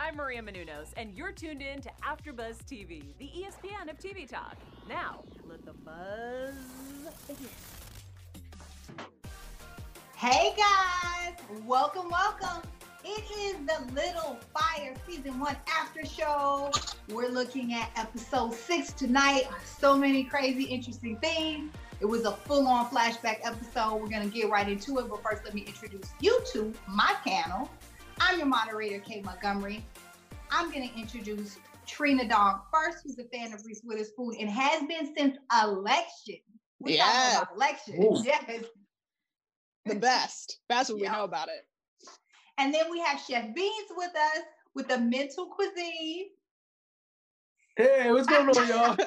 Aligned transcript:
I'm 0.00 0.14
Maria 0.14 0.40
Menounos, 0.40 0.92
and 0.96 1.12
you're 1.12 1.32
tuned 1.32 1.60
in 1.60 1.80
to 1.80 1.90
AfterBuzz 2.04 2.58
TV, 2.70 3.02
the 3.18 3.28
ESPN 3.36 3.90
of 3.90 3.98
TV 3.98 4.30
talk. 4.30 4.56
Now, 4.88 5.24
let 5.44 5.64
the 5.64 5.72
buzz 5.72 6.54
begin. 7.26 7.48
Hey 10.14 10.54
guys, 10.56 11.34
welcome, 11.66 12.08
welcome. 12.10 12.62
It 13.04 13.24
is 13.40 13.56
the 13.66 13.92
Little 13.92 14.38
Fire 14.54 14.94
Season 15.04 15.40
1 15.40 15.56
After 15.68 16.06
Show. 16.06 16.70
We're 17.08 17.28
looking 17.28 17.74
at 17.74 17.90
episode 17.96 18.54
6 18.54 18.92
tonight. 18.92 19.48
So 19.64 19.96
many 19.96 20.22
crazy, 20.22 20.62
interesting 20.62 21.16
things. 21.16 21.72
It 22.00 22.06
was 22.06 22.24
a 22.24 22.32
full 22.32 22.68
on 22.68 22.86
flashback 22.86 23.40
episode. 23.42 23.96
We're 24.00 24.08
going 24.08 24.30
to 24.30 24.34
get 24.34 24.48
right 24.48 24.68
into 24.68 24.98
it. 24.98 25.08
But 25.08 25.24
first, 25.24 25.44
let 25.44 25.54
me 25.54 25.62
introduce 25.62 26.12
you 26.20 26.40
to 26.52 26.72
my 26.86 27.16
panel. 27.24 27.68
I'm 28.20 28.38
your 28.38 28.46
moderator, 28.46 28.98
Kay 29.00 29.22
Montgomery. 29.22 29.84
I'm 30.50 30.70
going 30.70 30.88
to 30.88 30.98
introduce 30.98 31.58
Trina 31.86 32.28
Dong 32.28 32.60
first, 32.72 32.98
who's 33.04 33.18
a 33.18 33.24
fan 33.24 33.52
of 33.52 33.64
Reese 33.64 33.82
Witherspoon 33.84 34.34
and 34.40 34.48
has 34.50 34.82
been 34.86 35.14
since 35.16 35.36
election. 35.62 36.36
We 36.80 36.94
yes. 36.94 37.44
election. 37.54 38.02
Ooh. 38.02 38.22
Yes. 38.24 38.64
The 39.86 39.94
best. 39.94 40.58
That's 40.68 40.90
what 40.90 41.00
Yeah. 41.00 41.12
we 41.12 41.16
know 41.18 41.24
about 41.24 41.48
it. 41.48 41.66
And 42.58 42.74
then 42.74 42.90
we 42.90 43.00
have 43.00 43.20
Chef 43.20 43.44
Beanz 43.54 43.88
with 43.96 44.10
us 44.14 44.42
with 44.74 44.88
the 44.88 44.98
mental 44.98 45.46
cuisine. 45.46 46.26
Hey, 47.76 48.10
what's 48.10 48.26
going 48.26 48.48
on, 48.48 48.54
y'all? 48.68 48.96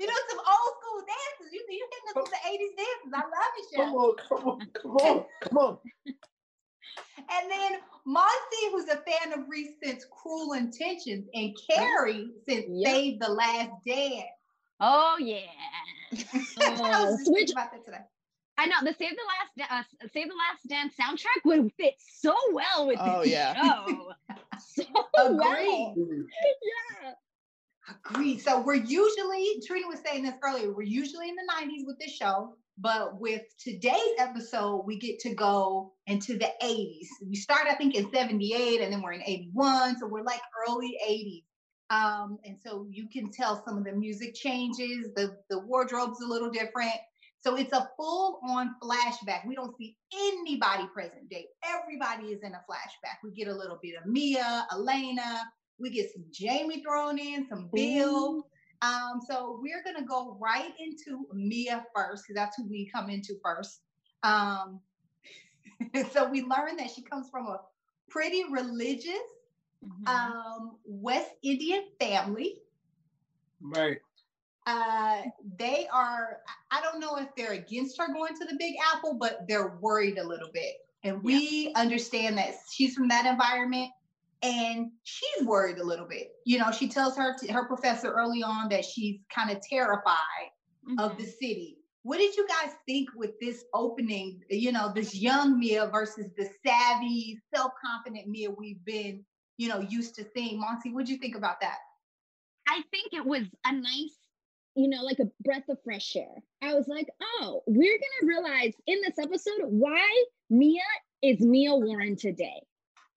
You 0.00 0.06
know, 0.06 0.20
some 0.28 0.40
old 0.40 0.72
school 0.76 1.02
dances. 1.06 1.52
You 1.52 1.64
you 1.68 1.88
hitting 1.90 2.08
us 2.08 2.16
with 2.16 2.30
the 2.30 2.42
80s 2.44 2.76
dances. 2.76 3.12
I 3.14 3.20
love 3.20 3.52
it, 3.56 3.66
Chef. 3.70 3.84
come 3.86 3.94
on, 3.94 4.16
come 4.28 4.48
on, 4.48 4.58
come 4.82 4.96
on, 4.96 5.24
come 5.40 5.58
on. 5.58 5.78
And 7.18 7.50
then 7.50 7.72
Monty, 8.04 8.70
who's 8.70 8.88
a 8.88 8.96
fan 8.98 9.32
of 9.32 9.48
Reese 9.48 9.74
since 9.82 10.04
Cruel 10.10 10.52
Intentions, 10.52 11.26
and 11.34 11.56
Kerry 11.68 12.28
since 12.48 12.66
Yep. 12.68 12.92
Save 12.94 13.20
the 13.20 13.28
Last 13.28 13.70
Dance. 13.86 14.24
Oh 14.80 15.16
yeah. 15.18 15.40
I 16.12 16.16
was 16.70 16.80
Oh, 16.80 17.10
just 17.16 17.26
switch. 17.26 17.50
about 17.52 17.72
that 17.72 17.84
today. 17.84 17.98
I 18.58 18.66
know 18.66 18.76
the 18.82 18.94
Save 18.94 19.10
the 19.10 19.60
Last 19.60 19.70
uh, 19.70 20.08
Save 20.12 20.28
the 20.28 20.34
Last 20.34 20.66
Dance 20.68 20.94
soundtrack 20.98 21.44
would 21.44 21.70
fit 21.76 21.94
so 21.98 22.34
well 22.52 22.86
with 22.86 22.98
Oh, 23.00 23.22
this 23.22 23.32
yeah. 23.32 23.54
show. 23.54 24.12
so 24.58 24.82
Agreed. 25.18 25.38
well. 25.38 25.94
Yeah. 25.96 27.12
Agreed. 28.04 28.38
So 28.40 28.60
we're 28.62 28.74
usually, 28.74 29.60
Trina 29.66 29.86
was 29.88 30.00
saying 30.04 30.24
this 30.24 30.34
earlier, 30.42 30.72
we're 30.72 30.82
usually 30.82 31.28
in 31.28 31.36
the 31.36 31.48
90s 31.52 31.86
with 31.86 31.98
this 32.00 32.10
show, 32.14 32.56
but 32.78 33.20
with 33.20 33.42
today's 33.58 34.14
episode, 34.18 34.84
we 34.86 34.98
get 34.98 35.18
to 35.20 35.34
go 35.34 35.92
into 36.06 36.36
the 36.36 36.50
80s. 36.62 37.06
We 37.26 37.34
start, 37.36 37.66
I 37.68 37.74
think, 37.74 37.94
in 37.94 38.10
78 38.12 38.80
and 38.80 38.92
then 38.92 39.02
we're 39.02 39.12
in 39.12 39.22
81. 39.22 39.98
So 39.98 40.06
we're 40.06 40.22
like 40.22 40.40
early 40.68 40.96
80s. 41.08 41.44
Um, 41.88 42.38
and 42.44 42.56
so 42.64 42.86
you 42.90 43.08
can 43.08 43.30
tell 43.30 43.62
some 43.64 43.78
of 43.78 43.84
the 43.84 43.92
music 43.92 44.34
changes, 44.34 45.08
the, 45.14 45.36
the 45.48 45.60
wardrobe's 45.60 46.20
a 46.20 46.26
little 46.26 46.50
different. 46.50 46.94
So 47.38 47.56
it's 47.56 47.72
a 47.72 47.88
full 47.96 48.40
on 48.48 48.74
flashback. 48.82 49.46
We 49.46 49.54
don't 49.54 49.76
see 49.78 49.96
anybody 50.12 50.84
present 50.92 51.30
day. 51.30 51.46
Everybody 51.64 52.32
is 52.32 52.42
in 52.42 52.52
a 52.52 52.64
flashback. 52.68 53.18
We 53.22 53.30
get 53.30 53.48
a 53.48 53.54
little 53.54 53.78
bit 53.80 53.94
of 53.96 54.06
Mia, 54.06 54.66
Elena, 54.72 55.44
we 55.78 55.90
get 55.90 56.12
some 56.12 56.24
Jamie 56.32 56.82
thrown 56.82 57.18
in, 57.18 57.46
some 57.48 57.68
Bill. 57.72 58.46
Um, 58.82 59.20
so 59.26 59.58
we're 59.62 59.82
gonna 59.84 60.06
go 60.06 60.36
right 60.40 60.72
into 60.78 61.26
Mia 61.32 61.84
first, 61.94 62.24
because 62.24 62.34
that's 62.34 62.56
who 62.56 62.64
we 62.68 62.90
come 62.94 63.10
into 63.10 63.34
first. 63.42 63.80
Um, 64.22 64.80
so 66.12 66.28
we 66.28 66.42
learn 66.42 66.76
that 66.76 66.90
she 66.90 67.02
comes 67.02 67.28
from 67.30 67.46
a 67.46 67.60
pretty 68.08 68.44
religious 68.50 69.20
Mhm. 69.84 70.08
um, 70.08 70.78
West 70.84 71.30
Indian 71.42 71.84
family. 72.00 72.62
Right. 73.60 73.98
Uh, 74.66 75.22
they 75.58 75.86
are, 75.92 76.40
I 76.70 76.80
don't 76.82 76.98
know 76.98 77.16
if 77.16 77.28
they're 77.36 77.52
against 77.52 77.96
her 77.98 78.12
going 78.12 78.36
to 78.36 78.44
the 78.46 78.56
Big 78.58 78.74
Apple, 78.94 79.14
but 79.14 79.46
they're 79.46 79.76
worried 79.80 80.18
a 80.18 80.26
little 80.26 80.50
bit. 80.52 80.74
And 81.04 81.22
we 81.22 81.72
understand 81.74 82.36
that 82.38 82.54
she's 82.72 82.94
from 82.94 83.06
that 83.08 83.26
environment 83.26 83.92
and 84.42 84.90
she's 85.02 85.44
worried 85.46 85.78
a 85.78 85.84
little 85.84 86.06
bit. 86.06 86.32
You 86.44 86.58
know, 86.58 86.70
she 86.70 86.88
tells 86.88 87.16
her 87.16 87.36
her 87.50 87.64
professor 87.66 88.12
early 88.12 88.42
on 88.42 88.68
that 88.68 88.84
she's 88.84 89.20
kind 89.34 89.50
of 89.50 89.60
terrified 89.60 90.50
of 90.98 91.12
Mhm. 91.12 91.18
the 91.18 91.26
city. 91.26 91.78
What 92.02 92.18
did 92.18 92.36
you 92.36 92.46
guys 92.46 92.72
think 92.86 93.08
with 93.16 93.38
this 93.40 93.64
opening? 93.74 94.44
You 94.48 94.70
know, 94.70 94.92
this 94.94 95.14
young 95.14 95.58
Mia 95.58 95.88
versus 95.88 96.30
the 96.36 96.48
savvy, 96.64 97.40
self-confident 97.52 98.28
Mia 98.28 98.50
we've 98.50 98.84
been, 98.84 99.24
you 99.56 99.68
know, 99.68 99.80
used 99.80 100.14
to 100.16 100.24
seeing. 100.32 100.60
Monty, 100.60 100.92
what 100.92 101.06
did 101.06 101.12
you 101.12 101.18
think 101.18 101.34
about 101.34 101.60
that? 101.60 101.78
I 102.68 102.82
think 102.92 103.12
it 103.12 103.24
was 103.26 103.44
a 103.64 103.72
nice, 103.72 104.18
you 104.76 104.88
know, 104.88 105.02
like 105.02 105.18
a 105.18 105.30
breath 105.40 105.68
of 105.68 105.82
fresh 105.82 106.14
air. 106.14 106.42
I 106.62 106.74
was 106.74 106.86
like, 106.86 107.08
oh, 107.20 107.62
we're 107.66 107.98
gonna 107.98 108.28
realize 108.28 108.74
in 108.86 109.00
this 109.02 109.18
episode 109.18 109.62
why 109.62 110.24
Mia 110.50 110.82
is 111.22 111.40
Mia 111.40 111.74
Warren 111.74 112.14
today. 112.14 112.62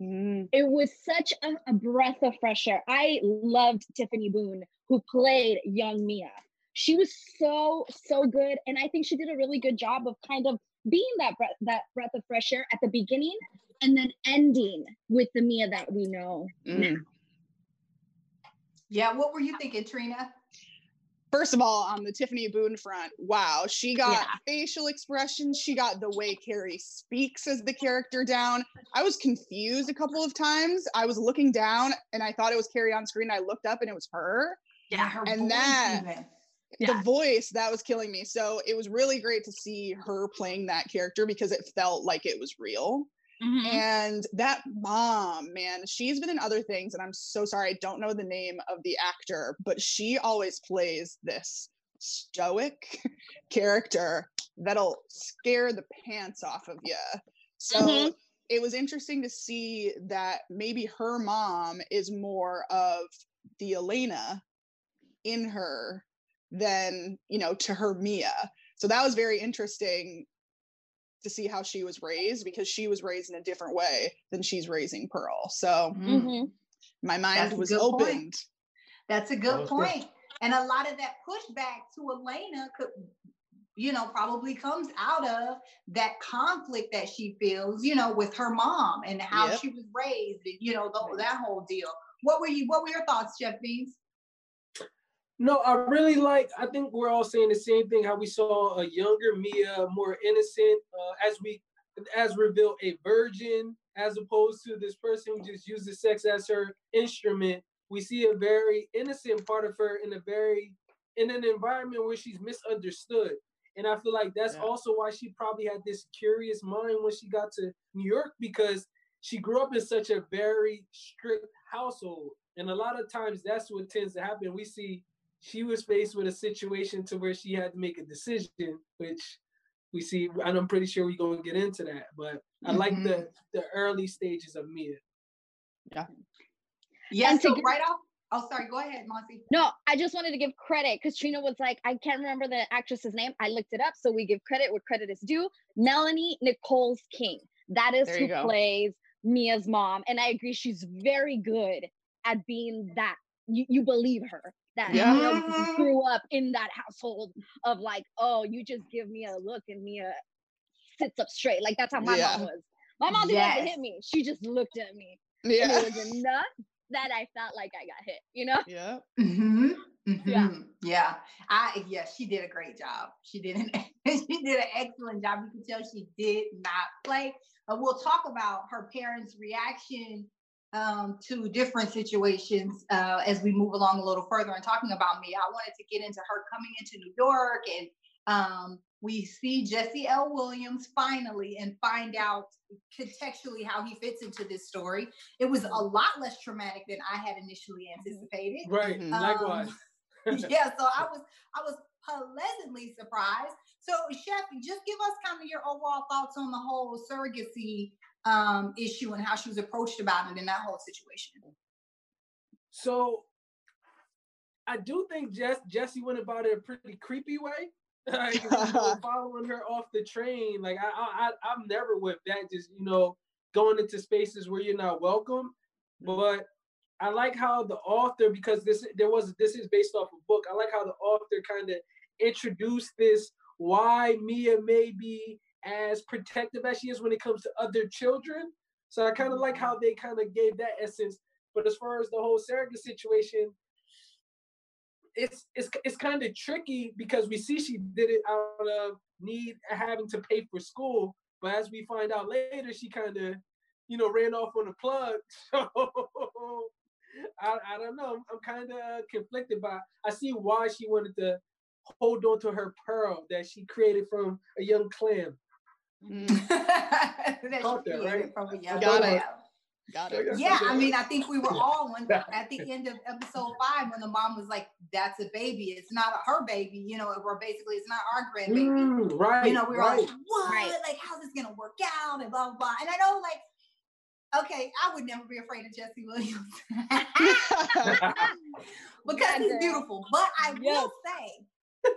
Mm, 0.02 0.48
it 0.54 0.68
was 0.68 0.92
such 1.04 1.34
a, 1.44 1.70
a 1.70 1.74
breath 1.74 2.22
of 2.22 2.34
fresh 2.40 2.68
air. 2.68 2.84
I 2.88 3.20
loved 3.24 3.86
Tiffany 3.96 4.30
Boone, 4.30 4.64
who 4.88 5.04
played 5.12 5.60
young 5.66 6.06
Mia. 6.06 6.32
She 6.74 6.96
was 6.96 7.14
so 7.38 7.86
so 7.90 8.26
good, 8.26 8.58
and 8.66 8.78
I 8.78 8.88
think 8.88 9.06
she 9.06 9.18
did 9.18 9.30
a 9.30 9.36
really 9.36 9.60
good 9.60 9.78
job 9.78 10.08
of 10.08 10.16
kind 10.26 10.48
of 10.48 10.58
being 10.90 11.04
that 11.18 11.38
breath 11.38 11.50
that 11.62 11.82
breath 11.94 12.12
of 12.16 12.24
fresh 12.28 12.54
air 12.54 12.66
at 12.72 12.80
the 12.82 12.88
beginning, 12.88 13.38
and 13.82 13.98
then 13.98 14.12
ending 14.26 14.86
with 15.10 15.28
the 15.36 15.42
Mia 15.42 15.70
that 15.70 15.92
we 15.92 16.06
know. 16.06 16.48
mm. 16.66 16.98
Yeah, 18.90 19.14
what 19.14 19.34
were 19.34 19.42
you 19.42 19.56
thinking, 19.58 19.84
Trina? 19.84 20.34
First 21.32 21.54
of 21.54 21.62
all, 21.62 21.84
on 21.84 22.04
the 22.04 22.12
Tiffany 22.12 22.48
Boone 22.48 22.76
front, 22.76 23.12
wow, 23.20 23.66
she 23.68 23.96
got 23.96 24.14
Yeah. 24.14 24.26
facial 24.48 24.88
expressions. 24.88 25.60
She 25.60 25.76
got 25.76 26.00
the 26.00 26.10
way 26.10 26.36
Kerry 26.36 26.78
speaks 26.80 27.46
as 27.48 27.62
the 27.62 27.74
character 27.74 28.24
down. 28.26 28.66
I 28.96 29.04
was 29.04 29.16
confused 29.18 29.90
a 29.90 29.94
couple 29.94 30.24
of 30.24 30.34
times. 30.34 30.88
I 30.96 31.06
was 31.06 31.18
looking 31.18 31.52
down 31.52 31.94
and 32.14 32.24
I 32.24 32.32
thought 32.32 32.52
it 32.52 32.58
was 32.58 32.68
Kerry 32.68 32.94
on 32.94 33.06
screen. 33.06 33.30
I 33.30 33.40
looked 33.40 33.68
up 33.68 33.82
and 33.82 33.90
it 33.90 33.94
was 33.94 34.10
her. 34.12 34.58
Yeah, 34.90 35.08
her 35.08 35.24
And 35.28 35.42
voice 35.42 35.50
that-. 35.50 36.30
Yeah. 36.80 36.98
The 36.98 37.04
voice 37.04 37.50
that 37.50 37.72
was 37.72 37.82
killing 37.82 38.12
me. 38.12 38.24
So 38.24 38.62
it 38.66 38.76
was 38.78 38.90
really 38.90 39.20
great 39.20 39.44
to 39.46 39.52
see 39.52 39.94
her 40.06 40.28
playing 40.30 40.68
that 40.68 40.86
character 40.92 41.26
because 41.26 41.52
it 41.52 41.64
felt 41.76 42.04
like 42.06 42.26
it 42.26 42.40
was 42.40 42.56
real. 42.60 43.06
Mhm. 43.42 43.82
And 43.82 44.26
that 44.34 44.64
mom, 44.68 45.54
man, 45.54 45.86
she's 45.86 46.20
been 46.20 46.30
in 46.30 46.40
other 46.40 46.64
things, 46.64 46.94
and 46.94 47.04
I'm 47.04 47.14
so 47.14 47.46
sorry, 47.46 47.72
I 47.72 47.78
don't 47.82 48.00
know 48.00 48.14
the 48.14 48.24
name 48.24 48.60
of 48.70 48.80
the 48.84 48.98
actor, 48.98 49.58
but 49.64 49.82
she 49.82 50.18
always 50.18 50.60
plays 50.62 51.18
this 51.24 51.70
stoic 52.00 53.02
character 53.50 54.32
that'll 54.58 54.98
scare 55.10 55.74
the 55.74 55.84
pants 56.06 56.44
off 56.44 56.68
of 56.68 56.80
you. 56.84 56.96
So 57.58 58.10
Mhm. 58.10 58.14
it 58.48 58.62
was 58.62 58.74
interesting 58.74 59.22
to 59.22 59.30
see 59.30 59.94
that 60.08 60.42
maybe 60.50 60.86
her 60.86 61.20
mom 61.20 61.82
is 61.92 62.10
more 62.12 62.66
of 62.72 63.02
the 63.60 63.74
Elena 63.74 64.42
in 65.24 65.46
her 65.50 66.06
than, 66.52 67.18
you 67.30 67.38
know, 67.40 67.54
to 67.54 67.74
her 67.74 67.94
Mia. 67.96 68.52
So 68.78 68.88
that 68.88 69.04
was 69.04 69.16
very 69.16 69.40
interesting 69.40 70.26
to 71.24 71.30
see 71.30 71.47
how 71.47 71.63
she 71.63 71.84
was 71.84 72.02
raised 72.02 72.46
because 72.46 72.68
she 72.68 72.88
was 72.88 73.03
raised 73.03 73.30
in 73.30 73.35
a 73.35 73.44
different 73.44 73.75
way 73.75 74.13
than 74.31 74.41
she's 74.41 74.69
raising 74.69 75.07
Pearl. 75.09 75.50
So 75.50 75.94
Mm, 75.97 76.24
Mhm. 76.24 76.52
my 77.03 77.18
mind 77.18 77.53
a 77.53 77.56
was 77.56 77.69
good 77.69 77.80
point. 77.80 78.02
opened. 78.02 78.34
That's 79.07 79.31
a 79.31 79.35
That 79.35 79.41
good 79.41 79.59
good. 79.59 79.68
point. 79.68 80.07
And 80.41 80.53
a 80.53 80.63
lot 80.66 80.90
of 80.90 80.97
that 80.97 81.16
pushback 81.28 81.81
to 81.96 82.12
Elena 82.12 82.69
could, 82.78 82.90
you 83.75 83.91
know, 83.91 84.07
probably 84.07 84.56
comes 84.56 84.88
out 84.97 85.28
of 85.28 85.57
that 85.90 86.19
conflict 86.22 86.94
that 86.94 87.09
she 87.09 87.36
feels, 87.40 87.84
you 87.84 87.96
know, 87.96 88.13
with 88.13 88.34
her 88.36 88.50
mom 88.50 89.01
and 89.06 89.22
how 89.22 89.50
Yep. 89.50 89.59
she 89.59 89.69
was 89.69 89.86
raised, 89.94 90.41
and 90.46 90.56
you 90.59 90.74
know, 90.74 90.90
the, 90.94 91.18
that 91.18 91.41
whole 91.44 91.65
deal. 91.68 91.89
What 92.24 92.39
were 92.39 92.48
you? 92.48 92.65
What 92.68 92.83
were 92.83 92.89
your 92.89 93.06
thoughts, 93.06 93.36
Chef 93.39 93.56
Beanz? 93.65 93.89
No, 95.41 95.59
I 95.59 95.74
really 95.74 96.15
like. 96.15 96.50
I 96.57 96.65
think 96.65 96.91
we're 96.91 97.09
all 97.09 97.24
saying 97.24 97.47
the 97.50 97.56
same 97.56 97.88
thing. 97.88 98.03
How 98.03 98.15
we 98.18 98.25
saw 98.25 98.77
a 98.80 98.86
younger 98.86 99.36
Mia, 99.38 99.88
more 99.91 100.18
innocent, 100.24 100.81
uh, 100.94 101.27
as 101.27 101.38
we, 101.41 101.62
as 102.15 102.36
revealed, 102.36 102.75
a 102.83 102.97
virgin, 103.06 103.75
as 103.95 104.18
opposed 104.18 104.63
to 104.65 104.75
this 104.75 104.95
person 104.95 105.36
who 105.38 105.44
just 105.45 105.65
uses 105.65 106.01
sex 106.01 106.25
as 106.25 106.47
her 106.50 106.75
instrument. 106.94 107.63
We 107.89 108.01
see 108.01 108.27
a 108.27 108.33
very 108.33 108.89
innocent 108.94 109.45
part 109.47 109.65
of 109.65 109.75
her 109.77 110.00
in 110.03 110.13
a 110.13 110.19
very, 110.19 110.74
in 111.15 111.31
an 111.31 111.45
environment 111.45 112.06
where 112.06 112.18
she's 112.18 112.39
misunderstood. 112.41 113.31
And 113.77 113.88
I 113.88 113.97
feel 114.00 114.13
like 114.13 114.33
that's 114.33 114.56
Yeah. 114.56 114.62
also 114.63 114.94
why 114.94 115.09
she 115.09 115.30
probably 115.30 115.65
had 115.65 115.81
this 115.86 116.06
curious 116.18 116.62
mind 116.62 116.97
when 117.01 117.13
she 117.15 117.30
got 117.30 117.51
to 117.53 117.71
New 117.94 118.03
York 118.09 118.33
because 118.39 118.88
she 119.21 119.38
grew 119.38 119.62
up 119.62 119.74
in 119.74 119.81
such 119.81 120.09
a 120.09 120.21
very 120.31 120.86
strict 120.91 121.45
household. 121.71 122.31
And 122.57 122.69
a 122.69 122.75
lot 122.75 123.00
of 123.00 123.09
times 123.09 123.41
that's 123.41 123.71
what 123.71 123.89
tends 123.89 124.13
to 124.15 124.21
happen. 124.21 124.53
We 124.53 124.65
see 124.65 125.03
she 125.41 125.63
was 125.63 125.83
faced 125.83 126.15
with 126.15 126.27
a 126.27 126.31
situation 126.31 127.03
to 127.06 127.18
where 127.18 127.33
she 127.33 127.53
had 127.53 127.71
to 127.74 127.77
make 127.80 127.97
a 127.97 128.03
decision, 128.06 128.50
which 128.97 129.39
we 129.94 130.01
see, 130.01 130.30
and 130.45 130.57
I'm 130.57 130.68
pretty 130.68 130.86
sure 130.86 131.06
we're 131.06 131.18
going 131.18 131.38
to 131.41 131.44
get 131.44 131.56
into 131.62 131.83
that. 131.86 132.07
But 132.18 132.41
I 132.65 132.74
like 132.74 132.94
Mhm. 132.94 133.03
the 133.03 133.31
the 133.53 133.63
early 133.74 134.06
stages 134.07 134.56
of 134.56 134.69
Mia. 134.69 134.97
Yeah, 137.12 137.31
And 137.31 137.41
to 137.41 137.47
so 137.50 137.56
give- 137.56 137.63
right 137.63 137.81
off. 137.81 137.97
Oh, 138.31 138.47
sorry. 138.47 138.68
Go 138.69 138.77
ahead, 138.77 139.07
Monty. 139.07 139.41
No, 139.51 139.71
I 139.88 139.95
just 139.97 140.13
wanted 140.13 140.30
to 140.31 140.38
give 140.38 140.56
credit 140.56 141.00
because 141.01 141.18
Trina 141.18 141.41
was 141.41 141.56
like, 141.59 141.80
I 141.83 141.95
can't 141.95 142.19
remember 142.19 142.47
the 142.47 142.71
actress's 142.71 143.15
name. 143.15 143.33
I 143.39 143.50
looked 143.50 143.69
it 143.74 143.81
up, 143.81 143.95
so 144.00 144.12
we 144.12 144.27
give 144.27 144.44
credit 144.44 144.71
where 144.71 144.81
credit 144.88 145.09
is 145.09 145.19
due. 145.21 145.50
Melanie 145.75 146.38
Nichols 146.39 147.01
King. 147.12 147.39
That 147.69 147.95
is 147.95 148.07
who 148.15 148.27
go. 148.27 148.44
plays 148.44 148.94
Mia's 149.24 149.68
mom, 149.68 150.03
and 150.07 150.19
I 150.19 150.30
agree, 150.30 150.53
she's 150.53 150.83
very 150.88 151.38
good 151.38 151.88
at 152.25 152.45
being 152.45 152.94
that. 152.95 153.15
You, 153.47 153.65
you 153.68 153.81
believe 153.81 154.21
her 154.30 154.53
that 154.80 154.94
Yeah. 154.96 155.14
Mia 155.14 155.42
Mhm. 155.42 155.76
grew 155.76 156.02
up 156.04 156.24
in 156.31 156.54
that 156.54 156.70
household 156.72 157.34
of 157.66 157.80
like, 157.80 158.06
oh, 158.18 158.44
you 158.44 158.64
just 158.64 158.90
give 158.90 159.10
me 159.10 159.26
a 159.26 159.38
look 159.38 159.64
and 159.68 159.84
Mia 159.84 160.14
sits 160.98 161.20
up 161.20 161.28
straight. 161.30 161.62
Like 161.62 161.78
that's 161.78 161.94
how 161.94 162.00
my 162.00 162.16
Yeah. 162.16 162.38
mom 162.38 162.42
was. 162.42 162.64
My 163.00 163.10
mom 163.10 163.28
didn't 163.28 163.44
have 163.44 163.64
to 163.64 163.70
hit 163.70 163.80
me; 163.80 164.00
she 164.02 164.24
just 164.24 164.46
looked 164.46 164.78
at 164.78 164.96
me, 164.96 165.20
and 165.44 165.54
Yeah. 165.54 165.80
it 165.80 165.84
was 165.84 166.12
enough 166.18 166.46
that 166.90 167.12
I 167.14 167.28
felt 167.38 167.56
like 167.56 167.72
I 167.80 167.86
got 167.86 168.04
hit. 168.06 168.20
You 168.34 168.46
know? 168.46 168.64
Yeah. 168.68 169.00
Mm-hmm. 169.20 169.72
Yeah. 170.26 170.48
hmm 170.48 170.62
Yeah. 170.82 171.16
I 171.50 171.86
yeah, 171.88 172.06
she 172.06 172.25
did 172.25 172.44
a 172.44 172.48
great 172.48 172.78
job. 172.78 173.10
She 173.22 173.40
did 173.42 173.58
an 173.58 173.72
she 174.08 174.44
did 174.44 174.60
an 174.60 174.70
excellent 174.75 175.24
job. 175.24 175.40
You 175.46 175.52
can 175.52 175.66
tell 175.66 175.88
she 175.90 176.08
did 176.18 176.48
not 176.54 176.88
play. 177.04 177.36
Uh, 177.68 177.75
we'll 177.80 178.00
talk 178.00 178.24
about 178.25 178.64
her 178.72 178.90
parents' 178.94 179.38
reaction 179.40 180.30
um, 180.74 181.18
to 181.27 181.50
different 181.50 181.92
situations 181.92 182.86
uh, 182.92 183.21
as 183.25 183.42
we 183.42 183.51
move 183.51 183.74
along 183.74 184.00
a 184.00 184.04
little 184.04 184.27
further 184.30 184.51
and 184.51 184.63
talking 184.63 184.92
about 184.92 185.21
me. 185.21 185.36
I 185.36 185.51
wanted 185.51 185.74
to 185.77 185.83
get 185.92 186.06
into 186.06 186.19
her 186.30 186.44
coming 186.51 186.71
into 186.80 186.98
New 186.98 187.13
York 187.18 187.63
and 187.80 187.88
um, 188.27 188.80
we 189.01 189.25
see 189.25 189.66
Jesse 189.66 190.07
L. 190.07 190.33
Williams 190.33 190.89
finally 190.94 191.57
and 191.60 191.75
find 191.81 192.16
out 192.16 192.45
contextually 193.00 193.66
how 193.66 193.83
he 193.83 193.95
fits 193.95 194.21
into 194.21 194.44
this 194.44 194.68
story. 194.68 195.07
It 195.39 195.45
was 195.45 195.63
a 195.63 195.69
lot 195.69 196.19
less 196.19 196.39
traumatic 196.42 196.83
than 196.88 197.00
I 197.12 197.18
had 197.18 197.38
initially 197.38 197.89
anticipated 197.98 198.68
Right. 198.69 199.00
Mhm. 199.00 199.19
Likewise. 199.19 199.69
yeah, 200.50 200.69
so 200.77 200.86
I 200.86 201.07
was 201.12 201.22
I 201.56 201.62
was 201.63 201.77
pleasantly 202.04 202.94
surprised. 203.00 203.56
So, 203.80 203.94
Chef, 204.12 204.45
just 204.63 204.86
give 204.86 205.00
us 205.00 205.15
kind 205.25 205.42
of 205.42 205.48
your 205.48 205.62
overall 205.65 206.06
thoughts 206.12 206.36
on 206.38 206.51
the 206.51 206.60
whole 206.60 207.00
surrogacy 207.10 207.94
um, 208.25 208.74
issue 208.77 209.13
and 209.13 209.24
how 209.24 209.36
she 209.36 209.50
was 209.50 209.57
approached 209.57 210.00
about 210.00 210.31
it 210.31 210.38
in 210.38 210.45
that 210.45 210.62
whole 210.66 210.80
situation. 210.80 211.33
So 212.71 213.24
I 214.68 214.77
do 214.77 215.07
think 215.10 215.31
Jess, 215.31 215.57
Jesse 215.68 216.01
went 216.01 216.19
about 216.19 216.45
it 216.45 216.57
a 216.57 216.62
pretty 216.62 216.98
creepy 217.01 217.38
way. 217.38 217.71
like, 218.07 218.42
following 219.01 219.45
her 219.45 219.63
off 219.66 219.86
the 219.94 220.04
train, 220.04 220.62
like 220.62 220.77
I, 220.77 221.27
I, 221.27 221.30
I'm 221.44 221.68
never 221.68 221.98
with 221.98 222.18
that. 222.25 222.50
Just 222.51 222.69
you 222.77 222.83
know, 222.83 223.18
going 223.54 223.77
into 223.77 224.00
spaces 224.00 224.50
where 224.50 224.62
you're 224.62 224.77
not 224.77 225.01
welcome. 225.01 225.51
But 226.01 226.45
I 227.00 227.10
like 227.10 227.36
how 227.36 227.63
the 227.63 227.75
author, 227.75 228.30
because 228.30 228.63
this 228.63 228.86
there 228.95 229.10
was 229.10 229.33
this 229.38 229.56
is 229.56 229.68
based 229.68 229.95
off 229.95 230.10
a 230.13 230.18
book. 230.27 230.45
I 230.50 230.56
like 230.56 230.72
how 230.72 230.86
the 230.86 230.94
author 230.94 231.42
kind 231.48 231.69
of 231.69 231.75
introduced 232.19 232.92
this 232.98 233.31
why 233.57 234.18
Mia 234.24 234.62
may 234.62 234.92
be 234.92 235.39
as 235.66 236.02
protective 236.04 236.66
as 236.66 236.80
she 236.80 236.90
is 236.90 237.02
when 237.02 237.12
it 237.12 237.22
comes 237.22 237.42
to 237.44 237.52
other 237.60 237.88
children. 237.88 238.52
So 238.90 239.06
I 239.06 239.12
kind 239.12 239.34
of 239.34 239.40
like 239.40 239.58
how 239.58 239.78
they 239.78 239.94
kind 239.94 240.20
of 240.20 240.34
gave 240.34 240.58
that 240.58 240.78
essence. 240.82 241.18
But 241.54 241.68
as 241.68 241.76
far 241.76 242.00
as 242.00 242.10
the 242.10 242.18
whole 242.18 242.40
surrogate 242.40 242.80
situation, 242.80 243.52
it's 245.16 245.48
it's 245.56 245.70
it's 245.84 245.98
kind 245.98 246.24
of 246.24 246.36
tricky 246.36 246.94
because 246.96 247.28
we 247.28 247.38
see 247.38 247.60
she 247.60 247.78
did 247.78 248.10
it 248.10 248.22
out 248.30 248.68
of 248.82 248.98
need 249.20 249.58
having 249.68 250.08
to 250.10 250.20
pay 250.22 250.48
for 250.50 250.60
school, 250.60 251.16
but 251.42 251.56
as 251.56 251.70
we 251.72 251.86
find 251.86 252.12
out 252.12 252.30
later, 252.30 252.72
she 252.74 252.90
kind 252.90 253.18
of 253.18 253.36
you 253.88 253.98
know 253.98 254.12
ran 254.12 254.34
off 254.34 254.56
on 254.56 254.68
a 254.68 254.74
plug. 254.74 255.16
So 255.52 256.70
I 257.42 257.58
I 257.74 257.78
don't 257.78 257.96
know. 257.96 258.20
I'm 258.32 258.40
kind 258.46 258.72
of 258.72 259.08
conflicted, 259.10 259.62
by. 259.62 259.80
I 260.06 260.12
see 260.12 260.32
why 260.32 260.68
she 260.68 260.88
wanted 260.88 261.16
to 261.18 261.40
hold 262.00 262.24
on 262.24 262.40
to 262.40 262.52
her 262.52 262.74
pearl 262.86 263.26
that 263.30 263.48
she 263.48 263.66
created 263.66 264.06
from 264.10 264.40
a 264.60 264.64
young 264.64 264.90
clam. 264.90 265.36
Mm, 266.04 266.48
that 266.48 267.40
she 267.42 267.50
Caught 267.60 267.86
that, 267.86 268.00
created 268.00 268.22
right? 268.24 268.34
from 268.34 268.50
a 268.50 268.57
young 268.62 268.80
Got 268.80 269.04
it. 269.04 269.22
Got 269.92 270.13
it. 270.13 270.38
Yeah, 270.38 270.57
I 270.62 270.78
mean, 270.78 270.94
I 270.94 271.01
think 271.04 271.28
we 271.28 271.40
were 271.40 271.51
all 271.51 271.92
when, 271.92 272.10
at 272.12 272.48
the 272.50 272.72
end 272.72 272.88
of 272.88 272.94
episode 273.07 273.54
five 273.60 273.90
when 273.90 274.00
the 274.00 274.07
mom 274.07 274.38
was 274.38 274.48
like, 274.48 274.68
"That's 274.94 275.19
a 275.19 275.30
baby. 275.34 275.72
It's 275.78 275.92
not 275.92 276.13
her 276.25 276.46
baby." 276.46 276.78
You 276.78 276.98
know, 277.00 277.12
or 277.24 277.40
basically, 277.40 277.75
it's 277.75 277.90
not 277.90 278.00
our 278.13 278.28
grandbaby. 278.36 278.69
Mm, 278.69 279.19
right. 279.19 279.48
you 279.48 279.54
know, 279.54 279.66
we 279.68 279.78
were 279.78 279.81
all 279.81 279.90
right. 279.90 280.00
like, 280.01 280.10
what? 280.28 280.54
Right. 280.54 280.72
Like, 280.88 281.00
how's 281.01 281.22
this 281.22 281.31
gonna 281.36 281.56
work 281.57 281.74
out? 282.04 282.22
And 282.22 282.30
blah 282.30 282.50
blah 282.50 282.57
blah. 282.57 282.75
And 282.81 282.90
I 282.90 282.98
know, 282.98 283.19
like, 283.19 284.46
okay, 284.46 284.72
I 284.86 284.94
would 284.94 285.06
never 285.06 285.24
be 285.28 285.40
afraid 285.40 285.66
of 285.66 285.74
Jesse 285.75 286.06
Williams 286.06 286.54
because 289.07 289.38
he's 289.38 289.57
beautiful. 289.60 290.06
But 290.12 290.30
I 290.40 290.56
Yes. 290.62 290.84
will 290.84 290.92
say, 291.04 291.46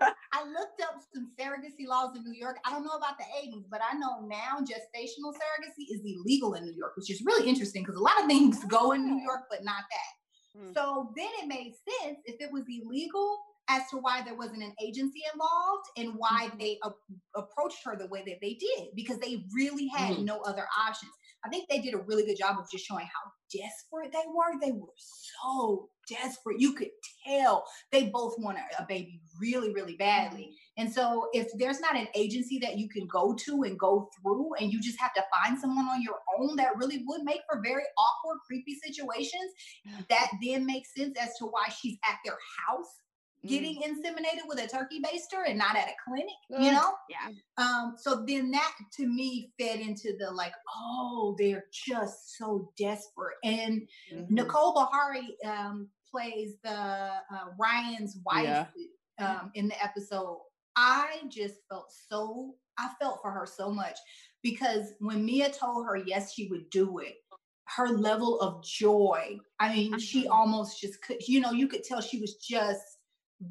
I 0.32 0.44
looked 0.44 0.80
up 0.82 1.00
some 1.14 1.30
surrogacy 1.38 1.86
laws 1.86 2.16
in 2.16 2.22
New 2.24 2.32
York. 2.38 2.58
I 2.64 2.70
don't 2.70 2.84
know 2.84 2.96
about 2.96 3.18
the 3.18 3.24
80s, 3.24 3.64
but 3.70 3.80
I 3.82 3.96
know 3.98 4.26
now 4.26 4.58
gestational 4.60 5.32
surrogacy 5.32 5.84
is 5.90 6.00
illegal 6.04 6.54
in 6.54 6.64
New 6.64 6.74
York, 6.74 6.92
which 6.96 7.10
is 7.10 7.22
really 7.24 7.48
interesting 7.48 7.82
because 7.82 7.96
a 7.96 8.02
lot 8.02 8.20
of 8.20 8.26
things 8.26 8.64
go 8.64 8.92
in 8.92 9.04
New 9.04 9.20
Oh. 9.20 9.24
York, 9.24 9.42
but 9.50 9.62
not 9.64 9.84
that. 9.90 10.60
Mm. 10.60 10.74
So 10.74 11.12
then 11.16 11.28
it 11.42 11.46
made 11.48 11.72
sense 12.02 12.18
if 12.24 12.40
it 12.40 12.50
was 12.52 12.64
illegal 12.68 13.38
as 13.68 13.82
to 13.90 13.96
why 13.98 14.22
there 14.22 14.34
wasn't 14.34 14.62
an 14.62 14.74
agency 14.82 15.22
involved 15.32 15.86
and 15.96 16.14
why 16.16 16.50
Mhm. 16.52 16.58
they 16.58 16.78
a- 16.82 17.38
approached 17.38 17.78
her 17.84 17.96
the 17.96 18.08
way 18.08 18.22
that 18.26 18.38
they 18.42 18.54
did 18.54 18.88
because 18.94 19.18
they 19.18 19.44
really 19.54 19.86
had 19.88 20.16
Mhm. 20.16 20.24
no 20.24 20.40
other 20.40 20.66
options. 20.76 21.12
I 21.44 21.48
think 21.48 21.68
they 21.68 21.80
did 21.80 21.94
a 21.94 21.98
really 21.98 22.24
good 22.24 22.38
job 22.38 22.58
of 22.58 22.70
just 22.70 22.86
showing 22.86 23.06
how 23.06 23.30
desperate 23.52 24.12
they 24.12 24.24
were. 24.32 24.60
They 24.60 24.72
were 24.72 24.92
so 24.96 25.88
desperate. 26.08 26.60
You 26.60 26.72
could 26.74 26.90
tell 27.26 27.64
they 27.90 28.04
both 28.04 28.34
wanted 28.38 28.62
a 28.78 28.86
baby 28.88 29.20
really, 29.40 29.72
really 29.72 29.96
badly. 29.96 30.54
And 30.76 30.92
so 30.92 31.28
if 31.32 31.48
there's 31.58 31.80
not 31.80 31.96
an 31.96 32.08
agency 32.14 32.58
that 32.60 32.78
you 32.78 32.88
can 32.88 33.06
go 33.06 33.34
to 33.44 33.62
and 33.62 33.78
go 33.78 34.08
through 34.20 34.54
and 34.58 34.72
you 34.72 34.80
just 34.80 35.00
have 35.00 35.12
to 35.14 35.24
find 35.34 35.58
someone 35.58 35.86
on 35.86 36.02
your 36.02 36.18
own 36.38 36.56
that 36.56 36.76
really 36.76 37.02
would 37.06 37.22
make 37.22 37.40
for 37.50 37.60
very 37.62 37.84
awkward, 37.98 38.38
creepy 38.46 38.76
situations, 38.82 39.52
that 40.08 40.30
then 40.42 40.64
makes 40.64 40.94
sense 40.94 41.16
as 41.20 41.36
to 41.38 41.46
why 41.46 41.68
she's 41.68 41.98
at 42.08 42.18
their 42.24 42.38
house 42.68 43.00
Mm. 43.44 43.48
getting 43.48 43.82
inseminated 43.82 44.46
with 44.46 44.60
a 44.60 44.68
turkey 44.68 45.00
baster 45.00 45.42
and 45.48 45.58
not 45.58 45.76
at 45.76 45.88
a 45.88 45.92
clinic, 46.06 46.34
you 46.48 46.70
know? 46.72 46.94
Yeah. 47.08 47.28
Um, 47.58 47.94
so 47.98 48.24
then 48.26 48.50
that 48.52 48.72
to 48.98 49.06
me 49.06 49.52
fed 49.58 49.80
into 49.80 50.16
the 50.18 50.30
like, 50.30 50.52
oh, 50.76 51.34
they're 51.38 51.64
just 51.72 52.36
so 52.38 52.72
desperate. 52.78 53.36
And 53.42 53.88
Mhm. 54.12 54.30
Nicole 54.30 54.74
Bahari 54.74 55.36
um, 55.44 55.88
plays 56.08 56.56
the 56.62 56.70
uh, 56.70 57.46
Ryan's 57.58 58.18
wife 58.24 58.68
Yeah. 59.18 59.40
um, 59.40 59.50
in 59.54 59.66
the 59.68 59.82
episode. 59.82 60.40
I 60.76 61.22
just 61.28 61.56
felt 61.68 61.90
so, 62.10 62.54
I 62.78 62.90
felt 63.00 63.20
for 63.22 63.30
her 63.32 63.44
so 63.46 63.70
much 63.70 63.98
because 64.42 64.92
when 65.00 65.24
Mia 65.24 65.50
told 65.50 65.84
her 65.86 65.96
yes, 65.96 66.32
she 66.32 66.48
would 66.48 66.70
do 66.70 66.98
it, 66.98 67.16
her 67.76 67.88
level 67.88 68.40
of 68.40 68.62
joy. 68.64 69.38
I 69.58 69.74
mean, 69.74 69.98
she 69.98 70.24
Mhm. 70.24 70.30
almost 70.30 70.80
just 70.80 71.00
could, 71.02 71.26
you 71.26 71.40
know, 71.40 71.52
you 71.52 71.66
could 71.68 71.84
tell 71.84 72.00
she 72.00 72.20
was 72.20 72.36
just 72.36 72.91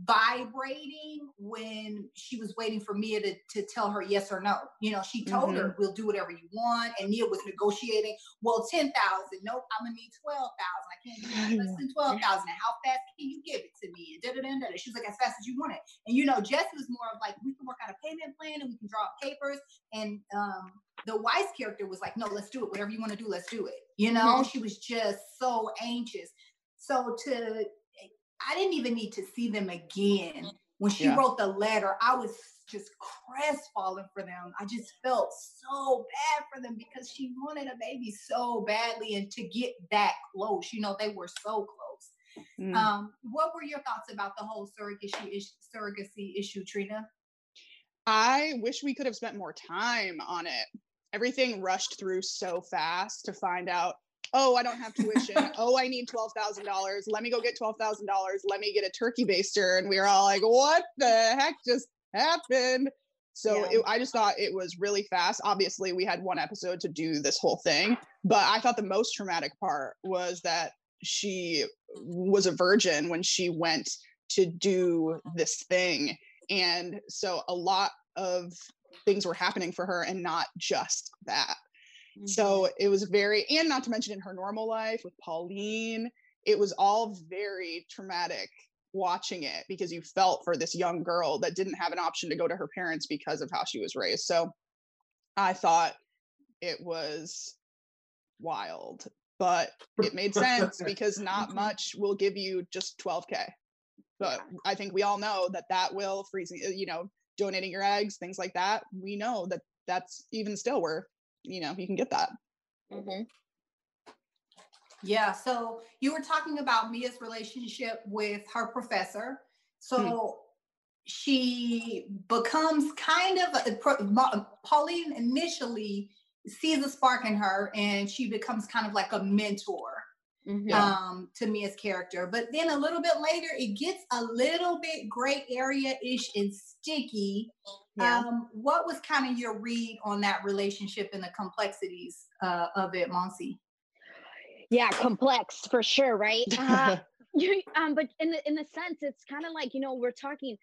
vibrating 0.06 1.30
when 1.38 2.10
she 2.16 2.38
was 2.38 2.54
waiting 2.58 2.80
for 2.80 2.94
Mia 2.94 3.22
to, 3.22 3.36
to 3.52 3.66
tell 3.74 3.90
her 3.92 4.02
yes 4.02 4.32
or 4.32 4.40
no. 4.40 4.56
You 4.82 4.92
know, 4.92 5.02
she 5.02 5.26
told 5.26 5.56
her, 5.56 5.76
we'll 5.78 5.94
do 5.94 6.06
whatever 6.06 6.32
you 6.32 6.48
want. 6.54 6.94
And 7.00 7.10
Mia 7.10 7.26
was 7.26 7.40
negotiating, 7.46 8.16
well, 8.42 8.68
10,000. 8.70 8.92
Nope, 9.44 9.64
I'm 9.78 9.86
going 9.86 9.96
to 9.96 10.02
need 10.02 10.12
12,000. 10.24 10.48
I 10.48 10.98
can't 11.04 11.52
you 11.52 11.58
less 11.60 11.76
than 11.78 11.94
12,000. 11.94 12.22
How 12.22 12.74
fast 12.86 13.02
can 13.18 13.30
you 13.30 13.42
give 13.46 13.62
it 13.62 13.72
to 13.84 13.92
me? 13.92 14.16
And 14.16 14.22
da 14.24 14.42
da 14.42 14.48
da 14.48 14.60
da. 14.60 14.78
She 14.78 14.90
was 14.90 14.96
like, 14.96 15.10
as 15.10 15.18
fast 15.18 15.36
as 15.40 15.48
you 15.48 15.58
want 15.60 15.74
it. 15.74 15.82
And, 16.08 16.16
you 16.16 16.26
know, 16.26 16.40
Jesse 16.40 16.76
was 16.76 16.88
more 16.90 17.08
of 17.14 17.20
like, 17.20 17.36
we 17.44 17.54
can 17.54 17.66
work 17.66 17.78
out 17.84 17.92
a 17.92 17.98
payment 18.06 18.38
plan 18.40 18.62
and 18.62 18.70
we 18.70 18.78
can 18.78 18.88
draw 18.88 19.04
up 19.04 19.16
papers. 19.22 19.60
And 19.94 20.20
um, 20.36 20.72
the 21.06 21.22
Weiss 21.22 21.52
character 21.58 21.88
was 21.88 22.00
like, 22.00 22.16
no, 22.16 22.28
let's 22.28 22.50
do 22.50 22.64
it. 22.64 22.72
Whatever 22.72 22.92
you 22.92 23.00
want 23.00 23.12
to 23.12 23.18
do, 23.18 23.28
let's 23.28 23.50
do 23.50 23.66
it. 23.68 23.76
You 23.98 24.12
know, 24.12 24.44
she 24.44 24.60
was 24.60 24.78
just 24.78 25.20
so 25.40 25.72
anxious. 25.82 26.30
So 26.78 27.16
to 27.26 27.66
I 28.50 28.56
didn't 28.56 28.74
even 28.74 28.94
need 28.94 29.12
to 29.14 29.26
see 29.26 29.50
them 29.50 29.70
again. 29.70 30.52
When 30.78 30.92
she 30.92 31.06
Yeah. 31.06 31.16
wrote 31.16 31.38
the 31.38 31.48
letter, 31.48 31.96
I 32.02 32.16
was 32.16 32.36
just 32.68 32.92
crestfallen 33.00 34.06
for 34.14 34.24
them. 34.24 34.54
I 34.60 34.66
just 34.66 34.94
felt 35.04 35.32
so 35.34 36.08
bad 36.12 36.46
for 36.52 36.62
them 36.62 36.76
because 36.76 37.12
she 37.12 37.34
wanted 37.38 37.68
a 37.68 37.76
baby 37.80 38.12
so 38.12 38.62
badly 38.62 39.16
and 39.16 39.32
to 39.32 39.48
get 39.48 39.76
that 39.92 40.16
close, 40.34 40.74
you 40.74 40.82
know, 40.82 40.96
they 40.98 41.10
were 41.10 41.28
so 41.28 41.66
close. 41.66 42.46
Mm. 42.60 42.76
Um, 42.76 43.14
what 43.22 43.54
were 43.54 43.64
your 43.64 43.82
thoughts 43.82 44.12
about 44.12 44.36
the 44.38 44.44
whole 44.44 44.70
surrogacy 44.70 45.36
issue, 45.36 45.52
surrogacy 45.76 46.34
issue, 46.38 46.64
Trina? 46.64 47.08
I 48.08 48.54
wish 48.62 48.84
we 48.84 48.96
could 48.96 49.06
have 49.06 49.16
spent 49.16 49.38
more 49.38 49.54
time 49.54 50.20
on 50.22 50.48
it. 50.48 50.68
Everything 51.14 51.62
rushed 51.62 52.00
through 52.00 52.22
so 52.22 52.62
fast 52.62 53.26
to 53.26 53.34
find 53.34 53.70
out, 53.70 53.96
oh, 54.34 54.56
I 54.56 54.64
don't 54.64 54.78
have 54.78 54.94
tuition. 54.94 55.36
oh, 55.58 55.78
I 55.78 55.88
need 55.88 56.08
$12,000. 56.08 57.04
Let 57.08 57.24
me 57.24 57.30
go 57.30 57.42
get 57.42 57.58
$12,000. 57.62 58.00
Let 58.46 58.60
me 58.60 58.74
get 58.74 58.86
a 58.86 58.90
turkey 58.92 59.26
baster. 59.26 59.78
And 59.80 59.90
we 59.90 60.00
were 60.00 60.08
all 60.08 60.26
like, 60.26 60.42
what 60.42 60.84
the 60.98 61.06
heck 61.38 61.56
just 61.66 61.88
happened? 62.14 62.90
So 63.34 63.58
Yeah. 63.72 63.80
it, 63.80 63.82
I 63.86 63.98
just 63.98 64.14
thought 64.14 64.36
it 64.38 64.54
was 64.54 64.78
really 64.80 65.04
fast. 65.10 65.42
Obviously, 65.44 65.94
we 65.94 66.06
had 66.06 66.22
one 66.22 66.38
episode 66.40 66.80
to 66.82 66.90
do 66.90 67.20
this 67.20 67.38
whole 67.40 67.62
thing, 67.64 67.98
but 68.24 68.44
I 68.46 68.60
thought 68.60 68.76
the 68.78 68.84
most 68.84 69.14
traumatic 69.14 69.52
part 69.60 69.96
was 70.04 70.42
that 70.42 70.72
she 71.04 71.66
was 71.98 72.46
a 72.46 72.52
virgin 72.52 73.10
when 73.10 73.24
she 73.24 73.50
went 73.50 73.90
to 74.32 74.46
do 74.46 75.20
this 75.36 75.64
thing. 75.70 76.16
And 76.50 77.00
so 77.08 77.42
a 77.48 77.56
lot 77.56 77.92
of 78.18 78.52
things 79.06 79.26
were 79.26 79.34
happening 79.34 79.72
for 79.72 79.86
her 79.86 80.04
and 80.04 80.22
not 80.22 80.48
just 80.58 81.10
that. 81.26 81.56
Mm-hmm. 82.18 82.28
So 82.28 82.70
it 82.80 82.90
was 82.90 83.04
very, 83.04 83.46
and 83.50 83.70
not 83.70 83.84
to 83.86 83.90
mention 83.90 84.14
in 84.14 84.20
her 84.22 84.34
normal 84.34 84.68
life 84.68 85.02
with 85.04 85.18
Pauline, 85.18 86.10
it 86.46 86.58
was 86.58 86.72
all 86.74 87.18
very 87.30 87.86
traumatic 87.90 88.50
watching 88.94 89.44
it 89.44 89.64
because 89.68 89.92
you 89.92 90.02
felt 90.02 90.42
for 90.44 90.58
this 90.58 90.76
young 90.76 91.04
girl 91.04 91.40
that 91.40 91.56
didn't 91.56 91.76
have 91.76 91.94
an 91.94 92.00
option 92.00 92.30
to 92.30 92.36
go 92.36 92.48
to 92.48 92.56
her 92.56 92.68
parents 92.76 93.08
because 93.08 93.42
of 93.42 93.50
how 93.52 93.64
she 93.64 93.80
was 93.80 93.96
raised. 93.96 94.24
So 94.26 94.52
I 95.38 95.54
thought 95.54 95.94
it 96.62 96.78
was 96.82 97.56
wild, 98.40 99.06
but 99.40 99.72
it 100.04 100.14
made 100.14 100.36
sense 100.36 100.82
because 100.86 101.18
not 101.20 101.48
mm-hmm. 101.48 101.56
much 101.56 101.96
will 101.98 102.16
give 102.16 102.36
you 102.36 102.66
just 102.72 103.00
12K. 103.00 103.48
But 104.20 104.42
I 104.66 104.76
think 104.76 104.94
we 104.94 105.02
all 105.02 105.18
know 105.18 105.50
that 105.52 105.66
that 105.70 105.96
will 105.96 106.26
freeze, 106.30 106.52
you 106.52 106.86
know, 106.86 107.10
donating 107.38 107.72
your 107.72 107.84
eggs, 107.84 108.18
things 108.18 108.38
like 108.38 108.54
that. 108.54 108.84
We 108.94 109.16
know 109.16 109.48
that 109.48 109.62
that's 109.88 110.26
even 110.32 110.56
still 110.56 110.80
where, 110.80 111.08
you 111.44 111.62
know, 111.62 111.74
you 111.78 111.88
can 111.88 111.96
get 111.96 112.10
that. 112.12 112.30
Mm-hmm. 112.92 113.24
Yeah. 115.04 115.32
So 115.32 115.82
you 116.00 116.14
were 116.14 116.22
talking 116.22 116.60
about 116.60 116.92
Mia's 116.92 117.22
relationship 117.22 118.02
with 118.06 118.42
her 118.54 118.68
professor. 118.68 119.40
So 119.80 119.98
hmm. 120.00 120.30
she 121.06 122.06
becomes 122.28 122.92
kind 122.94 123.40
of 123.40 123.66
a, 123.66 124.46
Pauline 124.64 125.14
initially 125.14 126.10
sees 126.48 126.84
a 126.84 126.90
spark 126.90 127.26
in 127.26 127.36
her 127.36 127.72
and 127.76 128.10
she 128.10 128.30
becomes 128.30 128.66
kind 128.66 128.88
of 128.88 128.94
like 128.94 129.14
a 129.14 129.24
mentor 129.24 130.04
mm-hmm. 130.48 130.72
um, 130.74 131.30
to 131.36 131.48
Mia's 131.48 131.76
character. 131.76 132.28
But 132.32 132.48
then 132.52 132.70
a 132.70 132.78
little 132.78 133.02
bit 133.02 133.14
later, 133.20 133.48
it 133.58 133.78
gets 133.78 134.04
a 134.12 134.24
little 134.24 134.80
bit 134.80 135.10
gray 135.10 135.46
area 135.50 135.96
ish 136.04 136.32
and 136.36 136.54
sticky. 136.54 137.50
Yeah. 137.98 138.20
Um, 138.20 138.48
what 138.54 138.86
was 138.86 139.00
kind 139.02 139.32
of 139.32 139.38
your 139.38 139.58
read 139.58 140.00
on 140.04 140.22
that 140.22 140.44
relationship 140.44 141.10
and 141.14 141.22
the 141.22 141.32
complexities 141.36 142.26
uh, 142.42 142.68
of 142.76 142.96
it, 142.96 143.10
Monse? 143.10 143.58
Yeah, 144.70 144.90
complex 144.92 145.68
for 145.70 145.84
sure, 145.84 146.16
right? 146.16 146.46
Uh, 146.58 146.98
you, 147.34 147.62
um, 147.76 147.94
but 147.94 148.08
in 148.20 148.32
the 148.32 148.48
in 148.48 148.56
the 148.56 148.66
sense, 148.74 149.00
it's 149.02 149.26
kind 149.26 149.46
of 149.46 149.52
like 149.52 149.74
you 149.74 149.82
know 149.82 149.96
we're 149.96 150.12
talking 150.12 150.58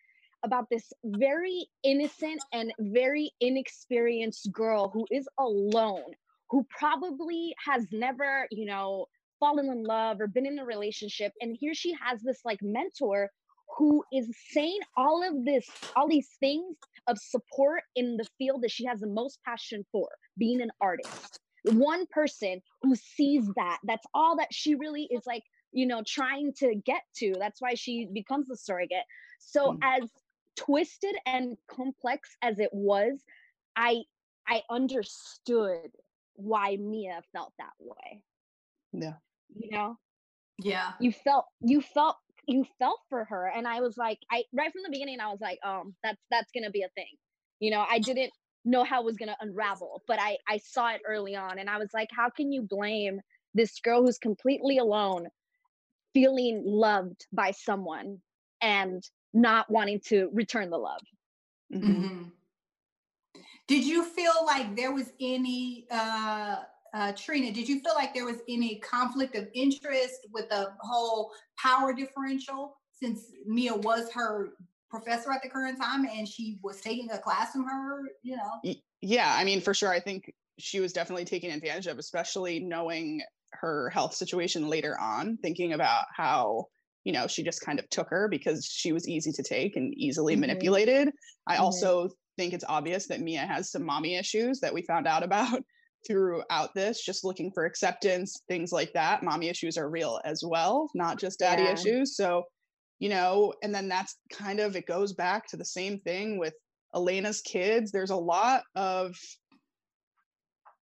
about 0.45 0.71
this 0.71 0.93
very 1.05 1.67
innocent 1.83 2.41
and 2.53 2.73
very 2.79 3.31
inexperienced 3.41 4.51
girl 4.53 4.89
who 4.89 5.07
is 5.11 5.29
alone, 5.39 6.13
who 6.49 6.65
probably 6.71 7.55
has 7.65 7.87
never, 7.91 8.47
you 8.51 8.65
know, 8.65 9.07
fallen 9.41 9.67
in 9.67 9.83
love 9.83 10.21
or 10.21 10.27
been 10.27 10.47
in 10.47 10.59
a 10.59 10.65
relationship, 10.65 11.33
and 11.41 11.57
here 11.59 11.75
she 11.75 11.95
has 12.03 12.23
this 12.23 12.41
like 12.45 12.63
mentor 12.63 13.31
who 13.79 14.05
is 14.13 14.29
saying 14.51 14.81
all 14.97 15.23
of 15.27 15.45
this, 15.45 15.67
all 15.97 16.09
these 16.09 16.29
things 16.41 16.77
of 17.07 17.17
support 17.19 17.83
in 17.95 18.17
the 18.17 18.27
field 18.37 18.63
that 18.63 18.73
she 18.73 18.85
has 18.85 19.01
the 19.01 19.07
most 19.07 19.39
passion 19.45 19.87
for, 19.93 20.09
being 20.37 20.61
an 20.61 20.71
artist. 20.81 21.39
One 21.65 22.07
person 22.07 22.61
who 22.83 22.95
sees 22.97 23.47
that 23.57 23.79
that's 23.85 24.07
all 24.15 24.37
that 24.37 24.53
she 24.53 24.75
really 24.75 25.05
is 25.11 25.23
like 25.27 25.43
you 25.73 25.87
know 25.87 26.03
trying 26.07 26.53
to 26.55 26.75
get 26.75 27.03
to. 27.17 27.35
That's 27.39 27.61
why 27.61 27.75
she 27.75 28.09
becomes 28.13 28.49
the 28.49 28.57
surrogate. 28.57 29.05
So 29.39 29.73
mm. 29.73 29.79
as 29.83 30.11
twisted 30.57 31.15
and 31.25 31.57
complex 31.69 32.37
as 32.43 32.59
it 32.59 32.71
was 32.73 33.23
i 33.77 34.03
i 34.49 34.61
understood 34.69 35.93
why 36.35 36.77
mia 36.77 37.21
felt 37.33 37.53
that 37.59 37.73
way. 37.79 38.23
Yeah. 38.93 39.15
You 39.55 39.71
know? 39.71 39.99
Yeah. 40.59 40.93
You 41.01 41.13
felt 41.13 41.47
you 41.61 41.81
felt 41.81 42.17
you 42.49 42.65
felt 42.79 42.99
for 43.09 43.25
her 43.25 43.53
and 43.55 43.69
i 43.69 43.81
was 43.81 43.97
like 43.97 44.19
i 44.33 44.43
right 44.53 44.73
from 44.73 44.83
the 44.83 44.91
beginning 44.91 45.21
i 45.21 45.29
was 45.29 45.41
like 45.41 45.59
um 45.65 45.95
that's 46.03 46.21
that's 46.31 46.51
gonna 46.53 46.71
be 46.71 46.83
a 46.83 46.89
thing 46.95 47.15
you 47.61 47.71
know 47.71 47.85
i 47.89 47.99
didn't 47.99 48.33
know 48.65 48.85
how 48.85 49.01
it 49.01 49.05
was 49.05 49.17
going 49.17 49.29
to 49.29 49.37
unravel 49.41 50.03
but 50.09 50.19
i 50.21 50.37
i 50.49 50.59
saw 50.59 50.91
it 50.91 51.01
early 51.07 51.37
on 51.37 51.59
and 51.59 51.71
i 51.71 51.79
was 51.79 51.91
like 51.95 52.09
how 52.11 52.29
can 52.29 52.51
you 52.51 52.63
blame 52.63 53.21
this 53.55 53.79
girl 53.81 54.03
who's 54.03 54.19
completely 54.19 54.79
alone 54.79 55.29
feeling 56.15 56.63
loved 56.65 57.27
by 57.33 57.51
someone 57.51 58.19
and 58.61 59.05
not 59.33 59.71
wanting 59.71 60.01
to 60.01 60.31
return 60.33 60.71
the 60.71 60.77
love 60.77 61.01
mm-hmm. 61.73 62.05
Mm-hmm. 62.05 63.41
did 63.67 63.85
you 63.85 64.05
feel 64.05 64.35
like 64.47 64.75
there 64.75 64.93
was 64.93 65.13
any 65.21 65.87
uh 65.91 66.57
uh, 66.95 67.13
Trina, 67.13 67.53
did 67.53 67.69
you 67.69 67.81
feel 67.81 67.95
like 67.95 68.15
there 68.15 68.25
was 68.25 68.39
any 68.49 68.77
conflict 68.77 69.37
of 69.37 69.49
interest 69.55 70.27
with 70.33 70.49
the 70.49 70.73
whole 70.81 71.31
power 71.63 71.93
differential 71.93 72.77
since 72.93 73.27
Mia 73.47 73.75
was 73.75 74.11
her 74.13 74.51
professor 74.91 75.31
at 75.33 75.43
the 75.43 75.49
current 75.49 75.79
time 75.81 76.07
and 76.07 76.27
she 76.27 76.59
was 76.63 76.81
taking 76.81 77.11
a 77.11 77.19
class 77.19 77.53
from 77.53 77.65
her, 77.65 78.03
you 78.23 78.37
know? 78.37 78.75
Yeah, 79.01 79.35
I 79.37 79.45
mean, 79.45 79.61
for 79.61 79.75
sure. 79.75 79.91
I 79.91 80.01
think 80.01 80.33
she 80.59 80.81
was 80.81 80.93
definitely 80.93 81.25
taken 81.25 81.51
advantage 81.51 81.87
of, 81.87 81.99
especially 81.99 82.61
knowing 82.61 83.23
her 83.53 83.91
health 83.91 84.15
situation 84.15 84.69
later 84.69 84.99
on, 84.99 85.39
thinking 85.43 85.73
about 85.73 86.05
how, 86.17 86.67
you 87.05 87.13
know, 87.13 87.27
she 87.27 87.43
just 87.43 87.61
kind 87.61 87.79
of 87.79 87.89
took 87.91 88.09
her 88.11 88.29
because 88.29 88.67
she 88.67 88.93
was 88.93 89.09
easy 89.09 89.33
to 89.33 89.43
take 89.43 89.77
and 89.77 89.95
easily 89.95 90.35
mm-hmm. 90.35 90.43
manipulated. 90.43 91.11
I 91.47 91.55
mm-hmm. 91.55 91.65
also 91.65 92.09
think 92.37 92.55
it's 92.55 92.65
obvious 92.69 93.07
that 93.09 93.21
Mia 93.21 93.41
has 93.41 93.71
some 93.71 93.85
mommy 93.85 94.17
issues 94.17 94.61
that 94.61 94.75
we 94.75 94.83
found 94.83 95.07
out 95.07 95.23
about 95.23 95.63
throughout 96.07 96.75
this, 96.75 97.05
just 97.05 97.25
looking 97.25 97.51
for 97.51 97.65
acceptance, 97.65 98.43
things 98.49 98.73
like 98.73 98.93
that. 98.95 99.23
Mommy 99.23 99.49
issues 99.49 99.77
are 99.77 99.91
real 99.91 100.21
as 100.25 100.43
well, 100.45 100.91
not 100.95 101.19
just 101.19 101.39
daddy 101.39 101.65
yeah. 101.65 101.73
issues. 101.73 102.17
So 102.17 102.45
you 102.99 103.09
know 103.09 103.53
and 103.63 103.75
then 103.75 103.89
that's 103.89 104.17
kind 104.33 104.61
of 104.61 104.77
it 104.77 104.87
goes 104.87 105.13
back 105.13 105.47
to 105.47 105.57
the 105.57 105.65
same 105.65 105.99
thing 106.01 106.39
with 106.39 106.55
elena's 106.95 107.41
kids 107.43 107.91
there's 107.91 108.11
a 108.11 108.17
lot 108.17 108.63
of 108.75 109.15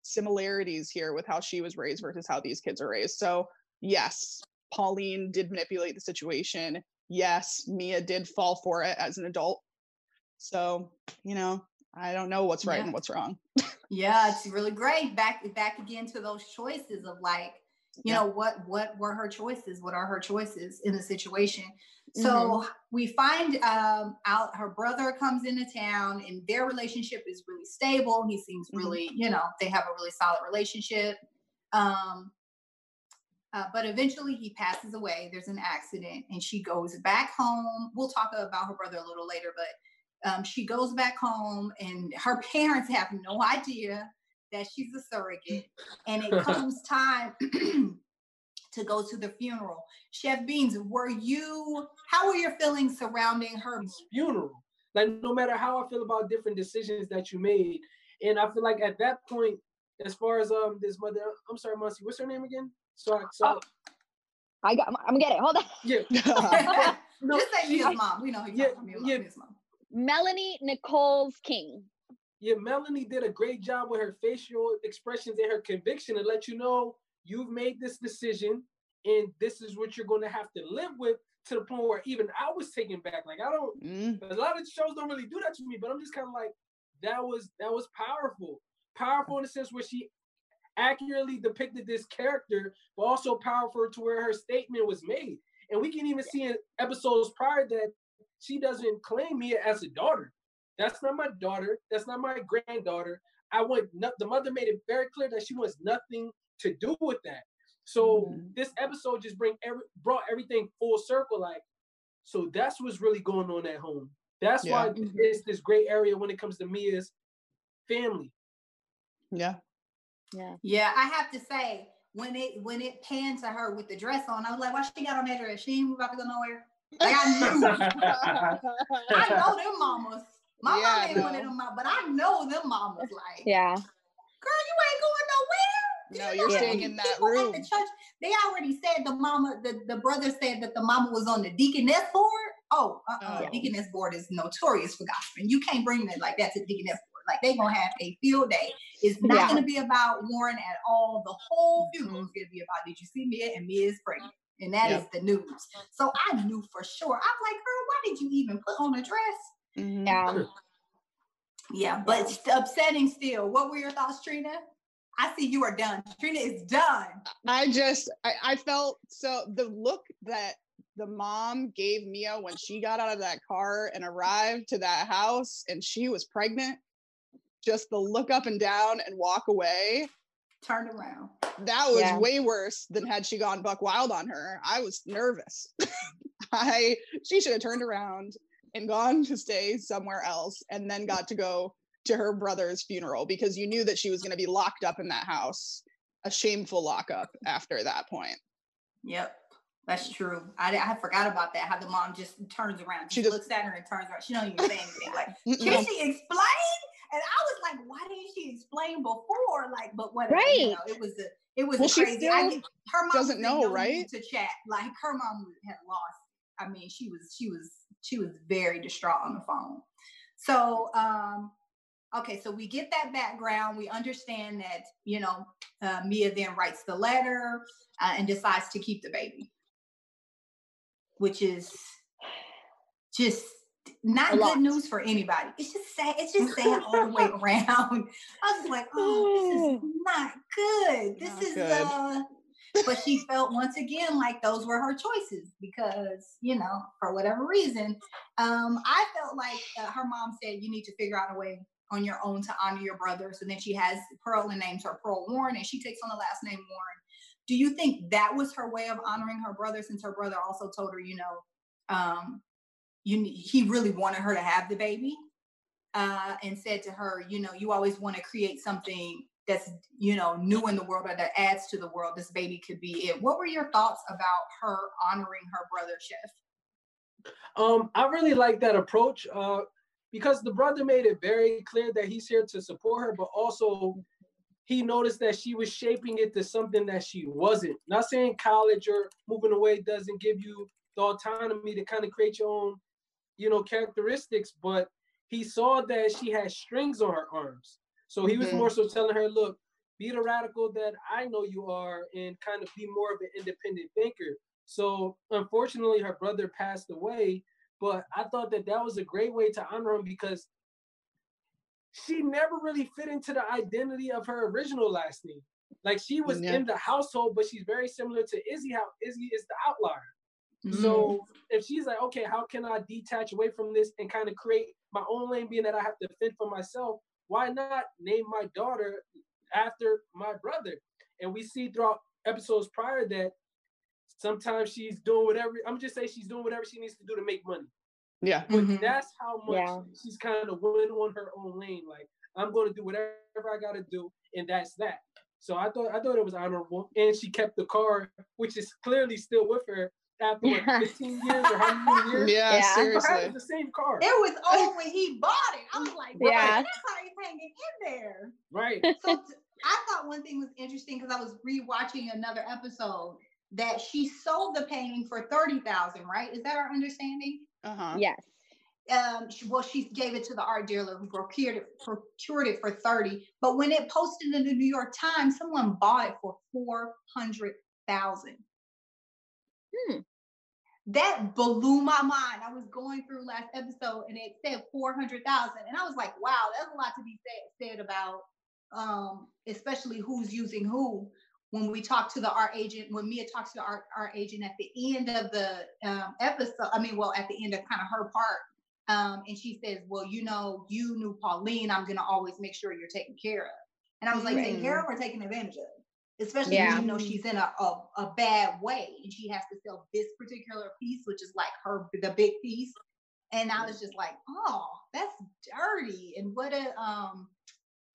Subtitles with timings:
[0.03, 3.47] similarities here with how she was raised versus how these kids are raised so
[3.81, 4.41] yes
[4.73, 9.61] pauline did manipulate the situation yes mia did fall for it as an adult
[10.37, 10.89] so
[11.23, 11.63] you know
[11.93, 12.85] i don't know what's right yeah.
[12.85, 13.37] and what's wrong
[13.91, 15.15] yeah it's really great.
[15.15, 17.53] Back back again to those choices of like
[17.97, 18.15] you yeah.
[18.15, 19.81] know what what were her choices?
[19.81, 21.65] What are her choices in the situation?
[22.15, 22.67] So mm-hmm.
[22.91, 28.25] we find um, out her brother comes into town and their relationship is really stable.
[28.29, 28.77] He seems mm-hmm.
[28.77, 31.17] really you know they have a really solid relationship.
[31.73, 32.31] Um,
[33.53, 35.29] uh, but eventually he passes away.
[35.33, 37.91] There's an accident and she goes back home.
[37.93, 39.67] We'll talk about her brother a little later but
[40.23, 44.09] um, she goes back home and her parents have no idea
[44.51, 45.67] that she's a surrogate.
[46.07, 47.33] And it comes time
[48.73, 49.83] to go to the funeral.
[50.11, 54.51] Chef Beanz, were you, how were your feelings surrounding her funeral?
[54.93, 57.79] Like, no matter how I feel about different decisions that you made.
[58.21, 59.57] And I feel like at that point,
[60.05, 62.71] as far as um this mother, I'm sorry, Monse, what's her name again?
[62.95, 63.59] So, so oh,
[64.63, 65.41] I got, I'm getting it.
[65.41, 65.63] Hold on.
[65.83, 65.99] Yeah.
[67.21, 68.21] no, Just say Mia's mom.
[68.21, 69.17] We know who yeah, yeah.
[69.37, 69.55] mom.
[69.91, 71.83] Melanie Nicholls-King
[72.41, 76.47] yeah, Melanie did a great job with her facial expressions and her conviction to let
[76.47, 78.63] you know you've made this decision
[79.05, 82.01] and this is what you're going to have to live with to the point where
[82.05, 83.25] even I was taken back.
[83.25, 84.31] Like I don't, mm.
[84.31, 86.33] a lot of shows don't really do that to me, but I'm just kind of
[86.33, 86.51] like,
[87.03, 88.61] that was that was powerful,
[88.95, 90.09] powerful in the sense where she
[90.77, 95.37] accurately depicted this character, but also powerful to where her statement was made.
[95.69, 97.91] And we can even see in episodes prior that
[98.41, 100.33] she doesn't claim Mia as a daughter.
[100.77, 101.79] That's not my daughter.
[101.89, 103.21] That's not my granddaughter.
[103.53, 106.97] I want no, the mother made it very clear that she wants nothing to do
[106.99, 107.43] with that.
[107.85, 108.55] So Mhm.
[108.55, 111.39] this episode just bring every brought everything full circle.
[111.39, 111.61] Like,
[112.23, 114.11] so that's what's really going on at home.
[114.41, 114.93] That's why Yeah.
[114.93, 115.11] Mhm.
[115.15, 117.11] it's this great area when it comes to Mia's
[117.87, 118.31] family.
[119.31, 119.59] Yeah.
[120.33, 120.57] Yeah.
[120.63, 124.27] Yeah, I have to say, when it when it panned to her with the dress
[124.29, 125.59] on, I was like, why she got on that dress?
[125.61, 126.67] She ain't about to go nowhere.
[126.99, 127.67] Like I knew.
[128.03, 130.23] I know them mamas.
[130.61, 133.09] My Yeah, mama ain't one of them, mama, but I know them mamas.
[133.11, 133.73] Like, Yeah.
[133.75, 136.27] girl, you ain't going nowhere.
[136.27, 137.51] No, You you're know how staying in that people at.
[137.53, 137.87] The church,
[138.21, 141.51] they already said the mama, the, the brother said that the mama was on the
[141.51, 142.27] deaconess board.
[142.71, 143.41] Oh, uh-uh.
[143.45, 143.49] Oh.
[143.51, 145.49] deaconess board is notorious for gossiping.
[145.49, 147.23] You can't bring it like that to deaconess board.
[147.27, 148.73] Like they gonna have a field day.
[149.01, 149.47] It's not Yeah.
[149.47, 151.23] gonna be about Warren at all.
[151.25, 154.33] The whole funeral is gonna be about did you see Mia and Mia is pregnant.
[154.61, 155.11] And that is Yep.
[155.11, 155.67] the news.
[155.91, 157.15] So I knew for sure.
[157.15, 159.37] I'm like, girl, why did you even put on a dress?
[159.75, 160.05] Mhm.
[160.05, 160.45] Yeah.
[161.73, 163.49] Yeah, but upsetting still.
[163.49, 164.53] What were your thoughts, Trina?
[165.17, 166.03] I see you are done.
[166.19, 167.07] Trina is done.
[167.47, 170.55] I just I, I felt so the look that
[170.97, 175.07] the mom gave Mia when she got out of that car and arrived to that
[175.07, 176.77] house and she was pregnant,
[177.63, 180.07] just the look up and down and walk away,
[180.61, 181.29] Turn around.
[181.65, 182.17] That was Yeah.
[182.17, 184.59] way worse than had she gone buck wild on her.
[184.63, 185.67] I was nervous.
[186.51, 188.33] I she should have turned around
[188.73, 191.73] and gone to stay somewhere else and then got to go
[192.05, 194.99] to her brother's funeral because you knew that she was going to be locked up
[194.99, 195.83] in that house,
[196.25, 198.37] a shameful lockup after that point.
[199.03, 199.35] Yep,
[199.87, 200.41] that's true.
[200.57, 201.63] I, I forgot about that.
[201.63, 203.11] How the mom just turns around.
[203.11, 204.23] She She just- looks at her and turns around.
[204.23, 205.13] She don't even say anything.
[205.13, 205.27] Like,
[205.59, 206.79] can she explain?
[207.13, 209.71] And I was like, why didn't she explain before?
[209.73, 210.39] Like, but whatever.
[210.57, 210.71] You Right.
[210.71, 211.25] know, it was a
[211.57, 212.29] it was Well, a she crazy.
[212.29, 212.63] I get,
[212.93, 214.07] her mom doesn't know, no right?
[214.09, 216.19] To chat, like her mom had lost.
[216.59, 217.69] I mean, she was she was
[218.01, 219.81] she was very distraught on the phone.
[220.37, 221.51] So, um,
[222.17, 223.77] okay, so we get that background.
[223.77, 225.45] We understand that you know
[225.81, 227.61] uh, Mia then writes the letter
[228.01, 229.51] uh, and decides to keep the baby,
[231.17, 231.73] which is
[233.15, 233.43] just
[234.03, 235.49] not good news for anybody.
[235.57, 236.15] It's just sad.
[236.17, 238.07] It's just sad all the way around.
[238.43, 241.19] I was like, oh, this is not good.
[241.19, 241.71] This Not is good.
[241.71, 242.21] uh
[242.85, 247.45] but she felt once again like those were her choices because you know for whatever
[247.45, 247.97] reason
[248.37, 251.59] um i felt like uh, her mom said you need to figure out a way
[251.91, 254.99] on your own to honor your brother so then she has pearl and names her
[255.03, 256.97] pearl warren and she takes on the last name warren
[257.47, 260.71] do you think that was her way of honoring her brother since her brother also
[260.73, 262.41] told her you know um
[263.03, 265.15] you he really wanted her to have the baby
[265.93, 270.15] uh and said to her you know you always want to create something that's you
[270.15, 273.07] know new in the world or that adds to the world this baby could be
[273.07, 274.77] it what were your thoughts about her
[275.11, 276.31] honoring her brother chef
[277.55, 279.61] Um, I really like that approach uh,
[280.11, 283.95] because the brother made it very clear that he's here to support her, but also
[284.65, 287.77] he noticed that she was shaping it to something that she wasn't.
[287.87, 292.39] Not saying college or moving away doesn't give you the autonomy to kind of create
[292.39, 292.75] your own,
[293.41, 294.87] you know, characteristics, but
[295.27, 297.79] he saw that she had strings on her arms.
[298.07, 298.57] So he was Mhm.
[298.57, 299.57] more so telling her, look,
[299.97, 303.29] be the radical that I know you are and kind of be more of an
[303.35, 304.37] independent thinker.
[304.65, 307.43] So unfortunately, her brother passed away,
[307.79, 310.47] but I thought that that was a great way to honor him because
[311.93, 315.43] she never really fit into the identity of her original last name.
[315.83, 316.57] Like she was Yeah.
[316.57, 318.71] in the household, but she's very similar to Izzy.
[318.71, 320.15] How Izzy is the outlier.
[320.65, 320.81] Mm-hmm.
[320.81, 324.35] So if she's like, okay, how can I detach away from this and kind of
[324.35, 326.99] create my own lane, being that I have to fend for myself?
[327.27, 329.03] Why not name my daughter
[329.55, 330.75] after my brother?
[331.19, 333.31] And we see throughout episodes prior that
[334.17, 335.53] sometimes she's doing whatever.
[335.65, 337.67] I'm just say she's doing whatever she needs to do to make money.
[338.21, 338.43] Yeah.
[338.49, 338.79] But Mhm.
[338.79, 339.81] that's how much Yeah.
[339.99, 341.87] she's kind of went on her own lane.
[341.87, 343.15] Like I'm going to do whatever
[343.51, 344.99] I got to do, and that's that.
[345.39, 348.71] So I thought I thought it was honorable, and she kept the car, which is
[348.83, 349.91] clearly still with her
[350.21, 350.79] after what, Yeah.
[350.79, 352.31] 15 years or how many years?
[352.31, 352.75] Yeah, Yeah.
[352.75, 353.15] Seriously.
[353.21, 356.29] it's the same car, it was old when he bought it i was like Yeah.
[356.31, 358.83] yeah that's how he's hanging in there right?
[359.03, 363.17] so t- I thought one thing was interesting because I was rewatching another episode
[363.51, 366.07] that she sold the painting for thirty thousand.
[366.07, 366.33] Right?
[366.33, 367.41] Is that our understanding?
[367.63, 367.95] Uh-huh.
[367.99, 368.19] Yes.
[368.89, 372.59] Um, she, well, she gave it to the art dealer who procured it, procured it
[372.59, 373.27] for thirty.
[373.39, 377.53] But when it posted in the New York Times, someone bought it for four hundred
[377.87, 378.37] thousand.
[379.77, 379.97] Hmm.
[380.93, 382.41] That blew my mind.
[382.45, 385.95] I was going through last episode and it said four hundred thousand, and I was
[385.95, 388.21] like, "Wow, that's a lot to be said, said about."
[388.71, 391.09] um, especially who's using who.
[391.51, 394.53] When we talk to the art agent, when Mia talks to our, art, agent at
[394.57, 397.87] the end of the um, episode, I mean, well, at the end of kind of
[397.91, 398.39] her part,
[398.87, 401.69] um, and she says, "Well, you know, you knew Pauline.
[401.69, 403.51] I'm gonna always make sure you're taken care of."
[404.01, 405.80] And I was like, "Taken care of or taken advantage of?"
[406.21, 406.73] Especially Yeah.
[406.73, 409.87] when you know she's in a, a, a bad way and she has to sell
[409.93, 412.71] this particular piece, which is like her the big piece.
[413.33, 415.13] And I was just like, oh, that's
[415.45, 416.13] dirty.
[416.17, 417.27] And what a um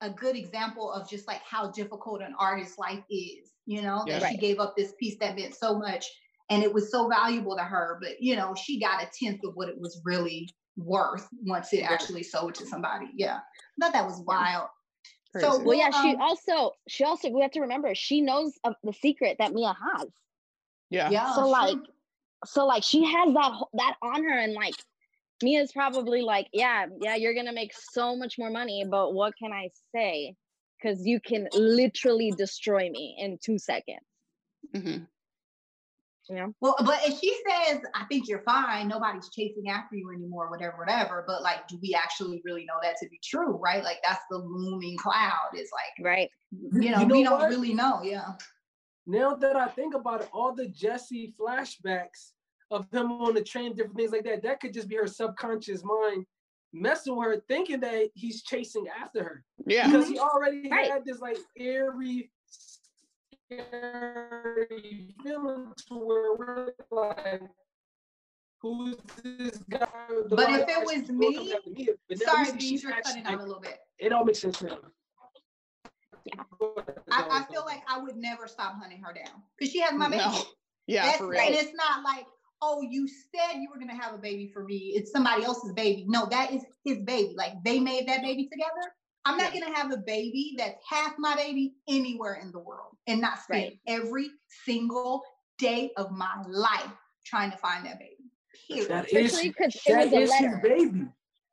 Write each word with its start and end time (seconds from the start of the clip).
a 0.01 0.09
good 0.09 0.35
example 0.35 0.91
of 0.91 1.09
just 1.09 1.27
like 1.27 1.41
how 1.43 1.71
difficult 1.71 2.21
an 2.21 2.35
artist's 2.39 2.77
life 2.77 3.03
is, 3.09 3.51
you 3.65 3.81
know, 3.81 4.03
Yeah. 4.05 4.19
that 4.19 4.31
she 4.31 4.37
gave 4.37 4.59
up 4.59 4.75
this 4.77 4.93
piece 4.99 5.17
that 5.19 5.35
meant 5.35 5.55
so 5.55 5.77
much 5.77 6.05
and 6.49 6.63
it 6.63 6.73
was 6.73 6.91
so 6.91 7.07
valuable 7.09 7.55
to 7.57 7.63
her, 7.63 7.97
but 8.01 8.21
you 8.21 8.35
know, 8.35 8.53
she 8.55 8.79
got 8.79 9.03
a 9.03 9.09
tenth 9.19 9.43
of 9.43 9.55
what 9.55 9.69
it 9.69 9.79
was 9.79 10.01
really 10.05 10.49
worth 10.77 11.27
once 11.43 11.73
it 11.73 11.81
actually 11.81 12.23
sold 12.23 12.53
to 12.55 12.65
somebody. 12.65 13.07
Yeah. 13.15 13.37
I 13.39 13.85
thought 13.85 13.93
that 13.93 14.05
was 14.05 14.21
wild. 14.25 14.67
So 15.39 15.59
Well, 15.63 15.77
yeah, 15.77 15.91
she 15.91 16.11
um, 16.11 16.21
also 16.21 16.71
she 16.87 17.03
also 17.03 17.29
we 17.29 17.41
have 17.41 17.51
to 17.51 17.61
remember 17.61 17.93
she 17.95 18.21
knows 18.21 18.53
of 18.63 18.75
the 18.83 18.93
secret 18.93 19.37
that 19.39 19.53
Mia 19.53 19.75
has. 19.95 20.09
yeah. 20.89 21.09
yeah. 21.09 21.33
so 21.35 21.41
sure. 21.41 21.47
like 21.47 21.77
so 22.45 22.65
like 22.65 22.83
she 22.83 23.03
has 23.03 23.33
that 23.33 23.51
that 23.73 23.95
on 24.01 24.23
her 24.23 24.37
and 24.37 24.53
like 24.53 24.75
Mia's 25.43 25.71
probably 25.71 26.21
like, 26.21 26.47
yeah, 26.51 26.87
yeah, 26.99 27.15
you're 27.15 27.33
gonna 27.33 27.53
make 27.53 27.71
so 27.73 28.15
much 28.15 28.39
more 28.39 28.49
money, 28.49 28.85
but 28.89 29.13
what 29.13 29.33
can 29.37 29.53
I 29.53 29.69
say? 29.93 30.35
Because 30.81 31.05
you 31.05 31.19
can 31.19 31.47
literally 31.53 32.31
destroy 32.31 32.89
me 32.89 33.15
in 33.19 33.37
two 33.41 33.57
seconds. 33.57 34.05
Mhm. 34.75 35.07
You 36.29 36.35
know? 36.35 36.53
Well, 36.61 36.75
but 36.79 36.99
if 37.05 37.19
she 37.19 37.35
says, 37.47 37.79
I 37.95 38.05
think 38.05 38.27
you're 38.27 38.43
fine, 38.43 38.87
nobody's 38.87 39.29
chasing 39.29 39.69
after 39.69 39.95
you 39.95 40.11
anymore, 40.11 40.49
whatever, 40.49 40.77
whatever. 40.77 41.23
But 41.27 41.41
like, 41.41 41.67
do 41.67 41.77
we 41.81 41.93
actually 41.93 42.41
really 42.45 42.65
know 42.65 42.75
that 42.83 42.97
to 43.01 43.09
be 43.09 43.19
true, 43.23 43.57
right? 43.57 43.83
Like 43.83 43.97
that's 44.03 44.23
the 44.29 44.37
looming 44.37 44.97
cloud. 44.97 45.49
Is 45.55 45.69
like, 45.71 46.05
Right. 46.05 46.29
you 46.51 46.91
know, 46.91 46.99
You 46.99 47.05
know 47.05 47.15
we 47.15 47.23
don't 47.23 47.49
really 47.49 47.73
know. 47.73 48.01
Yeah. 48.03 48.33
Now 49.05 49.35
that 49.35 49.55
I 49.55 49.67
think 49.67 49.95
about 49.95 50.21
it, 50.21 50.29
all 50.33 50.53
the 50.53 50.67
Jesse 50.67 51.33
flashbacks 51.39 52.31
of 52.71 52.91
him 52.91 53.11
on 53.13 53.33
the 53.33 53.43
train, 53.43 53.73
different 53.73 53.95
things 53.97 54.11
like 54.11 54.25
that, 54.25 54.43
that 54.43 54.59
could 54.59 54.73
just 54.73 54.89
be 54.89 54.97
her 54.97 55.07
subconscious 55.07 55.83
mind 55.83 56.25
messing 56.73 57.15
with 57.15 57.27
her, 57.27 57.43
thinking 57.47 57.79
that 57.79 58.09
he's 58.13 58.43
chasing 58.43 58.85
after 59.01 59.23
her. 59.23 59.43
Yeah. 59.65 59.87
Because 59.87 60.07
he 60.07 60.15
mm-hmm. 60.15 60.23
already 60.23 60.69
Right. 60.69 60.91
had 60.91 61.05
this 61.05 61.19
like 61.19 61.37
eerie, 61.55 62.29
scary 63.51 65.15
feeling 65.23 65.73
to 65.87 65.93
where 65.95 66.35
we're 66.35 66.71
like, 66.91 67.41
who's 68.61 68.97
this 69.23 69.57
guy? 69.69 69.87
The 70.29 70.35
But 70.35 70.49
if 70.49 70.67
it 70.67 70.85
was 70.85 71.09
me- 71.09 71.53
me, 71.65 71.89
but 72.07 72.17
Sorry, 72.19 72.47
Beanz, 72.47 72.61
she's 72.61 72.83
you're 72.83 72.91
actually, 72.91 73.21
cutting 73.21 73.35
out 73.35 73.39
a 73.39 73.43
little 73.43 73.61
bit. 73.61 73.77
It 73.99 74.11
all 74.11 74.25
makes 74.25 74.39
sense 74.39 74.61
now. 74.61 74.77
Yeah. 76.25 76.43
I, 77.09 77.27
I 77.31 77.43
feel 77.51 77.63
like 77.65 77.81
I 77.87 77.99
would 77.99 78.17
never 78.17 78.47
stop 78.47 78.75
hunting 78.81 79.01
her 79.01 79.13
down 79.13 79.41
because 79.57 79.71
she 79.71 79.79
has 79.79 79.93
my 79.93 80.09
baby. 80.09 80.23
No. 80.23 80.41
Yeah, 80.89 81.03
That's, 81.03 81.17
for 81.17 81.27
real. 81.27 81.41
And 81.41 81.53
it's 81.53 81.73
not 81.75 82.01
like, 82.01 82.25
oh, 82.61 82.81
you 82.81 83.09
said 83.09 83.59
you 83.59 83.67
were 83.69 83.77
gonna 83.77 84.01
have 84.01 84.13
a 84.13 84.17
baby 84.17 84.49
for 84.53 84.63
me. 84.63 84.93
It's 84.95 85.11
somebody 85.11 85.43
else's 85.43 85.73
baby. 85.73 86.05
No, 86.07 86.27
that 86.27 86.53
is 86.53 86.61
his 86.85 86.99
baby. 86.99 87.33
Like 87.35 87.61
they 87.65 87.77
made 87.81 88.07
that 88.07 88.21
baby 88.21 88.47
together. 88.49 88.93
I'm 89.27 89.37
not 89.37 89.53
gonna 89.53 89.75
have 89.75 89.91
a 89.91 89.97
baby 89.97 90.55
that's 90.57 90.75
half 90.87 91.13
my 91.17 91.35
baby 91.35 91.75
anywhere 91.89 92.35
in 92.41 92.51
the 92.51 92.59
world 92.59 92.95
and 93.07 93.19
not 93.21 93.39
spend 93.39 93.63
Right. 93.63 93.79
every 93.87 94.29
single 94.65 95.23
day 95.57 95.91
of 95.97 96.11
my 96.11 96.43
life 96.47 96.91
trying 97.25 97.51
to 97.51 97.57
find 97.57 97.85
that 97.85 97.99
baby. 97.99 98.15
Period. 98.67 98.89
That 98.89 99.11
is, 99.11 99.33
Especially 99.33 99.49
because 99.49 99.75
it 99.85 100.13
a 100.13 100.17
is 100.17 100.33
his 100.33 100.51
baby. 100.63 101.05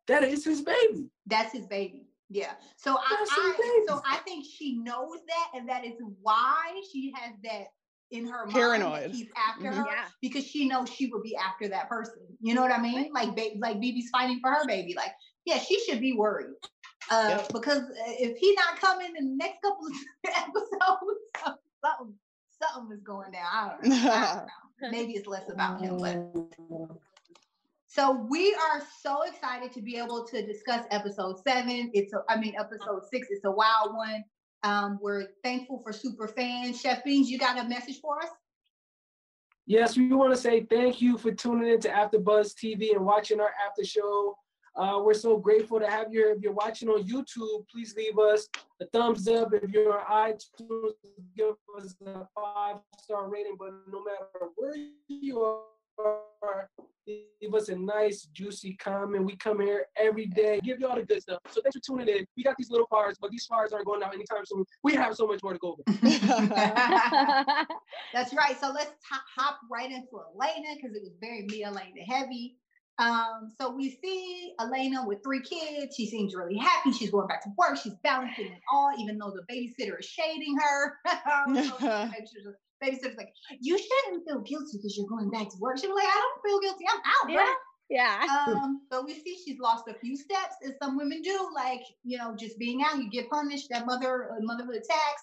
That 0.07 0.23
is 0.25 0.45
his 0.45 0.61
baby. 0.63 1.11
That's 1.27 1.53
his 1.53 1.67
baby. 1.67 2.07
Yeah. 2.31 2.53
So 2.77 2.97
I, 2.97 3.17
That's 3.19 3.31
his 3.31 3.55
I 3.59 3.85
so 3.89 4.03
I 4.07 4.17
think 4.19 4.45
she 4.45 4.77
knows 4.79 5.19
that, 5.29 5.51
and 5.59 5.69
that 5.69 5.85
is 5.85 5.95
why 6.23 6.81
she 6.93 7.13
has 7.17 7.35
that 7.45 7.67
in 8.11 8.27
her 8.27 8.45
mind 8.47 8.55
Paranoid. 8.55 9.03
that 9.05 9.11
he's 9.13 9.29
after 9.37 9.65
Mhm. 9.71 9.75
her 9.77 9.87
Yeah. 9.87 10.05
because 10.21 10.47
she 10.47 10.69
knows 10.69 10.89
she 10.91 11.07
would 11.07 11.23
be 11.23 11.37
after 11.37 11.69
that 11.69 11.89
person. 11.89 12.27
You 12.41 12.55
know 12.55 12.63
what 12.63 12.73
I 12.73 12.81
mean? 12.81 13.11
Like 13.13 13.35
ba- 13.37 13.59
like 13.59 13.81
Bebe's 13.81 14.11
fighting 14.11 14.41
for 14.41 14.51
her 14.51 14.67
baby. 14.67 14.95
Like 14.95 15.13
yeah, 15.45 15.59
she 15.59 15.79
should 15.85 16.01
be 16.01 16.13
worried. 16.13 16.55
Uh, 17.11 17.27
Yep. 17.39 17.49
because 17.53 17.79
uh, 17.83 18.13
if 18.19 18.37
he 18.39 18.55
not 18.55 18.81
coming 18.81 19.15
in 19.17 19.25
the 19.31 19.37
next 19.37 19.61
couple 19.63 19.87
of 19.87 19.93
episodes, 20.25 21.21
something 21.85 22.15
something 22.63 22.97
is 22.97 23.03
going 23.03 23.33
down. 23.33 23.45
I 23.53 23.69
don't 23.81 23.89
know. 23.89 24.11
I 24.11 24.35
don't 24.37 24.47
know. 24.83 24.91
Maybe 24.91 25.13
it's 25.13 25.27
less 25.27 25.49
about 25.51 25.81
him, 25.81 25.99
but 25.99 26.97
so 27.87 28.27
we 28.29 28.55
are 28.55 28.83
so 29.01 29.23
excited 29.23 29.73
to 29.73 29.81
be 29.83 29.97
able 29.97 30.25
to 30.27 30.45
discuss 30.45 30.85
episode 30.91 31.37
seven. 31.47 31.91
It's 31.95 32.13
a, 32.13 32.23
I 32.29 32.39
mean 32.39 32.55
episode 32.59 33.03
six. 33.11 33.29
It's 33.31 33.45
a 33.45 33.51
wild 33.51 33.95
one. 33.95 34.25
Um, 34.65 34.99
we're 35.01 35.27
thankful 35.45 35.81
for 35.83 35.93
super 35.93 36.27
fans. 36.27 36.81
Chef 36.81 37.05
Beanz, 37.05 37.27
you 37.27 37.39
got 37.39 37.59
a 37.59 37.69
message 37.69 38.01
for 38.01 38.19
us? 38.19 38.31
Yes, 39.67 39.97
we 39.97 40.09
want 40.13 40.35
to 40.35 40.41
say 40.41 40.65
thank 40.65 41.01
you 41.01 41.17
for 41.19 41.33
tuning 41.33 41.73
in 41.73 41.81
to 41.81 41.89
AfterBuzz 41.89 42.55
TV 42.55 42.95
and 42.95 43.05
watching 43.05 43.41
our 43.41 43.53
after 43.67 43.85
show. 43.85 44.37
Uh, 44.77 45.01
we're 45.05 45.15
so 45.15 45.37
grateful 45.37 45.79
to 45.79 45.89
have 45.89 46.13
you 46.13 46.21
here. 46.21 46.33
If 46.33 46.43
you're 46.43 46.53
watching 46.53 46.89
on 46.89 47.05
YouTube, 47.05 47.69
please 47.71 47.95
leave 47.97 48.19
us 48.19 48.49
a 48.81 48.87
thumbs 48.87 49.29
up. 49.29 49.53
If 49.55 49.71
you're 49.71 49.99
on 49.99 50.33
iTunes, 50.33 50.93
give 51.37 51.55
us 51.79 51.95
a 52.05 52.27
five 52.35 52.77
star 53.01 53.29
rating. 53.29 53.57
But 53.59 53.71
no 53.91 54.03
matter 54.03 54.51
where 54.57 54.75
you 55.09 55.41
are, 55.41 56.69
leave 57.07 57.55
us 57.55 57.69
a 57.69 57.77
nice, 57.77 58.23
juicy 58.33 58.75
comment. 58.75 59.25
We 59.25 59.37
come 59.37 59.61
here 59.61 59.87
every 59.97 60.27
day, 60.27 60.61
give 60.65 60.81
you 60.81 60.89
all 60.89 60.97
the 60.97 61.05
good 61.05 61.23
stuff. 61.23 61.39
So 61.51 61.61
thanks 61.63 61.77
for 61.77 61.83
tuning 61.87 62.09
in. 62.09 62.27
We 62.37 62.43
got 62.43 62.57
these 62.57 62.71
little 62.71 62.89
fires, 62.89 63.17
but 63.21 63.31
these 63.31 63.47
fires 63.47 63.73
aren't 63.73 63.87
going 63.87 64.03
out 64.03 64.13
anytime 64.13 64.45
soon. 64.45 64.65
We 64.83 64.95
have 64.95 65.15
so 65.15 65.29
much 65.29 65.41
more 65.43 65.53
to 65.53 65.59
go. 65.61 65.77
That's 68.13 68.35
right. 68.35 68.59
So 68.61 68.73
let's 68.73 68.93
hop, 69.37 69.59
right 69.71 69.91
into 69.91 70.21
Elena 70.35 70.75
because 70.77 70.97
it 70.97 71.03
was 71.03 71.13
very 71.21 71.47
Mia 71.49 71.69
Elena 71.69 72.03
heavy. 72.09 72.57
Um, 72.99 73.53
so 73.61 73.75
we 73.75 73.99
see 74.03 74.55
Elena 74.61 75.07
with 75.07 75.23
three 75.25 75.41
kids. 75.41 75.97
She 75.97 76.07
seems 76.07 76.35
really 76.35 76.57
happy. 76.57 76.93
She's 76.93 77.11
going 77.11 77.27
back 77.27 77.43
to 77.43 77.51
work. 77.59 77.77
She's 77.83 77.95
balancing 78.05 78.47
it 78.47 78.61
all, 78.73 78.93
even 78.99 79.19
though 79.19 79.33
the 79.33 79.43
babysitter 79.53 79.99
is 79.99 80.07
shading 80.07 80.57
her. 80.59 80.97
So 82.85 82.89
babysitter's 82.91 83.17
like, 83.17 83.33
you 83.61 83.79
shouldn't 83.79 84.27
feel 84.27 84.41
guilty 84.41 84.79
because 84.79 84.97
you're 84.97 85.07
going 85.07 85.31
back 85.31 85.49
to 85.49 85.57
work. 85.59 85.79
She's 85.79 85.89
like, 85.89 86.07
I 86.07 86.21
don't 86.21 86.51
feel 86.51 86.61
guilty. 86.61 86.85
I'm 86.91 86.99
out. 86.99 87.31
yeah. 87.31 87.47
bruh." 87.47 87.55
Yeah. 87.91 88.27
um, 88.49 88.81
but 88.91 89.05
we 89.05 89.15
see 89.15 89.39
she's 89.45 89.59
lost 89.59 89.85
a 89.89 89.95
few 89.95 90.17
steps, 90.17 90.57
as 90.67 90.73
some 90.83 90.97
women 90.97 91.23
do, 91.23 91.49
like 91.55 91.83
you 92.03 92.19
know, 92.19 92.35
just 92.37 92.59
being 92.59 92.83
out, 92.83 92.99
you 92.99 93.11
get 93.11 93.29
punished. 93.31 93.69
That 93.71 93.87
mother 93.87 94.31
uh, 94.33 94.41
motherhood 94.41 94.83
tax. 94.89 95.23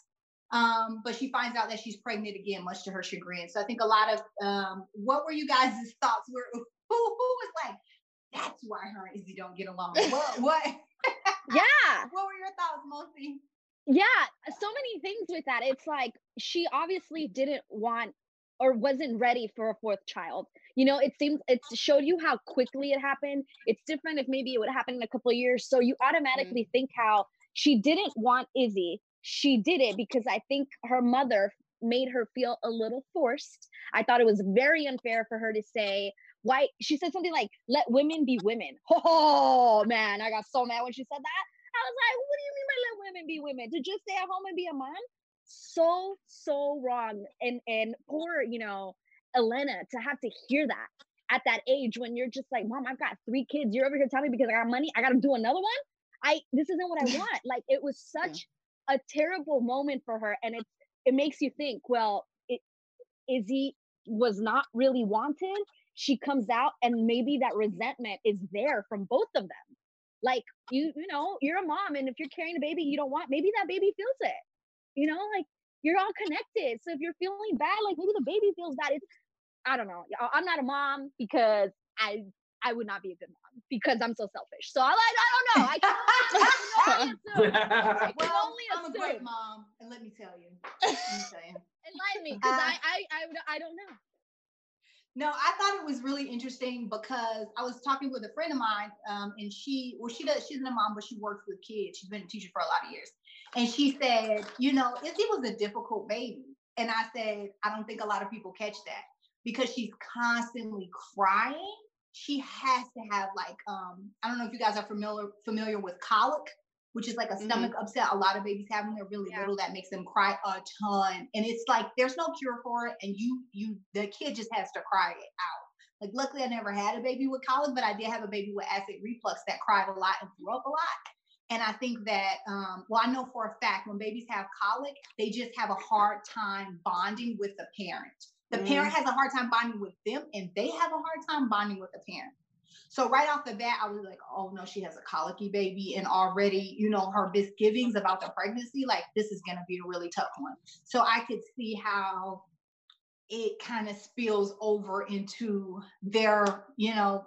Um, 0.53 1.01
but 1.05 1.15
she 1.15 1.31
finds 1.31 1.57
out 1.57 1.69
that 1.69 1.79
she's 1.79 1.95
pregnant 1.97 2.35
again, 2.35 2.65
much 2.65 2.83
to 2.83 2.91
her 2.91 3.01
chagrin. 3.01 3.47
So 3.47 3.61
I 3.61 3.63
think 3.63 3.79
a 3.81 3.85
lot 3.85 4.13
of 4.13 4.45
um, 4.45 4.85
what 4.93 5.23
were 5.25 5.31
you 5.31 5.47
guys' 5.47 5.93
thoughts? 6.01 6.29
Were 6.29 6.45
who 6.91 7.15
who 7.17 7.27
was 7.41 7.51
like, 7.63 7.75
that's 8.33 8.61
why 8.63 8.79
her 8.95 9.07
and 9.07 9.21
Izzy 9.21 9.35
don't 9.35 9.55
get 9.55 9.67
along. 9.67 9.95
What 10.09 10.41
what 10.41 10.63
Yeah. 10.65 12.05
what 12.11 12.25
were 12.25 12.37
your 12.37 12.53
thoughts, 12.59 12.85
Monse? 12.91 13.39
Yeah. 13.87 14.03
So 14.59 14.67
many 14.67 14.99
things 14.99 15.27
with 15.29 15.45
that. 15.45 15.61
It's 15.63 15.87
like 15.87 16.11
she 16.37 16.67
obviously 16.71 17.27
didn't 17.27 17.63
want 17.69 18.13
or 18.59 18.73
wasn't 18.73 19.19
ready 19.19 19.49
for 19.55 19.71
a 19.71 19.75
fourth 19.81 20.05
child. 20.05 20.45
You 20.75 20.85
know, 20.85 20.99
it 20.99 21.13
seems 21.17 21.41
it 21.47 21.59
showed 21.73 22.03
you 22.03 22.17
how 22.21 22.37
quickly 22.45 22.91
it 22.91 22.99
happened. 22.99 23.43
It's 23.65 23.81
different 23.87 24.19
if 24.19 24.27
maybe 24.29 24.53
it 24.53 24.59
would 24.59 24.69
happen 24.69 24.95
in 24.95 25.01
a 25.01 25.07
couple 25.07 25.31
of 25.31 25.37
years. 25.37 25.67
So 25.67 25.79
you 25.79 25.95
automatically 26.01 26.63
mm. 26.63 26.71
think 26.71 26.91
how 26.95 27.25
she 27.53 27.81
didn't 27.81 28.13
want 28.15 28.47
Izzy. 28.55 29.01
She 29.23 29.57
did 29.57 29.81
it 29.81 29.97
because 29.97 30.23
I 30.29 30.41
think 30.47 30.67
her 30.85 31.01
mother 31.01 31.51
made 31.81 32.09
her 32.13 32.27
feel 32.35 32.57
a 32.63 32.69
little 32.69 33.03
forced. 33.13 33.67
I 33.93 34.03
thought 34.03 34.21
it 34.21 34.25
was 34.25 34.43
very 34.45 34.85
unfair 34.85 35.25
for 35.27 35.39
her 35.39 35.51
to 35.51 35.61
say, 35.75 36.13
why 36.43 36.67
she 36.81 36.97
said 36.97 37.13
something 37.13 37.31
like, 37.31 37.49
let 37.67 37.89
women 37.89 38.25
be 38.25 38.39
women. 38.43 38.77
Oh 39.03 39.83
man, 39.85 40.21
I 40.21 40.29
got 40.29 40.45
so 40.49 40.65
mad 40.65 40.83
when 40.83 40.93
she 40.93 41.03
said 41.03 41.17
that. 41.17 41.43
I 41.73 41.79
was 41.87 41.95
like, 41.95 42.17
what 42.27 42.37
do 42.37 42.43
you 42.43 42.53
mean 42.55 42.67
by 42.67 42.77
let 42.83 42.95
women 43.05 43.27
be 43.27 43.39
women? 43.39 43.71
To 43.71 43.77
just 43.79 44.03
stay 44.03 44.15
at 44.15 44.27
home 44.29 44.43
and 44.47 44.55
be 44.55 44.67
a 44.67 44.73
mom? 44.73 44.93
So, 45.45 46.17
so 46.27 46.81
wrong. 46.85 47.25
And 47.41 47.61
and 47.67 47.95
poor, 48.09 48.41
you 48.41 48.59
know, 48.59 48.95
Elena 49.35 49.81
to 49.91 49.97
have 49.99 50.19
to 50.21 50.29
hear 50.47 50.67
that 50.67 50.87
at 51.31 51.41
that 51.45 51.61
age 51.67 51.97
when 51.97 52.15
you're 52.15 52.29
just 52.29 52.47
like, 52.51 52.67
Mom, 52.67 52.85
I've 52.87 52.99
got 52.99 53.17
three 53.25 53.45
kids. 53.49 53.73
You're 53.73 53.85
over 53.85 53.95
here 53.95 54.07
telling 54.09 54.29
me 54.29 54.37
because 54.37 54.51
I 54.51 54.63
got 54.63 54.69
money, 54.69 54.91
I 54.95 55.01
gotta 55.01 55.19
do 55.19 55.35
another 55.35 55.59
one. 55.59 55.81
I 56.23 56.39
this 56.53 56.69
isn't 56.69 56.89
what 56.89 57.01
I 57.01 57.17
want. 57.17 57.41
Like 57.45 57.63
it 57.67 57.81
was 57.81 57.97
such 57.97 58.47
a 58.89 58.99
terrible 59.09 59.61
moment 59.61 60.03
for 60.05 60.19
her. 60.19 60.37
And 60.43 60.55
it 60.55 60.65
it 61.05 61.13
makes 61.13 61.41
you 61.41 61.49
think, 61.55 61.83
well, 61.89 62.27
it 62.47 62.61
Izzy 63.29 63.75
was 64.05 64.39
not 64.39 64.65
really 64.73 65.03
wanted. 65.03 65.57
She 66.01 66.17
comes 66.17 66.49
out 66.49 66.73
and 66.81 67.05
maybe 67.05 67.39
that 67.41 67.53
resentment 67.55 68.19
is 68.25 68.37
there 68.51 68.85
from 68.89 69.05
both 69.05 69.29
of 69.35 69.43
them. 69.43 69.67
Like 70.23 70.43
you, 70.71 70.91
you 70.95 71.07
know, 71.11 71.37
you're 71.41 71.59
a 71.61 71.65
mom, 71.65 71.93
and 71.95 72.09
if 72.09 72.15
you're 72.17 72.33
carrying 72.35 72.57
a 72.57 72.59
baby 72.61 72.83
you 72.83 72.97
don't 72.97 73.11
want, 73.11 73.29
maybe 73.29 73.51
that 73.57 73.67
baby 73.67 73.93
feels 73.95 74.19
it. 74.21 74.41
You 74.95 75.07
know, 75.07 75.21
like 75.37 75.45
you're 75.83 75.97
all 75.99 76.13
connected. 76.17 76.81
So 76.83 76.93
if 76.93 76.99
you're 77.01 77.17
feeling 77.19 77.57
bad, 77.57 77.77
like 77.85 77.97
maybe 77.97 78.13
the 78.17 78.25
baby 78.25 78.49
feels 78.55 78.75
bad. 78.81 78.93
It's 78.97 79.05
I 79.65 79.77
don't 79.77 79.87
know. 79.87 80.05
I- 80.19 80.31
I'm 80.33 80.45
not 80.45 80.59
a 80.59 80.63
mom 80.63 81.11
because 81.19 81.69
I 81.99 82.25
I 82.63 82.73
would 82.73 82.87
not 82.87 83.01
be 83.03 83.11
a 83.13 83.17
good 83.17 83.29
mom. 83.29 83.61
because 83.69 83.97
I'm 84.01 84.15
so 84.15 84.27
selfish. 84.33 84.73
So 84.73 84.81
I 84.81 84.93
like 84.93 85.17
I 85.25 85.27
don't 85.33 85.47
know. 85.53 85.61
I 85.69 85.77
can 85.85 85.95
only, 86.01 86.17
I 86.49 86.49
can 86.61 86.71
only 86.81 87.09
assume. 87.17 87.53
I 88.01 88.11
can 88.13 88.15
Well, 88.17 88.37
only 88.49 88.65
I'm 88.73 88.85
a 88.85 88.93
great 88.97 89.21
mom, 89.21 89.65
and 89.79 89.89
let 89.89 90.01
me 90.01 90.09
tell 90.09 90.33
you. 90.41 90.49
Let 90.81 90.93
me 90.93 91.25
tell 91.29 91.43
you. 91.45 91.55
Enlighten 91.89 92.23
me, 92.23 92.33
because 92.41 92.57
Uh, 92.57 92.69
I, 92.69 92.73
I 92.81 92.97
I 93.11 93.21
I 93.55 93.59
don't 93.59 93.75
know. 93.75 93.93
No, 95.15 95.27
I 95.27 95.51
thought 95.57 95.81
it 95.81 95.85
was 95.85 96.01
really 96.01 96.23
interesting 96.23 96.87
because 96.89 97.47
I 97.57 97.63
was 97.63 97.81
talking 97.81 98.11
with 98.11 98.23
a 98.23 98.33
friend 98.33 98.51
of 98.53 98.57
mine, 98.57 98.91
um, 99.09 99.33
and 99.37 99.51
she, 99.51 99.97
well, 99.99 100.13
she 100.13 100.23
does, 100.23 100.47
she's 100.47 100.59
a 100.59 100.71
mom, 100.71 100.95
but 100.95 101.03
she 101.03 101.17
works 101.17 101.43
with 101.47 101.57
kids. 101.61 101.97
She's 101.97 102.09
been 102.09 102.21
a 102.21 102.27
teacher 102.27 102.49
for 102.53 102.61
a 102.61 102.65
lot 102.65 102.85
of 102.85 102.91
years. 102.93 103.09
And 103.55 103.67
she 103.67 103.97
said, 104.01 104.45
you 104.57 104.71
know, 104.71 104.95
Izzy 105.03 105.23
was 105.29 105.49
a 105.49 105.55
difficult 105.55 106.07
baby. 106.07 106.45
And 106.77 106.89
I 106.89 107.05
said, 107.13 107.49
I 107.63 107.69
don't 107.75 107.85
think 107.85 108.01
a 108.01 108.07
lot 108.07 108.21
of 108.21 108.31
people 108.31 108.53
catch 108.53 108.77
that 108.85 109.03
because 109.43 109.73
she's 109.73 109.91
constantly 110.13 110.89
crying. 110.93 111.75
She 112.13 112.39
has 112.39 112.85
to 112.95 113.03
have 113.11 113.29
like, 113.35 113.57
um, 113.67 114.09
I 114.23 114.29
don't 114.29 114.37
know 114.37 114.45
if 114.45 114.53
you 114.53 114.59
guys 114.59 114.77
are 114.77 114.85
familiar 114.85 115.29
familiar 115.43 115.79
with 115.79 115.99
colic, 115.99 116.43
which 116.93 117.07
is 117.07 117.15
like 117.15 117.31
a 117.31 117.37
Mhm. 117.39 117.45
stomach 117.45 117.73
upset. 117.79 118.09
A 118.11 118.17
lot 118.17 118.37
of 118.37 118.43
babies 118.43 118.67
have 118.71 118.85
when 118.85 118.95
they're 118.95 119.05
really 119.05 119.29
Yeah. 119.29 119.39
little. 119.39 119.55
That 119.57 119.73
makes 119.73 119.89
them 119.89 120.05
cry 120.05 120.37
a 120.45 120.61
ton, 120.83 121.29
and 121.33 121.45
it's 121.45 121.63
like 121.67 121.87
there's 121.97 122.17
no 122.17 122.27
cure 122.39 122.59
for 122.63 122.87
it. 122.87 122.95
And 123.01 123.15
you, 123.17 123.45
you, 123.53 123.79
the 123.93 124.07
kid 124.07 124.35
just 124.35 124.49
has 124.53 124.69
to 124.73 124.81
cry 124.91 125.11
it 125.11 125.17
out. 125.17 125.65
Like, 126.01 126.11
luckily, 126.13 126.43
I 126.43 126.47
never 126.47 126.71
had 126.71 126.97
a 126.97 127.01
baby 127.01 127.27
with 127.27 127.41
colic, 127.47 127.75
but 127.75 127.83
I 127.83 127.93
did 127.93 128.07
have 128.07 128.23
a 128.23 128.27
baby 128.27 128.53
with 128.55 128.65
acid 128.65 128.95
reflux 129.03 129.41
that 129.47 129.59
cried 129.61 129.87
a 129.87 129.99
lot 129.99 130.15
and 130.21 130.29
threw 130.37 130.55
up 130.55 130.65
a 130.65 130.69
lot. 130.69 130.97
And 131.51 131.61
I 131.61 131.73
think 131.73 132.05
that, 132.05 132.37
um, 132.47 132.85
well, 132.89 133.01
I 133.03 133.11
know 133.11 133.29
for 133.33 133.45
a 133.47 133.65
fact 133.65 133.87
when 133.87 133.97
babies 133.97 134.25
have 134.29 134.47
colic, 134.61 134.95
they 135.17 135.29
just 135.29 135.51
have 135.57 135.69
a 135.69 135.75
hard 135.75 136.21
time 136.25 136.79
bonding 136.85 137.37
with 137.39 137.51
the 137.57 137.67
parent. 137.79 138.13
The 138.51 138.57
Mm. 138.57 138.65
parent 138.67 138.93
has 138.93 139.05
a 139.05 139.11
hard 139.11 139.31
time 139.31 139.49
bonding 139.49 139.79
with 139.79 139.93
them, 140.05 140.27
and 140.33 140.49
they 140.55 140.69
have 140.71 140.91
a 140.91 140.95
hard 140.95 141.19
time 141.29 141.49
bonding 141.49 141.79
with 141.79 141.91
the 141.93 142.01
parent. 142.09 142.33
So 142.89 143.09
right 143.09 143.29
off 143.29 143.45
the 143.45 143.53
bat, 143.53 143.79
I 143.83 143.89
was 143.89 144.03
like, 144.03 144.19
oh 144.29 144.51
no, 144.53 144.65
she 144.65 144.81
has 144.81 144.97
a 144.97 145.01
colicky 145.01 145.49
baby, 145.49 145.95
and 145.97 146.05
already, 146.05 146.75
you 146.77 146.89
know, 146.89 147.11
her 147.11 147.31
misgivings 147.33 147.95
about 147.95 148.21
the 148.21 148.31
pregnancy, 148.35 148.85
like 148.85 149.03
this 149.15 149.31
is 149.31 149.41
gonna 149.47 149.65
be 149.67 149.77
a 149.77 149.87
really 149.87 150.09
tough 150.09 150.31
one. 150.39 150.55
So 150.83 151.01
I 151.01 151.21
could 151.27 151.41
see 151.55 151.73
how 151.73 152.43
it 153.29 153.59
kind 153.59 153.87
of 153.87 153.95
spills 153.95 154.55
over 154.59 155.03
into 155.03 155.81
their, 156.03 156.65
you 156.75 156.93
know, 156.93 157.25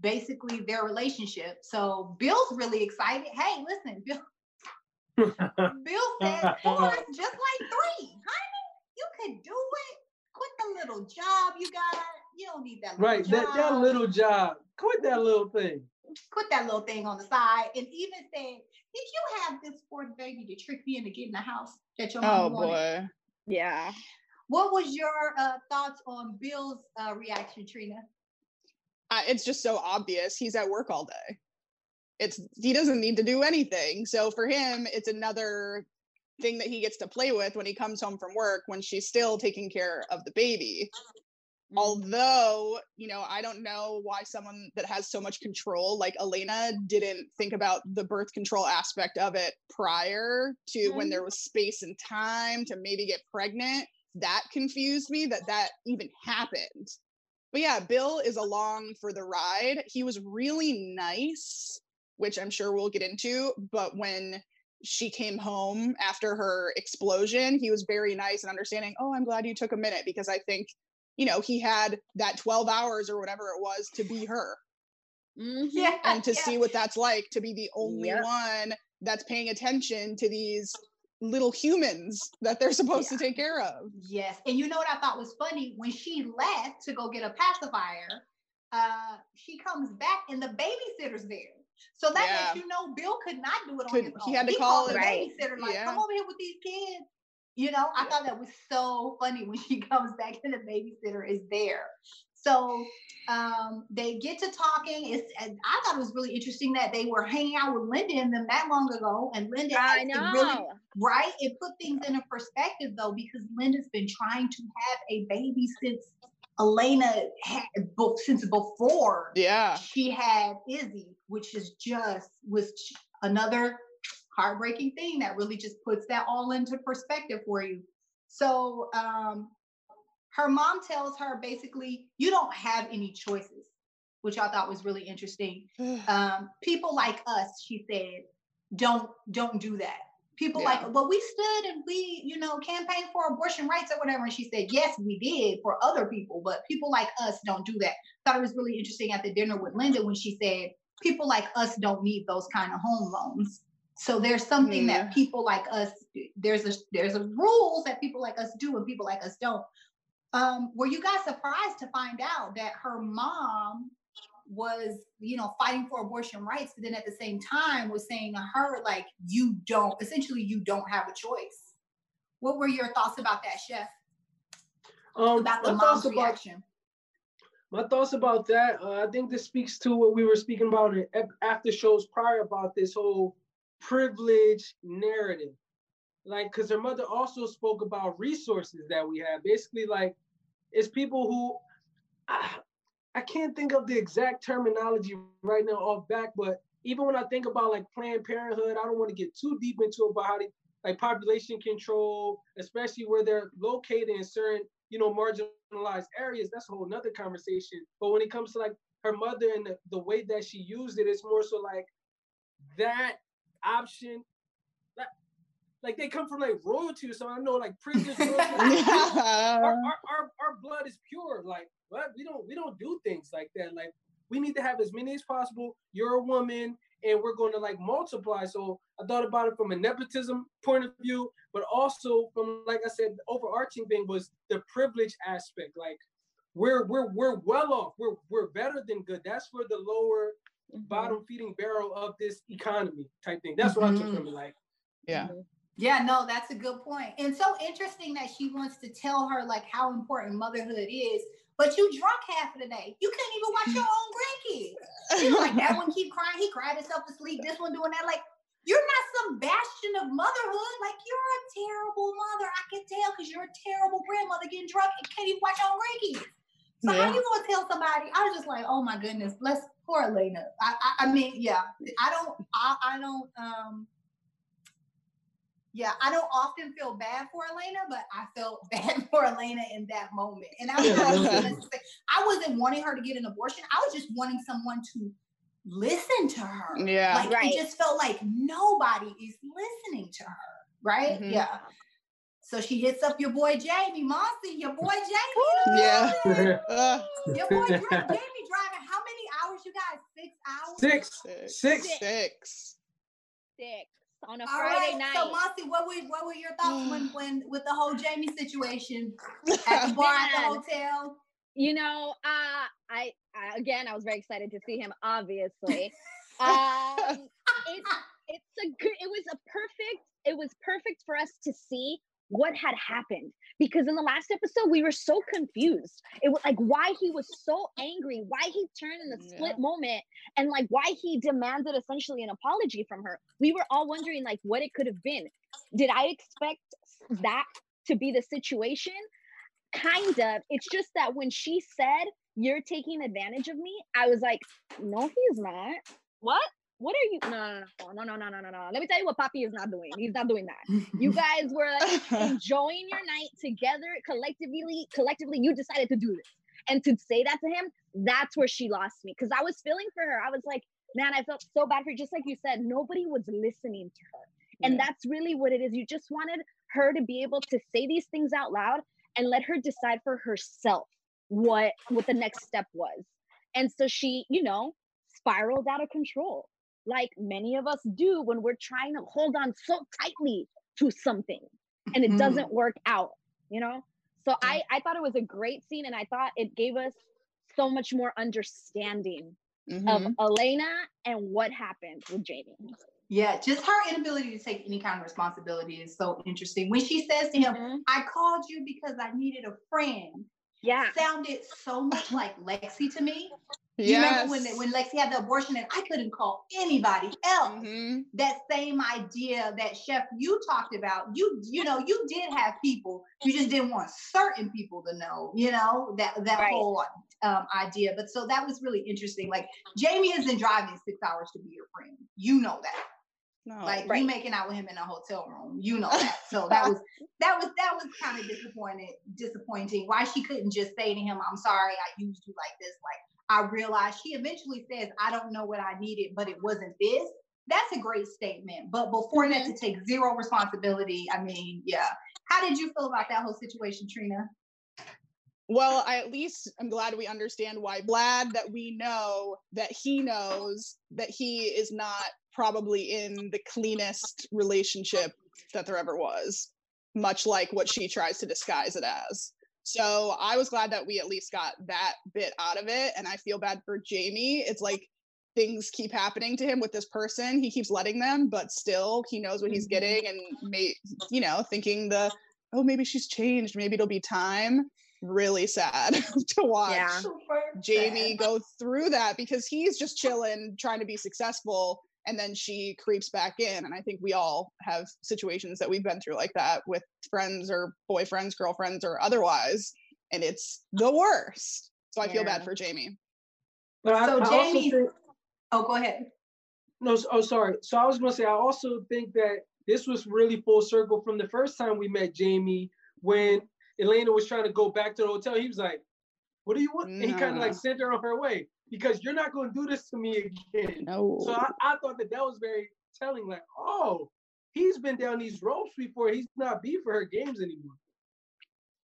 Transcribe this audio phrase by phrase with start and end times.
[0.00, 1.58] basically their relationship.
[1.62, 3.26] So Bill's really excited.
[3.32, 4.22] Hey, listen, Bill.
[5.16, 8.64] Bill said four is just like three, honey.
[8.96, 9.98] You could do it.
[10.32, 11.96] Quit the little job you got.
[12.36, 14.56] You don't need that little right, that, that little job.
[14.76, 15.82] Quit that little thing.
[16.32, 18.58] Put that little thing on the side, and even said,
[18.94, 22.24] "Did you have this fourth baby to trick me into getting the house that your
[22.24, 23.08] Oh mom wanted?" boy.
[23.46, 23.92] Yeah.
[24.48, 27.96] What was your uh, thoughts on Bill's uh, reaction, Trina?
[29.10, 30.36] I, it's just so obvious.
[30.36, 31.38] He's at work all day.
[32.18, 34.06] It's he doesn't need to do anything.
[34.06, 35.86] So for him, it's another
[36.40, 39.08] thing that he gets to play with when he comes home from work when she's
[39.08, 40.90] still taking care of the baby.
[41.74, 41.78] Mm-hmm.
[41.78, 46.72] Although, you know, I don't know why someone that has so much control like Elena
[46.86, 51.26] didn't think about the birth control aspect of it prior to when there mm-hmm.
[51.26, 53.86] was space and time to maybe get pregnant.
[54.16, 56.88] That confused me that that even happened.
[57.52, 59.82] But yeah, Bill is along for the ride.
[59.86, 61.80] He was really nice,
[62.16, 63.52] which I'm sure we'll get into.
[63.72, 64.40] But when
[64.84, 68.94] she came home after her explosion, he was very nice and understanding.
[69.00, 70.68] Oh, I'm glad you took a minute because I think,
[71.16, 74.56] you know, he had that 12 hours or whatever it was to be her
[75.38, 75.68] Mhm.
[75.72, 76.40] Yeah, and to yeah.
[76.42, 78.24] see what that's like to be the only Yep.
[78.24, 80.72] one that's paying attention to these
[81.20, 83.90] little humans that they're supposed to take care of.
[84.00, 87.22] Yes, and you know what I thought was funny when she left to go get
[87.24, 88.08] a pacifier.
[88.72, 91.38] Uh, she comes back and the babysitter's there.
[91.96, 92.46] So that Yeah.
[92.46, 94.20] lets you know Bill could not do it on Could- his own.
[94.28, 95.30] he had to called call the it- Right.
[95.40, 95.84] babysitter like, Yeah.
[95.84, 97.04] "Come over here with these kids."
[97.56, 101.28] You know, I thought that was so funny when she comes back and the babysitter
[101.28, 101.86] is there.
[102.34, 102.84] So
[103.28, 105.14] um, they get to talking.
[105.14, 108.14] It's and I thought it was really interesting that they were hanging out with Linda
[108.14, 110.30] and them that long ago, and Linda I know.
[110.32, 110.58] really
[110.96, 111.32] right?
[111.40, 116.02] It put things into perspective though, because Linda's been trying to have a baby since
[116.60, 117.64] Elena had
[118.16, 119.76] since before Yeah.
[119.76, 122.72] she had Izzy, which is just was
[123.22, 123.78] another
[124.36, 127.82] heartbreaking thing that really just puts that all into perspective for you.
[128.28, 129.50] So um
[130.30, 133.66] her mom tells her basically, you don't have any choices,
[134.22, 135.68] which I thought was really interesting
[136.08, 138.24] um, people like us, she said,
[138.76, 139.98] don't don't do that.
[140.36, 140.70] People Yeah.
[140.70, 144.24] like, well, we stood and we, you know, campaigned for abortion rights or whatever.
[144.24, 147.78] And she said, yes, we did for other people, but people like us don't do
[147.78, 147.92] that.
[148.26, 150.70] Thought it was really interesting at the dinner with Linda when she said,
[151.00, 153.60] people like us don't need those kind of home loans.
[153.96, 155.04] So there's something Yeah.
[155.04, 155.92] that people like us,
[156.36, 159.64] there's a there's a rules that people like us do and people like us don't.
[160.32, 163.92] Um, were you guys surprised to find out that her mom
[164.48, 168.34] was, you know, fighting for abortion rights, but then at the same time was saying
[168.34, 171.74] to her, like, you don't, essentially, you don't have a choice.
[172.40, 173.88] What were your thoughts about that, Chef?
[175.16, 176.62] Um, About the mom's about reaction?
[177.70, 178.82] my thoughts about that.
[178.82, 181.06] Uh, I think this speaks to what we were speaking about in
[181.42, 183.36] after shows prior about this whole
[183.88, 185.54] privilege narrative.
[186.26, 189.42] Like, because her mother also spoke about resources that we have.
[189.44, 190.16] Basically, like,
[190.72, 191.56] it's people who
[192.28, 192.48] I,
[193.14, 197.24] I can't think of the exact terminology right now off back, but even when I
[197.24, 200.38] think about like Planned Parenthood, I don't want to get too deep into about how
[200.82, 206.50] like population control, especially where they're located in certain, you know, marginalized areas.
[206.52, 207.84] That's a whole nother conversation.
[208.00, 210.98] But when it comes to like her mother and the, the way that she used
[210.98, 211.86] it, it's more so like
[212.76, 213.16] that
[213.64, 214.22] option.
[214.96, 215.08] That,
[215.82, 218.18] like they come from like royalty, so I know like privilege.
[218.18, 221.42] royalty, our, our, our, our blood is pure.
[221.44, 222.12] Like what?
[222.16, 223.74] We don't we don't do things like that.
[223.74, 223.92] Like
[224.30, 225.76] we need to have as many as possible.
[225.92, 228.44] You're a woman, and we're going to like multiply.
[228.46, 232.80] So I thought about it from a nepotism point of view, but also from like
[232.84, 235.76] I said, the overarching thing was the privilege aspect.
[235.76, 235.98] Like
[236.54, 237.94] we're we're we're well off.
[237.98, 239.20] We're we're better than good.
[239.24, 240.32] That's for the lower
[240.72, 240.82] mm-hmm.
[240.88, 243.54] bottom feeding barrel of this economy type thing.
[243.56, 243.96] That's what mm-hmm.
[243.96, 244.34] I took from it.
[244.34, 244.54] Like,
[245.06, 245.24] yeah.
[245.24, 245.40] Mm-hmm.
[245.76, 247.10] Yeah, no, that's a good point.
[247.18, 251.22] And so interesting that she wants to tell her like how important motherhood is,
[251.58, 252.94] but you drunk half of the day.
[253.02, 255.20] You can't even watch your own grandkids.
[255.20, 257.42] She's like that one keep crying, he cried himself to sleep.
[257.42, 258.06] This one doing that.
[258.06, 258.22] Like
[258.64, 260.74] you're not some bastion of motherhood.
[260.78, 262.48] Like you're a terrible mother.
[262.48, 265.74] I can tell because you're a terrible grandmother getting drunk and can't even watch your
[265.74, 266.22] own grandkids.
[266.84, 267.06] So yeah.
[267.06, 268.10] how you gonna tell somebody?
[268.14, 270.44] I was just like, oh my goodness, bless poor Elena.
[270.60, 271.62] I, I, I mean, yeah,
[272.02, 273.86] I don't, I, I don't, um,
[275.72, 279.86] yeah, I don't often feel bad for Elena, but I felt bad for Elena in
[279.90, 280.48] that moment.
[280.60, 281.68] And I, was
[282.14, 283.64] I wasn't wanting her to get an abortion.
[283.72, 285.10] I was just wanting someone to
[285.66, 286.86] listen to her.
[286.86, 287.14] Yeah.
[287.16, 287.52] Like right.
[287.52, 290.36] it just felt like nobody is listening to her.
[290.82, 291.12] Right?
[291.20, 291.30] Mm-hmm.
[291.30, 291.48] Yeah.
[292.44, 295.16] So she hits up your boy Jamie Monse, your boy Jamie.
[295.78, 296.12] Yeah.
[297.26, 299.98] your boy Jamie driving how many hours, you guys?
[300.14, 300.78] Six hours?
[300.78, 301.22] Six.
[301.24, 301.58] Six.
[301.58, 301.98] Six.
[301.98, 302.76] Six.
[303.58, 303.88] Six
[304.28, 304.98] on a All Friday right.
[304.98, 305.14] night.
[305.14, 309.14] So, Monse, what were what were your thoughts when when with the whole Jamie situation
[309.66, 311.16] at the bar at the hotel?
[311.54, 314.92] You know, uh, I, I again, I was very excited to see him.
[315.02, 315.92] Obviously,
[316.40, 317.28] um,
[317.68, 317.88] it's
[318.28, 318.92] it's a good.
[319.00, 320.04] It was a perfect.
[320.26, 321.98] It was perfect for us to see
[322.28, 326.02] what had happened because in the last episode we were so confused.
[326.22, 329.62] It was like why he was so angry why he turned in the split yeah.
[329.62, 330.02] moment
[330.36, 333.18] and like why he demanded essentially an apology from her.
[333.40, 335.26] We were all wondering like what it could have been.
[335.76, 336.60] Did i expect
[337.22, 337.44] that
[337.86, 338.94] to be the situation?
[339.74, 340.42] Kind of.
[340.50, 342.06] It's just that when she said
[342.36, 344.40] you're taking advantage of me i was like
[344.80, 345.76] no he's not.
[346.20, 346.42] What
[346.78, 347.18] what are you?
[347.30, 348.68] No, no, no, no, no, no, no, no.
[348.72, 349.90] Let me tell you what Poppy is not doing.
[349.96, 350.82] He's not doing that.
[350.98, 354.88] You guys were like, enjoying your night together collectively.
[354.92, 356.26] Collectively, you decided to do this,
[356.68, 359.86] and to say that to him, that's where she lost me because I was feeling
[359.94, 360.20] for her.
[360.26, 360.62] I was like,
[360.94, 361.96] man, I felt so bad for her.
[361.96, 364.84] Just like you said, nobody was listening to her, and yeah.
[364.86, 365.72] that's really what it is.
[365.72, 366.40] You just wanted
[366.72, 368.80] her to be able to say these things out loud
[369.16, 370.88] and let her decide for herself
[371.28, 373.04] what what the next step was.
[373.54, 374.74] And so she, you know,
[375.14, 376.48] spiraled out of control
[376.86, 381.40] like many of us do when we're trying to hold on so tightly to something
[381.94, 382.18] and it mm-hmm.
[382.18, 383.10] doesn't work out,
[383.50, 383.82] you know?
[384.24, 386.92] So I, I thought it was a great scene and I thought it gave us
[387.56, 389.36] so much more understanding
[389.70, 389.88] mm-hmm.
[389.88, 390.68] of Elena
[391.04, 392.56] and what happened with Jamie.
[393.08, 396.70] Yeah, just her inability to take any kind of responsibility is so interesting.
[396.70, 397.76] When she says to him, mm-hmm.
[397.86, 400.24] I called you because I needed a friend.
[400.64, 400.84] Yeah.
[400.96, 403.30] Sounded so much like Lexi to me.
[403.76, 404.28] You yes.
[404.28, 407.54] remember when when Lexi had the abortion and I couldn't call anybody else.
[407.54, 408.02] Mm-hmm.
[408.14, 411.08] That same idea that Chef you talked about.
[411.12, 413.04] You you know you did have people.
[413.24, 415.32] You just didn't want certain people to know.
[415.34, 416.52] You know that that right.
[416.52, 416.84] whole
[417.22, 417.92] um, idea.
[417.96, 419.28] But so that was really interesting.
[419.28, 421.96] Like Jamie isn't driving six hours to be your friend.
[422.16, 422.84] You know that.
[423.46, 424.00] No, like right.
[424.00, 426.16] you making out with him in a hotel room, you know that.
[426.30, 426.80] So that was
[427.20, 429.86] that was that was kind of disappointed, disappointing.
[429.86, 433.00] Why she couldn't just say to him, "I'm sorry, I used you like this." Like
[433.28, 437.08] I realized she eventually says, I don't know what I needed, but it wasn't this.
[437.46, 438.70] That's a great statement.
[438.70, 439.32] But before mm-hmm.
[439.32, 441.88] that, to take zero responsibility, I mean, yeah.
[442.28, 444.28] How did you feel about that whole situation, Trina?
[445.48, 447.82] Well, I at least I'm glad we understand why.
[447.82, 452.04] Glad that we know that he knows that he is not
[452.34, 455.12] probably in the cleanest relationship
[455.52, 456.50] that there ever was,
[456.94, 459.32] much like what she tries to disguise it as.
[459.62, 462.92] So I was glad that we at least got that bit out of it.
[462.96, 464.44] And I feel bad for Jamie.
[464.46, 464.86] It's like
[465.34, 467.42] things keep happening to him with this person.
[467.42, 469.80] He keeps letting them, but still he knows what he's mm-hmm.
[469.80, 470.74] getting and may
[471.10, 472.12] you know, thinking the
[472.52, 474.70] oh maybe she's changed, maybe it'll be time.
[475.02, 475.94] Really sad
[476.28, 477.00] to watch yeah.
[477.62, 482.76] Jamie go through that because he's just chilling, trying to be successful and then she
[482.82, 486.32] creeps back in and i think we all have situations that we've been through like
[486.34, 489.72] that with friends or boyfriends girlfriends or otherwise
[490.12, 492.12] and it's the worst so i yeah.
[492.12, 492.96] feel bad for jamie
[493.82, 494.90] but so I, I jamie think,
[495.52, 496.06] oh go ahead
[496.80, 500.06] no oh sorry so i was going to say i also think that this was
[500.06, 502.70] really full circle from the first time we met jamie
[503.00, 503.40] when
[503.80, 505.80] elena was trying to go back to the hotel he was like
[506.44, 506.90] what do you want?
[506.90, 507.02] No.
[507.02, 507.58] And he kind of like mm-hmm.
[507.58, 508.48] sent her on her way
[508.78, 510.84] because you're not going to do this to me again.
[510.84, 511.20] No.
[511.24, 512.68] So I, I thought that that was very
[512.98, 513.28] telling.
[513.28, 514.10] Like, oh,
[514.52, 516.10] he's been down these ropes before.
[516.10, 517.76] He's not beat for her games anymore.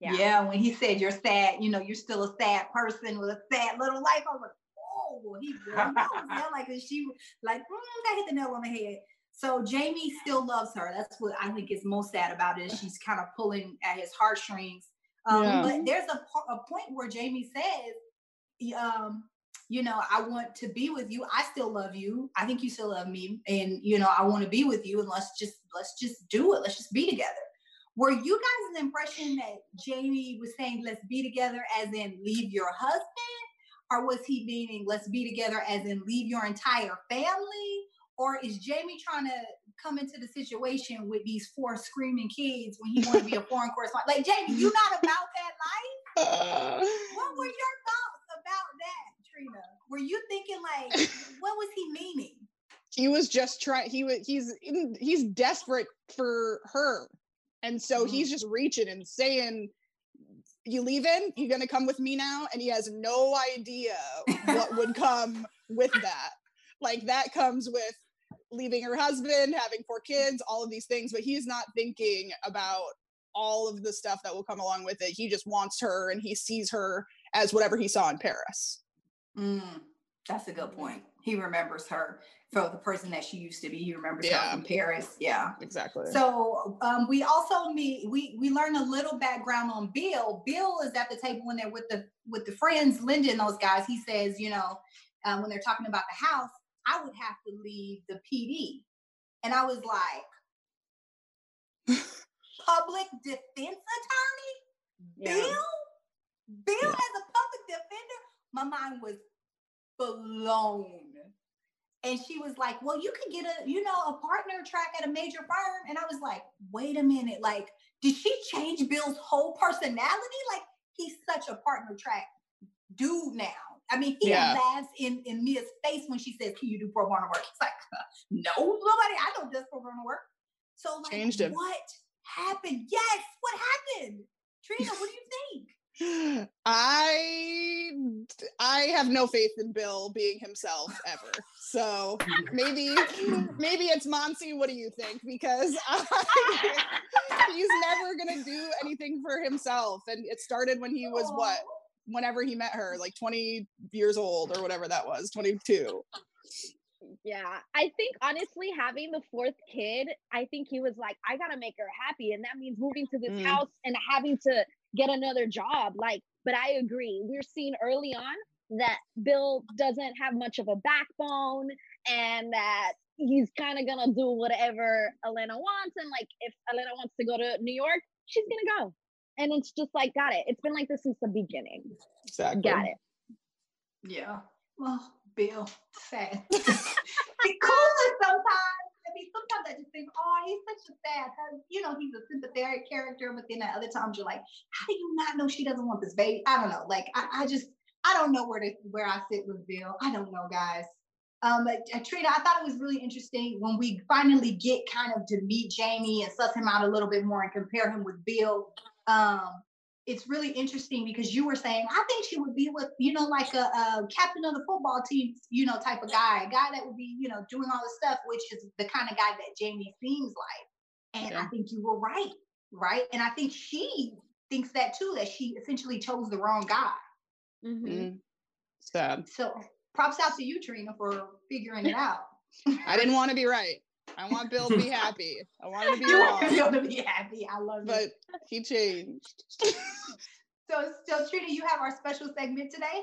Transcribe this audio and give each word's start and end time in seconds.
Yeah. 0.01 0.15
yeah, 0.15 0.49
when 0.49 0.59
he 0.59 0.75
said 0.75 1.01
you're 1.01 1.13
sad, 1.13 1.63
you 1.63 1.71
know, 1.71 1.79
you're 1.81 1.95
still 1.95 2.25
a 2.25 2.35
sad 2.41 2.67
person 2.75 3.21
with 3.21 3.31
a 3.31 3.39
sad 3.53 3.79
little 3.79 4.03
life. 4.03 4.25
I 4.29 4.33
was 4.33 4.41
like, 4.43 4.51
oh 4.77 5.21
Well, 5.25 5.41
he 5.41 5.55
really 5.67 5.93
knows. 5.93 6.07
yeah, 6.29 6.45
like 6.51 6.67
she 6.67 7.07
like 7.45 7.59
mm, 7.61 8.11
I 8.11 8.17
hit 8.17 8.27
the 8.29 8.35
nail 8.35 8.53
on 8.55 8.63
the 8.63 8.69
head. 8.69 8.99
So 9.33 9.63
Jamie 9.65 10.13
still 10.23 10.45
loves 10.45 10.71
her. 10.77 10.93
That's 10.97 11.21
what 11.21 11.35
I 11.41 11.51
think 11.53 11.71
is 11.71 11.85
most 11.85 12.13
sad 12.13 12.33
about 12.33 12.61
it. 12.61 12.73
she's 12.73 12.99
kind 12.99 13.21
of 13.21 13.27
pulling 13.37 13.77
at 13.85 13.99
his 13.99 14.13
heartstrings. 14.13 14.89
Um, 15.27 15.45
Yeah. 15.45 15.63
But 15.63 15.87
there's 15.87 16.09
a, 16.11 16.53
a 16.53 16.59
point 16.69 16.87
where 16.93 17.09
Jamie 17.09 17.49
says, 17.55 18.75
um, 18.77 19.25
you 19.73 19.83
know, 19.83 20.03
I 20.11 20.21
want 20.21 20.55
to 20.57 20.69
be 20.69 20.91
with 20.91 21.11
you. 21.11 21.25
I 21.33 21.45
still 21.45 21.73
love 21.73 21.97
you. 21.97 22.31
I 22.37 22.45
think 22.45 22.63
you 22.63 22.69
still 22.69 22.91
love 22.91 23.09
me, 23.09 23.41
and 23.49 23.79
you 23.83 23.99
know, 23.99 24.11
I 24.15 24.23
want 24.23 24.45
to 24.45 24.51
be 24.51 24.65
with 24.65 24.87
you. 24.87 25.01
And 25.01 25.09
let's 25.09 25.39
just 25.39 25.55
let's 25.75 25.99
just 25.99 26.29
do 26.29 26.53
it. 26.53 26.61
Let's 26.61 26.77
just 26.77 26.93
be 26.93 27.09
together. 27.09 27.33
Were 27.97 28.11
you 28.11 28.39
guys' 28.39 28.81
an 28.81 28.87
impression 28.87 29.37
that 29.37 29.57
Jamie 29.83 30.37
was 30.39 30.51
saying 30.59 30.83
let's 30.85 31.03
be 31.09 31.23
together 31.23 31.65
as 31.81 31.91
in 31.95 32.19
leave 32.23 32.53
your 32.53 32.71
husband, 32.79 33.45
or 33.91 34.07
was 34.07 34.19
he 34.27 34.45
meaning 34.45 34.85
let's 34.87 35.09
be 35.09 35.27
together 35.27 35.63
as 35.67 35.87
in 35.87 36.03
leave 36.07 36.27
your 36.27 36.45
entire 36.45 36.99
family? 37.09 37.87
Or 38.19 38.39
is 38.45 38.59
Jamie 38.59 39.01
trying 39.03 39.25
to 39.25 39.41
come 39.83 39.99
into 39.99 40.21
the 40.21 40.29
situation 40.29 41.09
with 41.09 41.25
these 41.25 41.51
four 41.57 41.79
screaming 41.79 42.29
kids 42.29 42.77
when 42.79 42.93
he 42.93 43.09
want 43.09 43.21
to 43.21 43.25
be 43.25 43.37
a 43.37 43.41
foreign 43.51 43.71
correspondent? 43.71 44.19
Like 44.19 44.27
Jamie, 44.27 44.59
you 44.61 44.71
not 44.71 45.03
about 45.03 45.27
that 45.33 45.53
life? 45.57 46.83
What 47.17 47.39
were 47.39 47.47
your 47.47 47.75
thoughts 47.89 48.29
about 48.37 48.69
that, 48.85 49.09
Trina? 49.33 49.65
Were 49.93 49.99
you 49.99 50.21
thinking 50.31 50.57
like, 50.63 51.11
what 51.41 51.57
was 51.59 51.69
he 51.77 51.93
meaning? 51.93 52.35
he 52.95 53.09
was 53.09 53.29
just 53.29 53.63
trying 53.63 53.89
he 53.89 54.05
was 54.05 54.27
he's 54.27 54.55
in, 54.63 54.95
he's 55.01 55.25
desperate 55.25 55.87
for 56.15 56.61
her. 56.73 57.09
And 57.63 57.81
so 57.81 58.05
Mhm. 58.05 58.11
he's 58.11 58.31
just 58.31 58.45
reaching 58.47 58.89
and 58.89 59.07
saying 59.07 59.71
you 60.65 60.83
leaving? 60.83 61.33
You 61.37 61.49
gonna 61.49 61.67
come 61.67 61.87
with 61.87 61.99
me 61.99 62.17
now? 62.17 62.47
And 62.53 62.61
he 62.61 62.69
has 62.69 62.91
no 62.91 63.35
idea 63.55 63.97
what 64.43 64.75
would 64.77 64.95
come 64.95 65.47
with 65.69 65.93
that. 66.03 66.31
Like 66.81 67.07
that 67.07 67.33
comes 67.33 67.69
with 67.71 67.95
leaving 68.51 68.83
her 68.83 68.97
husband 68.97 69.55
having 69.55 69.83
four 69.87 70.01
kids 70.01 70.43
all 70.47 70.63
of 70.63 70.69
these 70.71 70.85
things 70.85 71.11
but 71.11 71.23
he's 71.23 71.47
not 71.47 71.65
thinking 71.75 72.31
about 72.45 72.91
all 73.35 73.67
of 73.67 73.83
the 73.83 73.93
stuff 73.93 74.21
that 74.23 74.35
will 74.35 74.45
come 74.45 74.61
along 74.61 74.85
with 74.85 75.01
it. 75.01 75.09
He 75.13 75.31
just 75.31 75.47
wants 75.47 75.81
her 75.81 76.11
and 76.11 76.21
he 76.21 76.35
sees 76.35 76.71
her 76.71 77.07
as 77.33 77.55
whatever 77.55 77.79
he 77.79 77.89
saw 77.89 78.11
in 78.11 78.19
paris 78.19 78.82
Mm, 79.39 79.81
that's 80.29 80.49
a 80.49 80.53
good 80.53 80.73
point. 80.73 81.03
He 81.23 81.37
remembers 81.37 81.87
her 81.89 82.21
for 82.53 82.69
the 82.69 82.79
person 82.79 83.11
that 83.13 83.25
she 83.25 83.39
used 83.39 83.63
to 83.63 83.71
be. 83.71 83.79
He 83.79 83.95
remembers 83.95 84.27
Yeah. 84.27 84.43
her 84.45 84.51
from 84.53 84.65
Paris. 84.65 85.17
Yeah. 85.21 85.53
exactly 85.61 86.07
So 86.13 86.77
um, 86.83 87.07
we 87.09 87.23
also 87.23 87.71
meet. 87.71 88.09
We 88.11 88.37
we 88.39 88.51
learn 88.51 88.77
a 88.77 88.85
little 88.85 89.19
background 89.19 89.71
on 89.73 89.91
Bill. 89.95 90.43
Bill 90.45 90.81
is 90.85 90.93
at 90.95 91.09
the 91.09 91.17
table 91.17 91.47
when 91.47 91.57
they're 91.57 91.71
with 91.71 91.89
the 91.89 92.09
with 92.29 92.45
the 92.45 92.53
friends, 92.53 93.01
Linda 93.01 93.31
and 93.31 93.41
those 93.41 93.57
guys. 93.59 93.87
He 93.87 94.01
says, 94.03 94.39
you 94.39 94.51
know, 94.51 94.79
um, 95.25 95.41
when 95.41 95.49
they're 95.51 95.61
talking 95.65 95.87
about 95.87 96.05
the 96.11 96.27
house, 96.27 96.51
I 96.87 97.01
would 97.03 97.15
have 97.15 97.37
to 97.47 97.55
leave 97.63 98.03
the 98.09 98.21
PD, 98.31 98.83
and 99.45 99.55
I 99.55 99.65
was 99.65 99.79
like, 99.85 100.27
public 102.67 103.07
defense 103.25 103.79
attorney, 103.97 104.55
Yeah. 105.17 105.35
Bill, 105.35 105.65
Bill 106.67 106.77
Yeah. 106.83 106.89
as 106.89 106.95
a 106.95 107.25
public 107.33 107.63
defender. 107.69 108.21
My 108.53 108.65
mind 108.65 109.01
was 109.03 109.17
blown. 109.99 110.87
And 112.05 112.19
she 112.27 112.39
was 112.39 112.59
like, 112.59 112.83
Well, 112.83 113.01
you 113.01 113.13
could 113.13 113.33
get 113.33 113.45
a, 113.45 113.69
you 113.69 113.83
know, 113.85 113.95
a 114.09 114.15
partner 114.15 114.55
track 114.67 114.89
at 115.01 115.09
a 115.09 115.13
major 115.13 115.39
firm. 115.39 115.89
And 115.89 115.97
I 115.99 116.03
was 116.11 116.21
like, 116.21 116.43
wait 116.73 116.99
a 116.99 117.03
minute, 117.03 117.41
like, 117.41 117.69
did 118.01 118.17
she 118.17 118.35
change 118.51 118.89
Bill's 118.89 119.17
whole 119.19 119.53
personality? 119.57 120.41
Like, 120.53 120.63
he's 120.95 121.15
such 121.31 121.49
a 121.49 121.57
partner 121.57 121.97
track 121.99 122.27
dude 122.97 123.35
now. 123.35 123.47
I 123.91 123.99
mean, 123.99 124.17
he 124.21 124.31
Yeah. 124.31 124.53
laughs 124.55 124.89
in, 124.99 125.23
in 125.27 125.45
Mia's 125.45 125.67
face 125.85 126.05
when 126.09 126.19
she 126.19 126.37
says, 126.41 126.55
Can 126.59 126.69
you 126.71 126.79
do 126.81 126.89
pro 126.93 127.05
bono 127.05 127.23
work? 127.27 127.39
He's 127.45 127.61
like, 127.61 127.71
No, 128.31 128.53
nobody 128.57 129.15
I 129.21 129.33
know 129.39 129.51
does 129.51 129.65
pro 129.71 129.81
bono 129.81 130.03
work. 130.05 130.21
So 130.75 130.97
like 131.05 131.13
Changed 131.13 131.41
him. 131.41 131.53
what 131.53 131.79
happened? 132.25 132.89
Yes, 132.91 133.23
what 133.41 133.55
happened? 133.55 134.25
Trina, 134.65 134.91
what 134.99 135.09
do 135.09 135.15
you 135.15 135.23
think? 135.55 135.69
I 136.65 137.91
I 138.59 138.81
have 138.97 139.09
no 139.09 139.27
faith 139.27 139.53
in 139.59 139.73
Bill 139.73 140.11
being 140.11 140.39
himself 140.41 140.93
ever. 141.07 141.31
So 141.59 142.19
maybe 142.53 142.95
maybe 143.59 143.85
it's 143.85 144.07
Monse. 144.07 144.57
What 144.57 144.69
do 144.69 144.75
you 144.75 144.91
think? 144.99 145.21
Because 145.25 145.77
I, 145.89 146.75
he's 147.55 147.69
never 147.89 148.15
gonna 148.17 148.43
do 148.45 148.71
anything 148.85 149.23
for 149.23 149.43
himself. 149.43 150.03
And 150.09 150.25
it 150.25 150.41
started 150.41 150.81
when 150.81 150.95
he 150.95 151.09
was 151.09 151.31
what? 151.35 151.59
Whenever 152.07 152.43
he 152.43 152.55
met 152.57 152.73
her, 152.73 152.97
like 152.99 153.15
20 153.15 153.67
years 153.93 154.17
old 154.17 154.57
or 154.57 154.63
whatever 154.63 154.89
that 154.89 155.07
was, 155.07 155.31
22. 155.31 156.03
Yeah, 157.25 157.59
I 157.75 157.93
think 157.97 158.17
honestly, 158.21 158.71
having 158.77 159.13
the 159.13 159.21
fourth 159.31 159.55
kid, 159.73 160.09
I 160.33 160.47
think 160.47 160.67
he 160.69 160.81
was 160.81 160.95
like, 160.97 161.17
I 161.29 161.37
gotta 161.37 161.57
make 161.59 161.75
her 161.79 161.87
happy, 162.07 162.33
and 162.33 162.43
that 162.45 162.59
means 162.59 162.79
moving 162.79 163.07
to 163.09 163.19
this 163.19 163.31
Mm. 163.31 163.45
house 163.45 163.69
and 163.85 163.97
having 164.11 164.39
to 164.39 164.65
get 164.97 165.11
another 165.11 165.47
job. 165.47 165.95
Like, 165.97 166.21
but 166.45 166.55
I 166.55 166.73
agree. 166.73 167.23
We're 167.25 167.43
seeing 167.43 167.75
early 167.83 168.15
on 168.15 168.79
that 168.79 168.99
Bill 169.23 169.65
doesn't 169.77 170.15
have 170.21 170.35
much 170.35 170.59
of 170.59 170.69
a 170.69 170.77
backbone, 170.77 171.69
and 172.09 172.53
that 172.53 172.93
he's 173.17 173.51
kind 173.59 173.79
of 173.79 173.87
gonna 173.87 174.13
do 174.13 174.31
whatever 174.31 175.13
Elena 175.27 175.59
wants. 175.59 175.95
And 175.97 176.11
like, 176.11 176.29
if 176.41 176.55
Elena 176.73 176.91
wants 176.97 177.15
to 177.21 177.27
go 177.27 177.37
to 177.37 177.63
New 177.63 177.75
York, 177.75 178.01
she's 178.27 178.45
gonna 178.49 178.81
go. 178.81 178.95
And 179.39 179.53
it's 179.53 179.73
just 179.73 179.91
like, 179.95 180.13
got 180.15 180.35
it. 180.35 180.45
It's 180.47 180.61
been 180.61 180.75
like 180.75 180.89
this 180.89 181.03
since 181.03 181.17
the 181.23 181.29
beginning. 181.29 181.85
Exactly. 182.27 182.63
Got 182.63 182.85
it. 182.85 182.97
Yeah. 184.05 184.41
Well, 184.79 185.13
Bill, 185.35 185.69
sad. 186.11 186.43
He's 186.51 186.67
cool 187.63 187.89
sometimes. 188.23 188.92
Mean, 189.23 189.31
sometimes 189.31 189.69
I 189.69 189.81
just 189.81 189.93
think, 189.93 190.09
oh, 190.19 190.37
he's 190.47 190.59
such 190.67 190.95
a 190.95 190.99
sad. 191.07 191.31
You 191.69 191.83
know, 191.83 191.97
he's 191.99 192.15
a 192.15 192.27
sympathetic 192.31 192.89
character, 192.91 193.33
but 193.35 193.45
then 193.49 193.63
at 193.63 193.77
other 193.77 193.89
times 193.89 194.17
you're 194.17 194.27
like, 194.27 194.43
how 194.71 194.87
do 194.87 194.95
you 194.95 195.15
not 195.15 195.37
know 195.37 195.49
she 195.49 195.65
doesn't 195.65 195.87
want 195.87 196.01
this 196.01 196.15
baby? 196.15 196.43
I 196.47 196.61
don't 196.61 196.71
know. 196.71 196.85
Like, 196.89 197.07
I, 197.15 197.43
I 197.43 197.47
just, 197.47 197.67
I 198.05 198.15
don't 198.15 198.33
know 198.33 198.47
where 198.47 198.61
to 198.61 198.73
where 198.91 199.07
I 199.07 199.21
sit 199.31 199.47
with 199.47 199.67
Bill. 199.67 199.95
I 200.01 200.13
don't 200.13 200.33
know, 200.33 200.49
guys. 200.51 200.85
Um, 201.43 201.67
uh, 201.67 201.99
Trina, 202.05 202.29
I 202.29 202.41
thought 202.41 202.61
it 202.61 202.67
was 202.67 202.81
really 202.81 202.99
interesting 202.99 203.57
when 203.61 203.77
we 203.77 204.01
finally 204.07 204.53
get 204.53 204.83
kind 204.93 205.13
of 205.17 205.27
to 205.27 205.41
meet 205.43 205.73
Jamie 205.73 206.23
and 206.23 206.33
suss 206.33 206.55
him 206.55 206.69
out 206.69 206.85
a 206.85 206.89
little 206.93 207.09
bit 207.09 207.25
more 207.25 207.43
and 207.43 207.53
compare 207.53 207.91
him 207.91 208.05
with 208.05 208.25
Bill. 208.25 208.69
Um, 209.09 209.63
it's 210.07 210.29
really 210.29 210.51
interesting 210.51 211.05
because 211.05 211.35
you 211.35 211.47
were 211.47 211.55
saying 211.55 211.87
I 211.91 212.05
think 212.09 212.25
she 212.25 212.39
would 212.39 212.55
be 212.57 212.71
with 212.73 212.89
you 212.99 213.13
know 213.13 213.25
like 213.25 213.55
a, 213.55 213.59
a 213.59 214.07
captain 214.15 214.45
of 214.45 214.55
the 214.55 214.65
football 214.67 215.03
team 215.09 215.35
you 215.51 215.65
know 215.65 215.79
type 215.79 216.03
of 216.03 216.11
guy, 216.11 216.45
a 216.45 216.51
guy 216.51 216.69
that 216.73 216.85
would 216.85 216.97
be 216.97 217.17
you 217.19 217.29
know 217.29 217.45
doing 217.51 217.69
all 217.73 217.81
the 217.83 218.07
stuff, 218.07 218.19
which 218.27 218.41
is 218.53 218.67
the 218.79 218.85
kind 218.85 219.09
of 219.11 219.17
guy 219.17 219.31
that 219.31 219.57
Jamie 219.59 219.95
seems 220.03 220.35
like. 220.37 221.25
And 221.25 221.37
I 221.37 221.45
think 221.47 221.71
you 221.71 221.83
were 221.83 221.99
right, 221.99 222.33
right? 222.73 223.03
And 223.13 223.23
I 223.23 223.29
think 223.31 223.53
she 223.53 224.13
thinks 224.51 224.71
that 224.73 224.95
too, 224.99 225.13
that 225.17 225.29
she 225.29 225.55
essentially 225.61 225.99
chose 225.99 226.31
the 226.31 226.39
wrong 226.39 226.65
guy. 226.67 226.91
Mhm. 227.65 227.85
Mm, 227.85 228.19
sad. 228.81 229.29
So 229.29 229.61
props 229.95 230.19
out 230.21 230.37
to 230.37 230.45
you, 230.45 230.61
Trina, 230.61 230.93
for 230.97 231.29
figuring 231.51 231.87
it 231.87 231.95
out. 231.97 232.27
I 232.87 232.97
didn't 232.97 233.15
want 233.15 233.31
to 233.31 233.35
be 233.35 233.45
right. 233.45 233.83
I 234.19 234.29
want 234.29 234.51
Bill 234.51 234.69
to 234.69 234.77
be 234.77 234.89
happy. 234.89 235.39
I 235.63 235.69
want 235.69 235.89
him 235.89 235.95
to 235.95 236.01
be 236.01 236.11
You 236.11 236.19
want. 236.19 236.51
Bill 236.51 236.73
to 236.73 236.81
be 236.89 236.97
happy. 236.97 237.47
I 237.51 237.59
love 237.61 237.83
you. 237.83 237.87
But 237.87 238.03
it. 238.03 238.13
he 238.49 238.63
changed. 238.63 239.45
So, 240.71 240.93
so 241.07 241.29
Trina, 241.29 241.53
you 241.53 241.63
have 241.67 241.81
our 241.81 241.95
special 241.95 242.29
segment 242.39 242.73
today. 242.73 243.03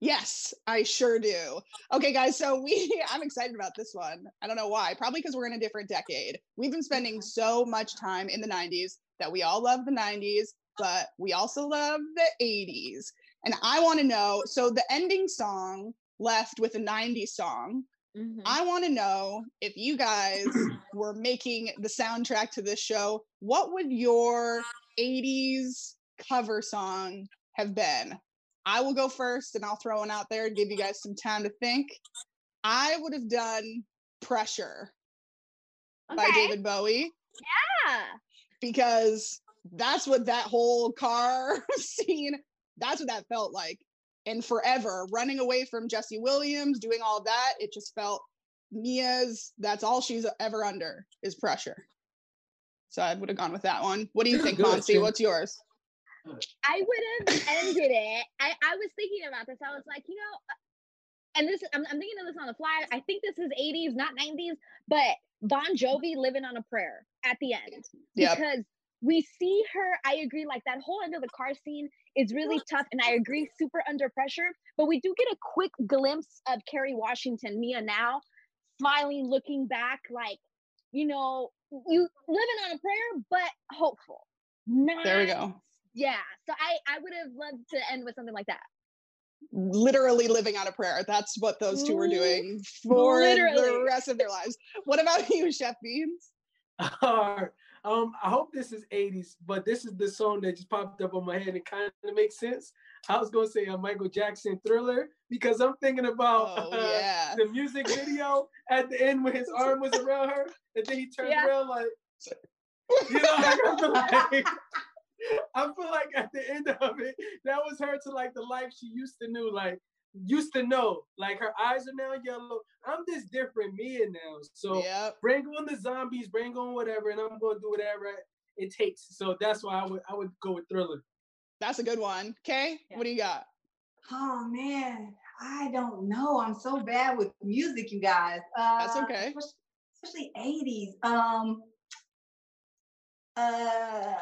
Yes, 0.00 0.54
I 0.68 0.84
sure 0.84 1.18
do. 1.18 1.58
Okay, 1.92 2.12
guys, 2.12 2.38
so 2.38 2.60
we 2.62 3.02
I'm 3.10 3.22
excited 3.22 3.56
about 3.56 3.72
this 3.76 3.90
one. 3.92 4.26
I 4.40 4.46
don't 4.46 4.56
know 4.56 4.68
why. 4.68 4.94
Probably 4.96 5.20
because 5.20 5.34
we're 5.34 5.46
in 5.46 5.54
a 5.54 5.58
different 5.58 5.88
decade. 5.88 6.38
We've 6.56 6.70
been 6.70 6.82
spending 6.82 7.20
so 7.20 7.64
much 7.64 7.96
time 7.96 8.28
in 8.28 8.40
the 8.40 8.48
90s 8.48 8.98
that 9.18 9.32
we 9.32 9.42
all 9.42 9.60
love 9.60 9.84
the 9.84 9.90
90s, 9.90 10.48
but 10.78 11.08
we 11.18 11.32
also 11.32 11.66
love 11.66 12.00
the 12.14 12.44
80s. 12.44 13.06
And 13.44 13.54
I 13.62 13.80
want 13.80 13.98
to 13.98 14.06
know, 14.06 14.42
so 14.46 14.70
the 14.70 14.84
ending 14.90 15.26
song 15.26 15.92
left 16.20 16.60
with 16.60 16.76
a 16.76 16.80
90s 16.80 17.30
song. 17.30 17.82
Mhm. 18.16 18.42
I 18.44 18.64
want 18.64 18.84
to 18.84 18.90
know 18.90 19.44
if 19.60 19.76
you 19.76 19.96
guys 19.96 20.46
were 20.94 21.12
making 21.14 21.70
the 21.78 21.88
soundtrack 21.88 22.50
to 22.52 22.62
this 22.62 22.80
show, 22.80 23.24
what 23.40 23.72
would 23.72 23.92
your 23.92 24.62
80s 24.98 25.96
cover 26.28 26.62
song 26.62 27.26
have 27.54 27.74
been? 27.74 28.18
I 28.66 28.80
will 28.80 28.94
go 28.94 29.08
first 29.08 29.54
and 29.54 29.64
I'll 29.64 29.76
throw 29.76 30.00
one 30.00 30.10
out 30.10 30.26
there 30.30 30.46
and 30.46 30.56
give 30.56 30.68
you 30.70 30.76
guys 30.76 31.00
some 31.00 31.14
time 31.14 31.42
to 31.44 31.50
think. 31.60 31.88
I 32.64 32.96
would 32.98 33.12
have 33.12 33.28
done 33.28 33.84
Pressure 34.20 34.92
by 36.14 36.28
David 36.34 36.62
Bowie 36.62 37.10
Yeah. 37.86 38.04
because 38.60 39.40
that's 39.72 40.06
what 40.06 40.26
that 40.26 40.44
whole 40.44 40.92
car 40.92 41.64
scene, 41.76 42.34
that's 42.78 43.00
what 43.00 43.08
that 43.08 43.26
felt 43.28 43.52
like. 43.52 43.78
And 44.26 44.44
forever 44.44 45.06
running 45.10 45.38
away 45.38 45.64
from 45.64 45.88
Jesse 45.88 46.18
Williams, 46.18 46.78
doing 46.78 47.00
all 47.04 47.22
that, 47.22 47.54
it 47.60 47.72
just 47.72 47.94
felt 47.94 48.22
Mia's, 48.70 49.52
that's 49.58 49.82
all 49.82 50.00
she's 50.00 50.26
ever 50.40 50.64
under 50.64 51.06
is 51.22 51.34
pressure. 51.34 51.86
So 52.90 53.02
I 53.02 53.14
would 53.14 53.28
have 53.28 53.38
gone 53.38 53.52
with 53.52 53.62
that 53.62 53.82
one. 53.82 54.08
What 54.12 54.24
do 54.24 54.30
you 54.30 54.42
think, 54.42 54.56
Good, 54.56 54.66
Monse? 54.66 55.00
What's 55.00 55.20
yours? 55.20 55.58
I 56.64 56.82
would 56.86 57.30
have 57.30 57.48
ended 57.48 57.90
it. 57.90 58.26
I, 58.40 58.52
I 58.62 58.76
was 58.76 58.90
thinking 58.96 59.26
about 59.28 59.46
this. 59.46 59.58
I 59.66 59.74
was 59.74 59.84
like, 59.86 60.04
you 60.08 60.16
know, 60.16 60.38
uh, 60.50 61.38
and 61.38 61.48
this 61.48 61.62
I'm, 61.72 61.82
I'm 61.82 61.98
thinking 61.98 62.18
of 62.20 62.26
this 62.26 62.40
on 62.40 62.46
the 62.48 62.54
fly. 62.54 62.84
I 62.92 63.00
think 63.00 63.22
this 63.22 63.38
is 63.38 63.50
80s, 63.58 63.94
not 63.94 64.10
90s, 64.16 64.56
but 64.88 65.16
Bon 65.42 65.76
Jovi 65.76 66.16
living 66.16 66.44
on 66.44 66.56
a 66.56 66.62
prayer 66.62 67.06
at 67.24 67.36
the 67.40 67.54
end 67.54 67.84
Yep. 68.16 68.36
because 68.36 68.64
we 69.00 69.26
see 69.38 69.62
her. 69.74 69.98
I 70.04 70.16
agree, 70.16 70.46
like 70.46 70.62
that 70.66 70.78
whole 70.84 71.00
end 71.04 71.14
of 71.14 71.22
the 71.22 71.28
car 71.28 71.52
scene 71.64 71.88
is 72.16 72.32
really 72.34 72.60
tough, 72.70 72.86
and 72.92 73.00
I 73.04 73.12
agree, 73.12 73.48
super 73.58 73.82
under 73.88 74.08
pressure. 74.08 74.48
But 74.76 74.86
we 74.88 75.00
do 75.00 75.14
get 75.16 75.28
a 75.32 75.36
quick 75.54 75.70
glimpse 75.86 76.42
of 76.48 76.60
Kerry 76.70 76.94
Washington, 76.94 77.60
Mia 77.60 77.80
now, 77.80 78.20
smiling, 78.78 79.26
looking 79.28 79.66
back, 79.66 80.00
like 80.10 80.38
you 80.92 81.06
know, 81.06 81.50
you 81.70 82.08
living 82.28 82.56
on 82.66 82.72
a 82.76 82.78
prayer, 82.78 83.24
but 83.30 83.50
hopeful. 83.72 84.26
Not, 84.66 85.04
There 85.04 85.18
we 85.18 85.26
go. 85.26 85.54
Yeah. 85.94 86.16
So 86.46 86.54
I 86.58 86.96
I 86.96 86.98
would 86.98 87.12
have 87.14 87.32
loved 87.34 87.64
to 87.70 87.78
end 87.92 88.04
with 88.04 88.14
something 88.14 88.34
like 88.34 88.46
that. 88.46 88.60
Literally 89.52 90.28
living 90.28 90.56
on 90.56 90.66
a 90.66 90.72
prayer. 90.72 91.04
That's 91.06 91.36
what 91.40 91.60
those 91.60 91.82
two 91.82 91.96
were 91.96 92.08
Mm, 92.08 92.12
doing 92.12 92.60
for 92.82 93.20
the 93.20 93.84
rest 93.86 94.08
of 94.08 94.18
their 94.18 94.28
lives. 94.28 94.56
What 94.84 95.00
about 95.00 95.28
you, 95.30 95.50
Chef 95.52 95.74
Beanz? 95.84 96.90
Alright, 97.02 97.50
um, 97.84 98.12
I 98.22 98.28
hope 98.30 98.52
this 98.52 98.72
is 98.72 98.84
80s, 98.92 99.36
but 99.46 99.64
this 99.64 99.84
is 99.84 99.96
the 99.96 100.08
song 100.08 100.40
that 100.42 100.56
just 100.56 100.68
popped 100.68 101.00
up 101.02 101.14
on 101.14 101.24
my 101.24 101.38
head 101.38 101.54
and 101.54 101.64
kind 101.64 101.90
of 102.04 102.14
makes 102.14 102.38
sense. 102.38 102.72
I 103.08 103.18
was 103.18 103.30
gonna 103.30 103.46
say 103.46 103.64
a 103.66 103.76
Michael 103.78 104.08
Jackson 104.08 104.60
thriller 104.66 105.08
because 105.30 105.60
I'm 105.60 105.74
thinking 105.80 106.06
about 106.06 106.52
Oh 106.58 106.70
uh, 106.72 107.36
the 107.36 107.46
music 107.46 107.86
video 107.88 108.48
at 108.70 108.90
the 108.90 109.00
end 109.00 109.22
when 109.24 109.34
his 109.34 109.48
arm 109.48 109.80
was 109.80 109.94
around 109.94 110.30
her, 110.30 110.46
and 110.76 110.84
then 110.86 110.96
he 110.98 111.08
turned 111.10 111.30
Yeah. 111.30 111.46
around 111.46 111.68
like, 111.68 111.86
you 113.10 113.22
know, 113.22 113.36
like, 113.40 113.58
I 113.64 113.76
feel 113.78 113.92
like 113.92 114.48
I 115.54 115.64
feel 115.64 115.90
like 115.90 116.08
at 116.16 116.30
the 116.32 116.48
end 116.50 116.68
of 116.68 117.00
it, 117.00 117.14
that 117.44 117.58
was 117.64 117.78
her 117.80 117.98
to 118.04 118.10
like 118.10 118.34
the 118.34 118.42
life 118.42 118.72
she 118.76 118.86
used 118.86 119.16
to 119.22 119.28
knew, 119.28 119.52
like 119.52 119.78
used 120.24 120.52
to 120.54 120.62
know. 120.62 121.02
Like 121.16 121.38
her 121.40 121.52
eyes 121.60 121.86
are 121.88 121.94
now 121.94 122.14
yellow. 122.24 122.60
I'm 122.86 123.00
this 123.06 123.24
different 123.24 123.74
Mia 123.74 124.06
now. 124.10 124.38
So 124.54 124.82
Yep. 124.82 125.16
bring 125.20 125.46
on 125.46 125.66
the 125.66 125.76
zombies, 125.76 126.28
bring 126.28 126.56
on 126.56 126.74
whatever, 126.74 127.10
and 127.10 127.20
I'm 127.20 127.38
gonna 127.38 127.60
do 127.60 127.70
whatever 127.70 128.06
it 128.56 128.74
takes. 128.74 129.16
So 129.16 129.36
that's 129.40 129.62
why 129.62 129.80
I 129.80 129.86
would 129.86 130.02
I 130.08 130.14
would 130.14 130.30
go 130.40 130.52
with 130.52 130.68
thriller. 130.68 131.02
That's 131.60 131.78
a 131.78 131.82
good 131.84 131.98
one. 131.98 132.34
Kay, 132.44 132.78
Yeah. 132.90 132.96
what 132.96 133.04
do 133.04 133.10
you 133.10 133.18
got? 133.18 133.44
Oh 134.10 134.46
man, 134.48 135.14
I 135.40 135.70
don't 135.70 136.08
know. 136.08 136.40
I'm 136.40 136.54
so 136.54 136.80
bad 136.80 137.18
with 137.18 137.30
music, 137.42 137.92
you 137.92 138.00
guys. 138.00 138.40
Uh, 138.56 138.78
That's 138.78 138.96
okay. 138.96 139.34
Especially, 139.36 139.52
especially 140.02 140.32
80s. 140.36 140.94
Um. 141.02 141.62
Uh. 143.36 144.14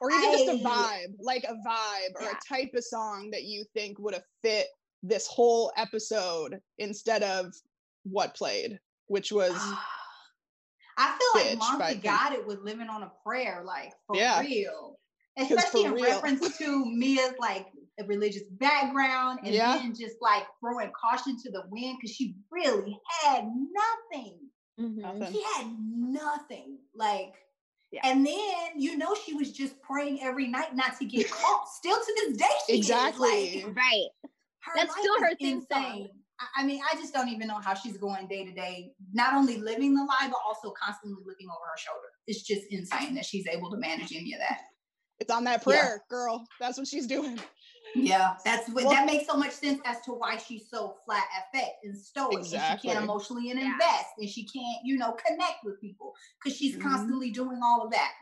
Or 0.00 0.10
even 0.12 0.30
just 0.32 0.48
a 0.48 0.64
vibe, 0.64 1.14
like 1.20 1.44
a 1.44 1.54
vibe 1.54 2.20
or 2.20 2.30
a 2.30 2.38
type 2.48 2.70
of 2.74 2.84
song 2.84 3.30
that 3.32 3.42
you 3.44 3.64
think 3.74 3.98
would 3.98 4.14
have 4.14 4.22
fit 4.42 4.68
this 5.02 5.26
whole 5.26 5.72
episode 5.76 6.60
instead 6.78 7.22
of 7.22 7.54
what 8.04 8.34
played, 8.34 8.78
which 9.06 9.30
was 9.32 9.52
I 11.00 11.16
feel 11.16 11.42
like 11.42 11.58
Bitch 11.58 11.78
Monse 11.80 12.02
got 12.02 12.32
it 12.32 12.44
with 12.46 12.58
living 12.60 12.88
on 12.88 13.04
a 13.04 13.12
prayer, 13.24 13.62
like 13.64 13.92
for 14.06 14.16
Yeah. 14.16 14.40
real. 14.40 14.98
'Cause 15.38 15.50
Especially 15.52 15.82
for 15.84 15.88
in 15.90 15.94
real. 15.94 16.04
reference 16.04 16.58
to 16.58 16.84
Mia's 16.86 17.34
like 17.38 17.68
a 18.00 18.04
religious 18.06 18.42
background 18.52 19.38
and 19.44 19.54
Yeah. 19.54 19.76
then 19.76 19.94
just 19.94 20.16
like 20.20 20.44
throwing 20.60 20.90
caution 21.00 21.40
to 21.42 21.50
the 21.52 21.62
wind 21.70 21.98
because 22.00 22.16
she 22.16 22.34
really 22.50 22.98
had 23.22 23.44
nothing. 23.46 24.50
Mhm. 24.80 24.96
nothing. 24.96 25.32
She 25.32 25.42
had 25.42 25.76
nothing. 25.80 26.78
Like, 26.94 27.34
Yeah. 27.92 28.00
and 28.04 28.26
then 28.26 28.72
you 28.80 28.96
know 28.96 29.14
she 29.14 29.34
was 29.34 29.52
just 29.52 29.80
praying 29.82 30.20
every 30.22 30.48
night 30.48 30.74
not 30.74 30.98
to 30.98 31.04
get 31.04 31.30
caught. 31.30 31.68
Still 31.68 31.96
to 31.96 32.14
this 32.16 32.36
day, 32.36 32.46
she 32.66 32.72
is. 32.72 32.78
Exactly. 32.80 33.62
Like, 33.64 33.76
Right. 33.76 34.08
Her 34.68 34.74
That's 34.76 34.90
life 34.90 34.98
still 35.00 35.14
is 35.16 35.22
her 35.22 35.34
theme 35.36 35.66
song. 35.72 35.84
insane. 35.84 36.08
I- 36.40 36.60
I 36.62 36.64
mean, 36.64 36.80
I 36.90 36.94
just 36.96 37.12
don't 37.12 37.28
even 37.28 37.48
know 37.48 37.58
how 37.58 37.74
she's 37.74 37.96
going 37.96 38.28
day 38.28 38.44
to 38.44 38.52
day, 38.52 38.92
not 39.12 39.34
only 39.34 39.56
living 39.56 39.94
the 39.94 40.04
lie, 40.04 40.28
but 40.28 40.38
also 40.46 40.70
constantly 40.72 41.20
looking 41.24 41.48
over 41.48 41.66
her 41.68 41.76
shoulder. 41.76 42.08
It's 42.26 42.42
just 42.42 42.62
insane 42.70 43.14
that 43.14 43.24
she's 43.24 43.46
able 43.48 43.70
to 43.70 43.76
manage 43.76 44.12
any 44.14 44.34
of 44.34 44.40
that. 44.40 44.60
It's 45.18 45.30
on 45.32 45.42
that 45.44 45.60
Yeah. 45.60 45.64
prayer, 45.64 46.04
girl. 46.08 46.46
That's 46.60 46.78
what 46.78 46.86
she's 46.86 47.06
doing. 47.08 47.40
Yeah, 47.94 48.36
that's 48.44 48.68
what 48.68 48.84
Well- 48.84 48.90
that 48.94 49.06
makes 49.06 49.26
so 49.26 49.36
much 49.36 49.50
sense 49.52 49.80
as 49.84 50.00
to 50.02 50.12
why 50.12 50.36
she's 50.36 50.68
so 50.70 50.98
flat 51.04 51.26
affect 51.38 51.82
and 51.84 51.96
stoic, 51.98 52.36
and 52.38 52.46
she 52.46 52.56
can't 52.58 53.02
emotionally 53.02 53.50
and 53.50 53.58
Yeah. 53.58 53.72
invest, 53.72 54.10
and 54.18 54.28
she 54.28 54.44
can't, 54.46 54.84
you 54.84 54.96
know, 54.98 55.12
connect 55.12 55.64
with 55.64 55.80
people 55.80 56.14
because 56.38 56.56
she's 56.56 56.76
Mhm. 56.76 56.82
constantly 56.82 57.30
doing 57.30 57.60
all 57.62 57.82
of 57.82 57.90
that. 57.90 58.12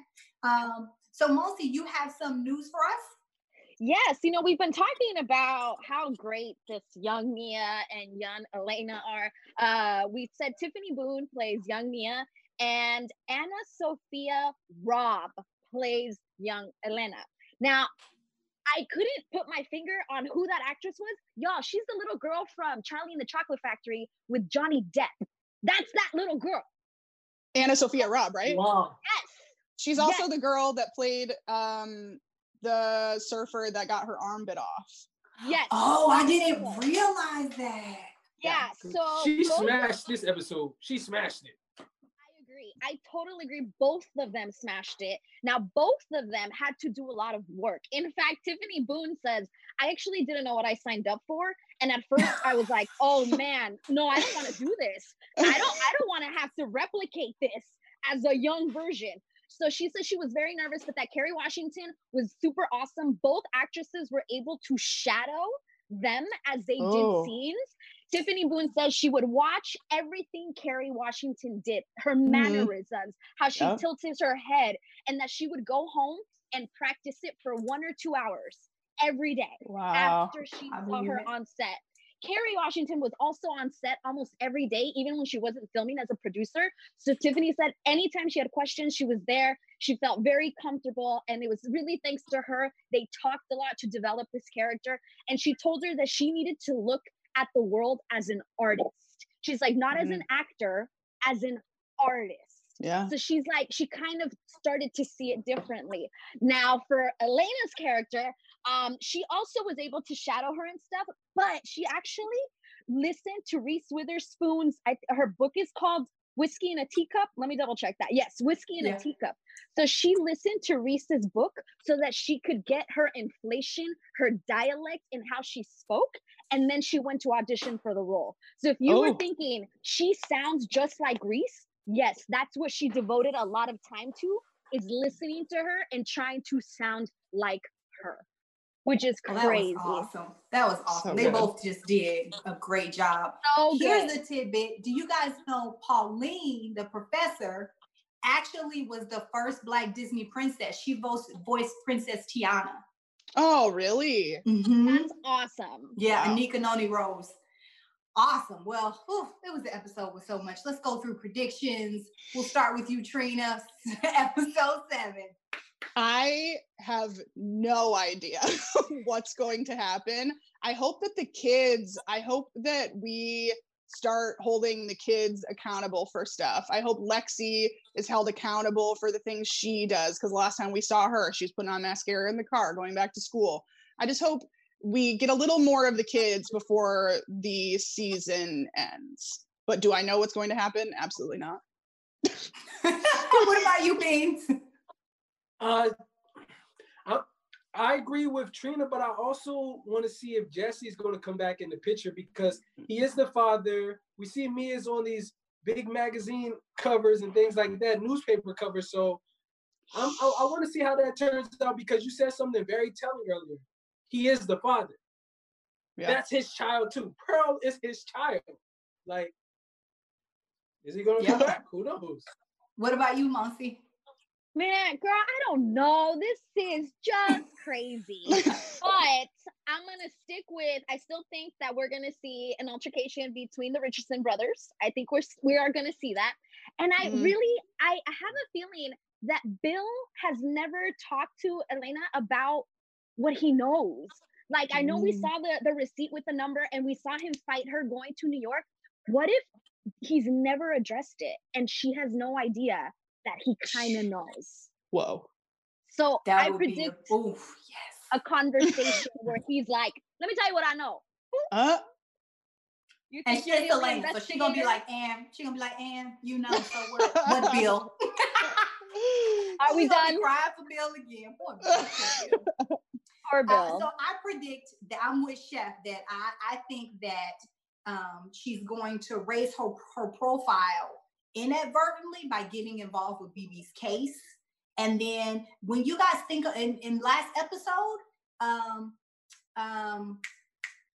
Um, 0.43 0.91
so, 1.11 1.29
Monse, 1.29 1.61
you 1.65 1.85
have 1.85 2.13
some 2.13 2.45
news 2.45 2.71
for 2.71 2.83
us? 2.87 3.01
Yes, 3.79 4.19
you 4.23 4.31
know, 4.31 4.41
we've 4.43 4.59
been 4.59 4.73
talking 4.73 5.19
about 5.21 5.77
how 5.87 6.11
great 6.13 6.57
this 6.69 6.83
young 6.95 7.35
Mia 7.35 7.79
and 7.91 8.19
young 8.19 8.45
Elena 8.55 9.03
are. 9.07 9.33
Uh, 9.61 10.09
we 10.09 10.31
said 10.35 10.53
Tiffany 10.59 10.93
Boone 10.95 11.29
plays 11.35 11.61
young 11.67 11.91
Mia, 11.91 12.25
and 12.59 13.11
Anna 13.29 13.61
Sophia 13.77 14.53
Robb 14.83 15.31
plays 15.75 16.19
young 16.39 16.71
Elena. 16.87 17.17
Now, 17.61 17.87
I 18.75 18.87
couldn't 18.91 19.25
put 19.33 19.47
my 19.47 19.63
finger 19.71 19.93
on 20.11 20.27
who 20.33 20.47
that 20.47 20.61
actress 20.67 20.97
was. 20.99 21.17
Y'all, 21.37 21.61
she's 21.61 21.83
the 21.87 21.99
little 21.99 22.17
girl 22.17 22.45
from 22.57 22.81
Charlie 22.83 23.13
and 23.13 23.21
the 23.21 23.27
Chocolate 23.27 23.61
Factory 23.61 24.09
with 24.29 24.49
Johnny 24.49 24.85
Depp. 24.97 25.27
That's 25.63 25.93
that 25.93 26.09
little 26.15 26.39
girl. 26.39 26.63
AnnaSophia 27.55 28.09
Robb, 28.09 28.35
right? 28.35 28.57
Wow. 28.57 28.97
Yes. 29.05 29.25
She's 29.77 29.99
Yes. 29.99 30.07
also 30.19 30.31
the 30.31 30.41
girl 30.41 30.73
that 30.75 30.95
played 30.95 31.33
um 31.49 32.19
the 32.63 33.19
surfer 33.19 33.69
that 33.73 33.89
got 33.89 34.07
her 34.07 34.19
arm 34.19 34.45
bit 34.45 34.59
off. 34.59 35.07
Yes. 35.47 35.67
Oh, 35.71 36.09
I 36.11 36.27
didn't 36.27 36.63
realize 36.79 37.57
that. 37.59 37.97
yeah. 38.43 38.69
So 38.79 39.05
She 39.25 39.45
smashed 39.45 40.07
this 40.07 40.25
episode. 40.25 40.73
She 40.81 40.99
smashed 40.99 41.45
it. 41.45 41.59
I 41.79 41.83
agree. 42.43 42.73
I 42.83 42.99
totally 43.13 43.45
agree. 43.45 43.69
Both 43.79 44.07
of 44.19 44.33
them 44.33 44.51
smashed 44.51 45.03
it. 45.03 45.19
Now, 45.43 45.69
both 45.75 46.05
of 46.15 46.31
them 46.31 46.51
had 46.51 46.73
to 46.81 46.89
do 46.89 47.11
a 47.11 47.13
lot 47.13 47.35
of 47.35 47.43
work. 47.55 47.83
In 47.93 48.05
fact, 48.13 48.39
Tiffany 48.45 48.85
Boone 48.87 49.15
says, 49.25 49.49
I 49.79 49.91
actually 49.91 50.25
didn't 50.25 50.45
know 50.45 50.55
what 50.55 50.65
I 50.65 50.75
signed 50.75 51.07
up 51.07 51.21
for. 51.27 51.53
And 51.83 51.93
at 51.93 52.03
first 52.09 52.33
I 52.45 52.55
was 52.55 52.71
like, 52.71 52.89
oh 53.01 53.27
man, 53.37 53.79
no, 53.91 54.09
I 54.09 54.21
don't 54.21 54.35
want 54.35 54.47
to 54.49 54.59
do 54.59 54.75
this. 54.79 55.15
I 55.39 55.43
don't 55.43 55.53
I 55.53 55.93
don't 55.99 56.09
want 56.09 56.25
to 56.25 56.41
have 56.41 56.51
to 56.59 56.67
replicate 56.67 57.37
this 57.43 57.65
as 58.11 58.25
a 58.25 58.35
young 58.35 58.73
version. 58.73 59.13
So 59.49 59.71
she 59.71 59.89
said 59.89 60.05
she 60.05 60.17
was 60.17 60.33
very 60.33 60.55
nervous, 60.55 60.85
but 60.85 60.97
that 60.97 61.09
Kerry 61.13 61.33
Washington 61.33 61.95
was 62.13 62.35
super 62.41 62.67
awesome. 62.73 63.19
Both 63.23 63.45
actresses 63.55 64.11
were 64.11 64.25
able 64.31 64.59
to 64.69 64.77
shadow 64.79 65.47
them 65.91 66.25
as 66.47 66.65
they 66.67 66.81
Oh. 66.81 66.91
did 66.91 67.25
scenes. 67.25 67.77
Tiffany 68.13 68.45
Boone 68.45 68.73
says 68.73 68.95
she 68.95 69.09
would 69.09 69.25
watch 69.25 69.77
everything 69.93 70.53
Kerry 70.57 70.91
Washington 70.91 71.63
did, 71.65 71.85
her 71.99 72.15
Mhm. 72.15 72.31
mannerisms, 72.31 73.15
how 73.39 73.49
she 73.49 73.61
Yep. 73.67 73.79
tilted 73.79 74.17
her 74.21 74.37
head, 74.37 74.77
and 75.09 75.21
that 75.21 75.31
she 75.31 75.47
would 75.49 75.65
go 75.65 75.87
home 75.87 76.19
and 76.53 76.69
practice 76.73 77.19
it 77.23 77.37
for 77.43 77.55
one 77.57 77.85
or 77.85 77.93
two 78.01 78.15
hours 78.15 78.59
every 79.03 79.35
day 79.35 79.57
Wow. 79.61 80.31
after 80.33 80.47
she 80.47 80.71
I 80.73 80.85
saw 80.89 81.03
her 81.05 81.21
it. 81.21 81.27
on 81.27 81.45
set. 81.47 81.79
Kerry 82.25 82.55
Washington 82.57 83.01
was 83.01 83.13
also 83.21 83.49
on 83.49 83.71
set 83.73 83.99
almost 84.05 84.35
every 84.41 84.67
day, 84.69 84.93
even 84.97 85.17
when 85.17 85.27
she 85.27 85.39
wasn't 85.39 85.69
filming 85.73 85.99
as 85.99 86.09
a 86.11 86.17
producer. 86.17 86.71
So 86.99 87.15
Tiffany 87.21 87.55
said 87.61 87.73
anytime 87.85 88.29
she 88.29 88.39
had 88.39 88.51
questions, 88.51 88.95
she 88.95 89.05
was 89.05 89.21
there. 89.27 89.59
She 89.79 89.97
felt 89.99 90.25
very 90.25 90.55
comfortable, 90.61 91.23
and 91.29 91.43
it 91.43 91.49
was 91.49 91.61
really 91.71 92.01
thanks 92.03 92.23
to 92.31 92.41
her. 92.47 92.73
They 92.93 93.07
talked 93.23 93.45
a 93.53 93.55
lot 93.55 93.77
to 93.79 93.87
develop 93.87 94.29
this 94.33 94.49
character, 94.57 94.99
and 95.29 95.39
she 95.39 95.55
told 95.63 95.83
her 95.87 95.95
that 95.97 96.09
she 96.09 96.33
needed 96.33 96.57
to 96.67 96.75
look 96.75 97.03
at 97.37 97.49
the 97.55 97.63
world 97.63 98.01
as 98.11 98.29
an 98.29 98.41
artist. 98.59 99.27
She's 99.43 99.61
like, 99.61 99.77
not 99.77 99.99
as 99.99 100.09
an 100.09 100.21
mm-hmm. 100.21 100.41
actor, 100.41 100.89
as 101.27 101.43
an 101.43 101.61
artist. 102.03 102.46
Yeah. 102.81 103.09
So 103.09 103.17
she's 103.17 103.45
like, 103.47 103.69
she 103.71 103.87
kind 103.87 104.23
of 104.23 104.33
started 104.47 104.93
to 104.95 105.05
see 105.05 105.31
it 105.33 105.45
differently. 105.45 106.11
Now, 106.41 106.83
for 106.89 107.13
Elena's 107.21 107.75
character, 107.79 108.35
um, 108.71 108.97
she 109.01 109.25
also 109.31 109.61
was 109.65 109.79
able 109.79 110.03
to 110.03 110.15
shadow 110.15 110.49
her 110.55 110.67
and 110.67 110.81
stuff, 110.83 111.07
but 111.35 111.61
she 111.65 111.87
actually 111.87 112.25
listened 112.89 113.43
to 113.49 113.61
Reese 113.61 113.87
Witherspoon's. 113.91 114.79
I, 114.87 114.97
her 115.09 115.35
book 115.39 115.53
is 115.57 115.71
called 115.77 116.09
Whiskey 116.37 116.73
in 116.73 116.79
a 116.79 116.87
Teacup. 116.87 117.29
Let 117.37 117.49
me 117.49 117.57
double 117.57 117.77
check 117.77 117.97
that. 117.99 118.09
Yes, 118.11 118.37
Whiskey 118.41 118.79
in 118.79 118.87
Yeah. 118.87 118.97
a 118.97 118.99
Teacup. 118.99 119.37
So 119.79 119.87
she 119.87 120.15
listened 120.19 120.63
to 120.65 120.77
Reese's 120.77 121.27
book 121.27 121.53
so 121.85 121.97
that 122.03 122.15
she 122.15 122.41
could 122.41 122.65
get 122.67 122.87
her 122.91 123.11
inflation, 123.15 123.87
her 124.17 124.31
dialect, 124.49 125.03
and 125.13 125.23
how 125.33 125.41
she 125.43 125.63
spoke. 125.63 126.15
And 126.51 126.69
then 126.71 126.83
she 126.83 126.99
went 126.99 127.23
to 127.23 127.33
audition 127.33 127.79
for 127.83 127.95
the 127.95 128.03
role. 128.03 128.37
So 128.59 128.69
if 128.69 128.77
you 128.81 128.97
Oh. 128.97 129.01
were 129.01 129.15
thinking 129.15 129.67
she 129.83 130.15
sounds 130.29 130.67
just 130.67 131.01
like 131.01 131.19
Reese, 131.25 131.66
yes, 131.87 132.23
that's 132.29 132.57
what 132.57 132.71
she 132.71 132.89
devoted 132.89 133.35
a 133.37 133.45
lot 133.45 133.69
of 133.71 133.79
time 133.89 134.11
to 134.21 134.39
is 134.73 134.85
listening 134.89 135.45
to 135.51 135.57
her 135.57 135.79
and 135.93 136.07
trying 136.07 136.43
to 136.51 136.61
sound 136.61 137.11
like 137.33 137.63
her, 138.03 138.19
which 138.85 139.05
is 139.05 139.17
Well, 139.27 139.37
that 139.37 139.47
crazy. 139.47 139.75
was 139.75 140.07
awesome. 140.15 140.33
That 140.53 140.67
was 140.69 140.81
awesome. 140.87 141.11
So 141.11 141.17
they 141.17 141.25
good. 141.25 141.33
both 141.35 141.63
just 141.63 141.87
did 141.87 142.35
a 142.45 142.55
great 142.59 142.93
job. 142.93 143.35
So 143.57 143.77
Here's 143.79 144.13
good. 144.13 144.23
a 144.23 144.25
tidbit. 144.25 144.83
Do 144.83 144.91
you 144.91 145.07
guys 145.07 145.33
know 145.47 145.79
Pauline, 145.87 146.75
the 146.75 146.85
professor, 146.85 147.73
actually 148.25 148.83
was 148.87 149.07
the 149.09 149.27
first 149.33 149.65
Black 149.65 149.95
Disney 149.95 150.25
princess? 150.25 150.81
She 150.81 151.01
voiced, 151.01 151.31
voiced 151.45 151.75
Princess 151.85 152.27
Tiana. 152.27 152.73
Oh, 153.37 153.71
really? 153.71 154.39
Mhm. 154.47 154.99
That's 154.99 155.13
awesome. 155.25 155.91
Yeah, 155.97 156.27
Wow. 156.29 156.37
Anika 156.37 156.61
Noni 156.61 156.89
Rose. 156.89 157.33
Awesome. 158.19 158.65
Well, 158.65 158.99
whew, 159.07 159.29
it 159.45 159.53
was 159.53 159.63
an 159.63 159.75
episode 159.75 160.15
with 160.15 160.25
so 160.25 160.39
much. 160.39 160.61
Let's 160.65 160.81
go 160.81 161.01
through 161.01 161.19
predictions. 161.19 162.07
We'll 162.35 162.45
start 162.45 162.79
with 162.79 162.89
you, 162.89 163.05
Trina. 163.05 163.63
episode 164.03 164.85
seven. 164.91 165.25
I 165.97 166.55
have 166.79 167.19
no 167.37 167.95
idea 167.95 168.41
what's 169.05 169.35
going 169.35 169.67
to 169.67 169.77
happen. 169.77 170.33
I 170.63 170.73
hope 170.73 171.01
that 171.03 171.15
the 171.17 171.27
kids, 171.27 171.99
I 172.09 172.21
hope 172.21 172.49
that 172.57 172.91
we 172.97 173.55
start 173.89 174.37
holding 174.41 174.87
the 174.87 174.95
kids 174.95 175.45
accountable 175.51 176.09
for 176.11 176.25
stuff. 176.25 176.67
I 176.71 176.81
hope 176.81 176.99
Lexi 176.99 177.69
is 177.95 178.09
held 178.09 178.29
accountable 178.29 178.95
for 178.97 179.13
the 179.13 179.21
things 179.21 179.47
she 179.47 179.87
does 179.87 180.19
because 180.19 180.33
last 180.33 180.57
time 180.57 180.73
we 180.73 180.81
saw 180.81 181.07
her, 181.07 181.33
she 181.35 181.45
was 181.45 181.53
putting 181.53 181.71
on 181.71 181.83
mascara 181.83 182.31
in 182.31 182.39
the 182.39 182.45
car 182.45 182.75
going 182.75 182.95
back 182.95 183.13
to 183.13 183.21
school. 183.21 183.65
I 183.99 184.07
just 184.07 184.23
hope 184.23 184.43
we 184.83 185.17
get 185.17 185.31
a 185.31 185.35
little 185.35 185.59
more 185.59 185.87
of 185.87 185.97
the 185.97 186.05
kids 186.05 186.49
before 186.51 187.15
the 187.29 187.79
season 187.79 188.69
ends. 188.77 189.47
But 189.67 189.81
do 189.81 189.93
I 189.93 190.03
know 190.03 190.19
what's 190.19 190.35
going 190.35 190.49
to 190.51 190.55
happen? 190.55 190.93
Absolutely 190.97 191.39
not. 191.39 191.59
what 192.83 193.63
about 193.63 193.85
you, 193.85 193.97
Beanz? 193.97 194.61
Uh, 195.59 195.89
I, 197.07 197.21
I 197.75 197.95
agree 197.95 198.27
with 198.27 198.53
Trina, 198.53 198.85
but 198.91 199.01
I 199.01 199.09
also 199.09 199.81
want 199.87 200.05
to 200.05 200.09
see 200.11 200.33
if 200.33 200.51
Jesse's 200.51 200.97
going 200.97 201.15
to 201.15 201.19
come 201.19 201.39
back 201.39 201.63
in 201.63 201.71
the 201.71 201.79
picture 201.79 202.13
because 202.15 202.61
he 202.89 203.01
is 203.01 203.15
the 203.15 203.29
father. 203.29 204.03
We 204.19 204.27
see 204.27 204.49
Mia's 204.49 204.87
on 204.87 205.05
these 205.05 205.33
big 205.65 205.89
magazine 205.91 206.53
covers 206.77 207.23
and 207.23 207.33
things 207.33 207.57
like 207.57 207.79
that, 207.81 208.03
newspaper 208.03 208.53
covers. 208.53 208.91
So 208.91 209.19
I'm, 209.95 210.11
I, 210.21 210.33
I 210.41 210.45
want 210.45 210.63
to 210.67 210.71
see 210.71 210.81
how 210.81 210.95
that 210.97 211.17
turns 211.19 211.49
out 211.65 211.79
because 211.79 212.05
you 212.05 212.11
said 212.11 212.35
something 212.35 212.67
very 212.67 212.93
telling 212.93 213.25
earlier 213.31 213.57
he 214.09 214.29
is 214.29 214.47
the 214.47 214.59
father. 214.59 214.95
Yeah. 215.97 216.09
That's 216.09 216.31
his 216.31 216.53
child 216.53 216.91
too. 216.93 217.15
Pearl 217.27 217.59
is 217.63 217.79
his 217.83 218.05
child. 218.05 218.43
Like, 219.07 219.33
is 220.85 220.95
he 220.95 221.03
gonna 221.03 221.23
yeah. 221.23 221.31
come 221.31 221.41
back? 221.41 221.65
Who 221.71 221.85
knows? 221.85 222.23
What 222.77 222.93
about 222.93 223.17
you, 223.17 223.29
Monse? 223.29 223.79
Man, 224.55 224.97
girl, 224.97 225.11
I 225.13 225.39
don't 225.47 225.75
know. 225.75 226.19
This 226.19 226.41
is 226.57 226.93
just 227.05 227.45
crazy. 227.63 228.23
but 228.27 229.29
I'm 229.69 229.83
gonna 229.83 230.11
stick 230.25 230.45
with. 230.51 230.83
I 230.89 230.97
still 230.97 231.25
think 231.31 231.53
that 231.61 231.75
we're 231.75 231.89
gonna 231.89 232.13
see 232.23 232.55
an 232.59 232.69
altercation 232.69 233.33
between 233.35 233.73
the 233.73 233.81
Richardson 233.81 234.23
brothers. 234.23 234.69
I 234.83 234.91
think 234.91 235.13
we're 235.13 235.21
we 235.43 235.57
are 235.57 235.73
gonna 235.73 235.93
see 236.01 236.15
that. 236.15 236.35
And 236.79 236.93
I 236.93 237.07
mm. 237.07 237.23
really, 237.23 237.63
I, 237.81 237.99
I 238.07 238.11
have 238.11 238.35
a 238.35 238.51
feeling 238.53 238.93
that 239.23 239.43
Bill 239.63 239.87
has 240.23 240.39
never 240.43 240.91
talked 241.09 241.41
to 241.43 241.63
Elena 241.71 242.01
about 242.15 242.65
what 243.17 243.35
he 243.35 243.53
knows. 243.53 244.07
Like 244.49 244.71
I 244.73 244.83
know 244.83 244.99
mm. 244.99 245.03
we 245.03 245.13
saw 245.13 245.39
the 245.39 245.61
the 245.63 245.73
receipt 245.73 246.11
with 246.13 246.25
the 246.27 246.35
number 246.35 246.67
and 246.73 246.85
we 246.85 246.95
saw 246.95 247.13
him 247.19 247.33
fight 247.47 247.65
her 247.71 247.83
going 247.83 248.13
to 248.19 248.29
New 248.29 248.41
York. 248.41 248.65
What 249.09 249.29
if 249.29 249.43
he's 250.01 250.25
never 250.27 250.73
addressed 250.73 251.17
it 251.19 251.37
and 251.55 251.69
she 251.69 251.95
has 251.95 252.13
no 252.13 252.39
idea 252.39 252.77
that 253.25 253.37
he 253.45 253.57
kind 253.75 253.99
of 253.99 254.05
knows? 254.07 254.69
Whoa. 254.91 255.29
So 255.91 256.21
that 256.27 256.47
I 256.47 256.51
predict 256.51 257.09
be, 257.09 257.15
oof, 257.15 257.57
yes. 257.69 257.95
a 258.13 258.21
conversation 258.21 259.11
where 259.23 259.39
he's 259.49 259.67
like, 259.69 259.95
"Let 260.21 260.29
me 260.29 260.35
tell 260.37 260.49
you 260.49 260.55
what 260.55 260.67
I 260.67 260.75
know." 260.75 261.01
Uh, 261.51 261.79
you 263.11 263.23
and 263.27 263.43
she's 263.43 263.71
Elena, 263.71 264.09
so 264.13 264.19
she's 264.19 264.39
gonna 264.39 264.55
be 264.55 264.65
like, 264.65 264.89
"Am," 264.91 265.27
she 265.33 265.45
gonna 265.45 265.55
be 265.55 265.61
like, 265.61 265.81
"Am," 265.81 266.19
you 266.23 266.39
know, 266.39 266.51
so 266.53 266.79
what? 266.91 267.15
what 267.15 267.53
Bill? 267.53 267.93
Are 269.61 269.77
we 269.77 269.89
done? 269.89 270.21
Cry 270.21 270.49
for 270.57 270.65
Bill 270.69 270.93
again. 270.95 271.35
Poor 271.39 271.59
Bill. 271.63 272.81
Uh, 273.33 273.43
Bill. 273.43 273.57
Uh, 273.57 273.79
so 273.79 273.87
I 273.87 274.15
predict 274.23 274.71
that 274.91 274.99
I'm 275.03 275.25
with 275.25 275.39
Chef 275.39 275.75
that 275.85 276.01
I, 276.09 276.55
I 276.55 276.59
think 276.69 277.01
that 277.03 277.35
um, 277.87 278.31
she's 278.33 278.63
going 278.65 278.99
to 279.01 279.19
raise 279.19 279.55
her, 279.57 279.71
her 279.97 280.09
profile 280.09 281.03
inadvertently 281.35 282.29
by 282.31 282.45
getting 282.45 282.81
involved 282.81 283.21
with 283.23 283.35
Bebe's 283.35 283.71
case. 283.75 284.19
And 284.79 285.01
then 285.01 285.47
when 285.63 285.85
you 285.85 285.97
guys 285.97 286.23
think 286.29 286.47
of, 286.47 286.55
in, 286.57 286.79
in 286.79 286.99
last 286.99 287.29
episode, 287.39 287.99
um, 288.41 288.95
um, 289.57 290.19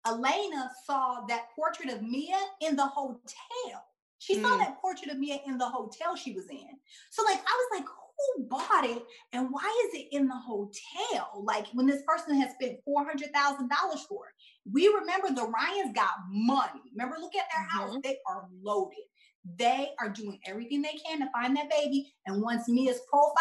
Elena 0.06 0.70
saw 0.86 1.24
that 1.28 1.46
portrait 1.54 1.90
of 1.90 2.02
Mia 2.02 2.38
in 2.60 2.76
the 2.76 2.86
hotel. 2.86 3.84
She 4.18 4.36
mm. 4.36 4.42
saw 4.42 4.56
that 4.56 4.80
portrait 4.80 5.10
of 5.10 5.18
Mia 5.18 5.38
in 5.46 5.58
the 5.58 5.68
hotel 5.68 6.16
she 6.16 6.32
was 6.32 6.48
in. 6.48 6.68
So 7.10 7.22
like 7.24 7.38
I 7.38 7.40
was 7.40 7.80
like, 7.80 7.88
who 8.18 8.44
bought 8.44 8.84
it 8.84 9.02
and 9.32 9.48
why 9.50 9.86
is 9.86 10.00
it 10.00 10.08
in 10.12 10.28
the 10.28 10.36
hotel? 10.36 11.42
Like 11.42 11.66
when 11.72 11.86
this 11.86 12.02
person 12.06 12.40
has 12.40 12.52
spent 12.52 12.78
$400,000 12.86 13.28
for 14.08 14.26
it. 14.26 14.34
We 14.70 14.88
remember 14.88 15.28
the 15.28 15.46
Ryans 15.46 15.94
got 15.94 16.10
money. 16.30 16.82
Remember, 16.92 17.16
look 17.18 17.34
at 17.34 17.46
their 17.54 17.64
mm-hmm. 17.64 17.92
house. 17.92 17.96
They 18.02 18.18
are 18.26 18.48
loaded. 18.62 18.98
They 19.56 19.90
are 19.98 20.10
doing 20.10 20.40
everything 20.46 20.82
they 20.82 20.98
can 21.04 21.20
to 21.20 21.30
find 21.32 21.56
that 21.56 21.70
baby. 21.70 22.12
And 22.26 22.42
once 22.42 22.68
Mia's 22.68 23.00
profile 23.08 23.34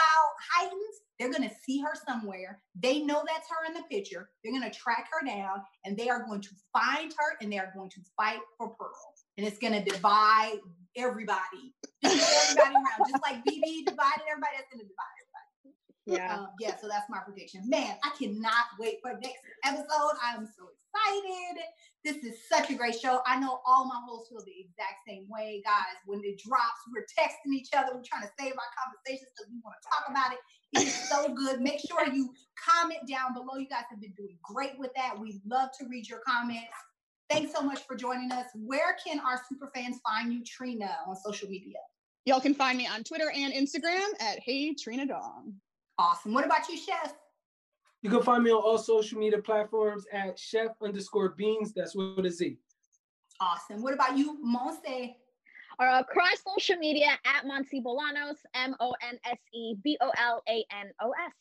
heightens, 0.54 1.02
they're 1.18 1.32
going 1.32 1.48
to 1.50 1.56
see 1.66 1.82
her 1.82 1.94
somewhere. 2.08 2.62
They 2.76 3.00
know 3.00 3.24
that's 3.26 3.50
her 3.50 3.66
in 3.68 3.74
the 3.74 3.84
picture. 3.90 4.30
They're 4.44 4.54
going 4.54 4.70
to 4.70 4.78
track 4.78 5.10
her 5.12 5.26
down 5.26 5.62
and 5.84 5.98
they 5.98 6.10
are 6.10 6.24
going 6.24 6.42
to 6.42 6.50
find 6.72 7.12
her 7.18 7.38
and 7.42 7.52
they 7.52 7.58
are 7.58 7.72
going 7.76 7.90
to 7.90 8.02
fight 8.16 8.40
for 8.58 8.70
Pearl. 8.70 8.92
And 9.38 9.46
it's 9.46 9.58
going 9.58 9.74
to 9.74 9.84
divide 9.84 10.58
everybody. 10.98 11.74
everybody 12.04 12.76
around. 12.76 13.10
Just 13.10 13.24
like 13.24 13.44
Bebe 13.46 13.86
divided 13.86 14.26
everybody, 14.30 14.58
that's 14.58 14.72
to 14.74 14.78
divide 14.78 15.16
everybody. 15.22 15.38
Yeah. 16.08 16.40
Um, 16.40 16.48
yeah, 16.60 16.76
so 16.80 16.88
that's 16.88 17.10
my 17.10 17.20
prediction. 17.20 17.68
Man, 17.68 17.96
I 18.04 18.12
cannot 18.18 18.80
wait 18.80 19.00
for 19.04 19.12
next 19.12 19.44
episode. 19.66 20.16
I'm 20.24 20.48
so 20.48 20.72
excited. 20.72 21.60
This 22.06 22.24
is 22.24 22.40
such 22.48 22.72
a 22.72 22.76
great 22.76 22.96
show. 22.98 23.20
I 23.28 23.38
know 23.38 23.60
all 23.68 23.86
my 23.86 24.00
hosts 24.08 24.30
feel 24.30 24.40
the 24.40 24.56
exact 24.56 25.04
same 25.06 25.28
way, 25.28 25.62
guys. 25.66 26.00
When 26.06 26.22
it 26.24 26.40
drops, 26.40 26.80
we're 26.96 27.04
texting 27.12 27.52
each 27.54 27.76
other. 27.76 27.92
We're 27.94 28.08
trying 28.08 28.24
to 28.24 28.32
save 28.40 28.56
our 28.56 28.72
conversations 28.72 29.28
because 29.36 29.52
we 29.52 29.60
want 29.60 29.76
to 29.84 29.90
talk 29.92 30.08
about 30.08 30.32
it. 30.32 30.40
It 30.80 30.88
is 30.88 30.96
so 30.96 31.28
good. 31.36 31.60
Make 31.60 31.82
sure 31.84 32.08
you 32.08 32.32
comment 32.56 33.04
down 33.04 33.34
below. 33.34 33.60
You 33.60 33.68
guys 33.68 33.84
have 33.90 34.00
been 34.00 34.16
doing 34.16 34.38
great 34.42 34.80
with 34.80 34.92
that. 34.96 35.20
We 35.20 35.42
love 35.46 35.70
to 35.80 35.88
read 35.92 36.08
your 36.08 36.24
comments. 36.26 36.72
Thanks 37.30 37.54
so 37.54 37.62
much 37.62 37.80
for 37.86 37.96
joining 37.96 38.32
us. 38.32 38.46
Where 38.54 38.96
can 39.06 39.20
our 39.20 39.42
super 39.50 39.70
fans 39.76 40.00
find 40.06 40.34
you, 40.34 40.44
Trina, 40.46 40.98
on 41.06 41.16
social 41.16 41.50
media? 41.50 41.78
Y'all 42.26 42.40
can 42.40 42.54
find 42.54 42.78
me 42.78 42.88
on 42.88 43.04
Twitter 43.04 43.32
and 43.36 43.54
Instagram 43.54 44.08
at 44.20 44.40
Hey 44.40 44.74
Trina 44.74 45.06
Dong. 45.06 45.54
Awesome. 45.98 46.34
What 46.34 46.46
about 46.46 46.70
you, 46.70 46.78
Chef? 46.78 47.14
You 48.02 48.10
can 48.10 48.22
find 48.22 48.44
me 48.44 48.52
on 48.52 48.62
all 48.62 48.78
social 48.78 49.20
media 49.20 49.42
platforms 49.42 50.06
at 50.14 50.38
chef 50.38 50.72
underscore 50.84 51.36
beanz. 51.36 51.74
That's 51.76 51.96
with 51.96 52.26
a 52.26 52.30
Z. 52.30 52.58
Awesome. 53.42 53.82
What 53.82 53.94
about 53.94 54.18
you, 54.18 54.38
Monse? 54.46 55.16
Or 55.80 55.88
uh, 55.88 56.00
across 56.00 56.38
social 56.58 56.78
media 56.78 57.08
at 57.26 57.46
Monse 57.46 57.84
Bolanos, 57.84 58.38
M 58.54 58.76
O 58.80 58.96
N 59.02 59.18
S 59.26 59.38
E 59.54 59.76
B 59.84 59.98
O 60.02 60.12
L 60.18 60.42
A 60.48 60.66
N 60.72 60.92
O 61.02 61.12
S. 61.12 61.34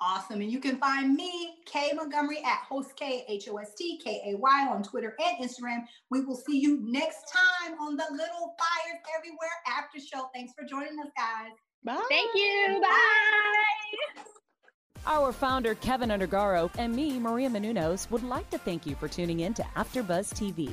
Awesome. 0.00 0.40
And 0.40 0.50
you 0.50 0.58
can 0.60 0.76
find 0.78 1.14
me, 1.14 1.56
Kay 1.66 1.92
Montgomery, 1.94 2.38
at 2.44 2.58
host 2.68 2.90
K 2.96 3.24
H 3.28 3.48
O 3.48 3.56
S 3.56 3.74
T 3.76 4.00
K 4.02 4.32
A 4.32 4.36
Y 4.36 4.68
on 4.68 4.82
Twitter 4.82 5.16
and 5.24 5.48
Instagram. 5.48 5.84
We 6.10 6.20
will 6.24 6.36
see 6.36 6.58
you 6.58 6.80
next 6.82 7.32
time 7.32 7.78
on 7.80 7.96
the 7.96 8.04
Little 8.10 8.54
Fires 8.58 9.00
Everywhere 9.16 9.48
after 9.68 9.98
show. 10.00 10.28
Thanks 10.34 10.52
for 10.58 10.66
joining 10.66 10.98
us, 10.98 11.10
guys. 11.16 11.52
Bye. 11.84 12.02
Thank 12.08 12.34
you. 12.34 12.80
Bye. 12.82 14.24
Our 15.06 15.32
founder, 15.32 15.74
Kevin 15.74 16.08
Undergaro, 16.08 16.70
and 16.78 16.94
me, 16.94 17.18
Maria 17.18 17.50
Menounos, 17.50 18.10
would 18.10 18.22
like 18.22 18.48
to 18.50 18.58
thank 18.58 18.86
you 18.86 18.94
for 18.94 19.06
tuning 19.06 19.40
in 19.40 19.52
to 19.54 19.62
AfterBuzz 19.76 20.32
TV. 20.32 20.72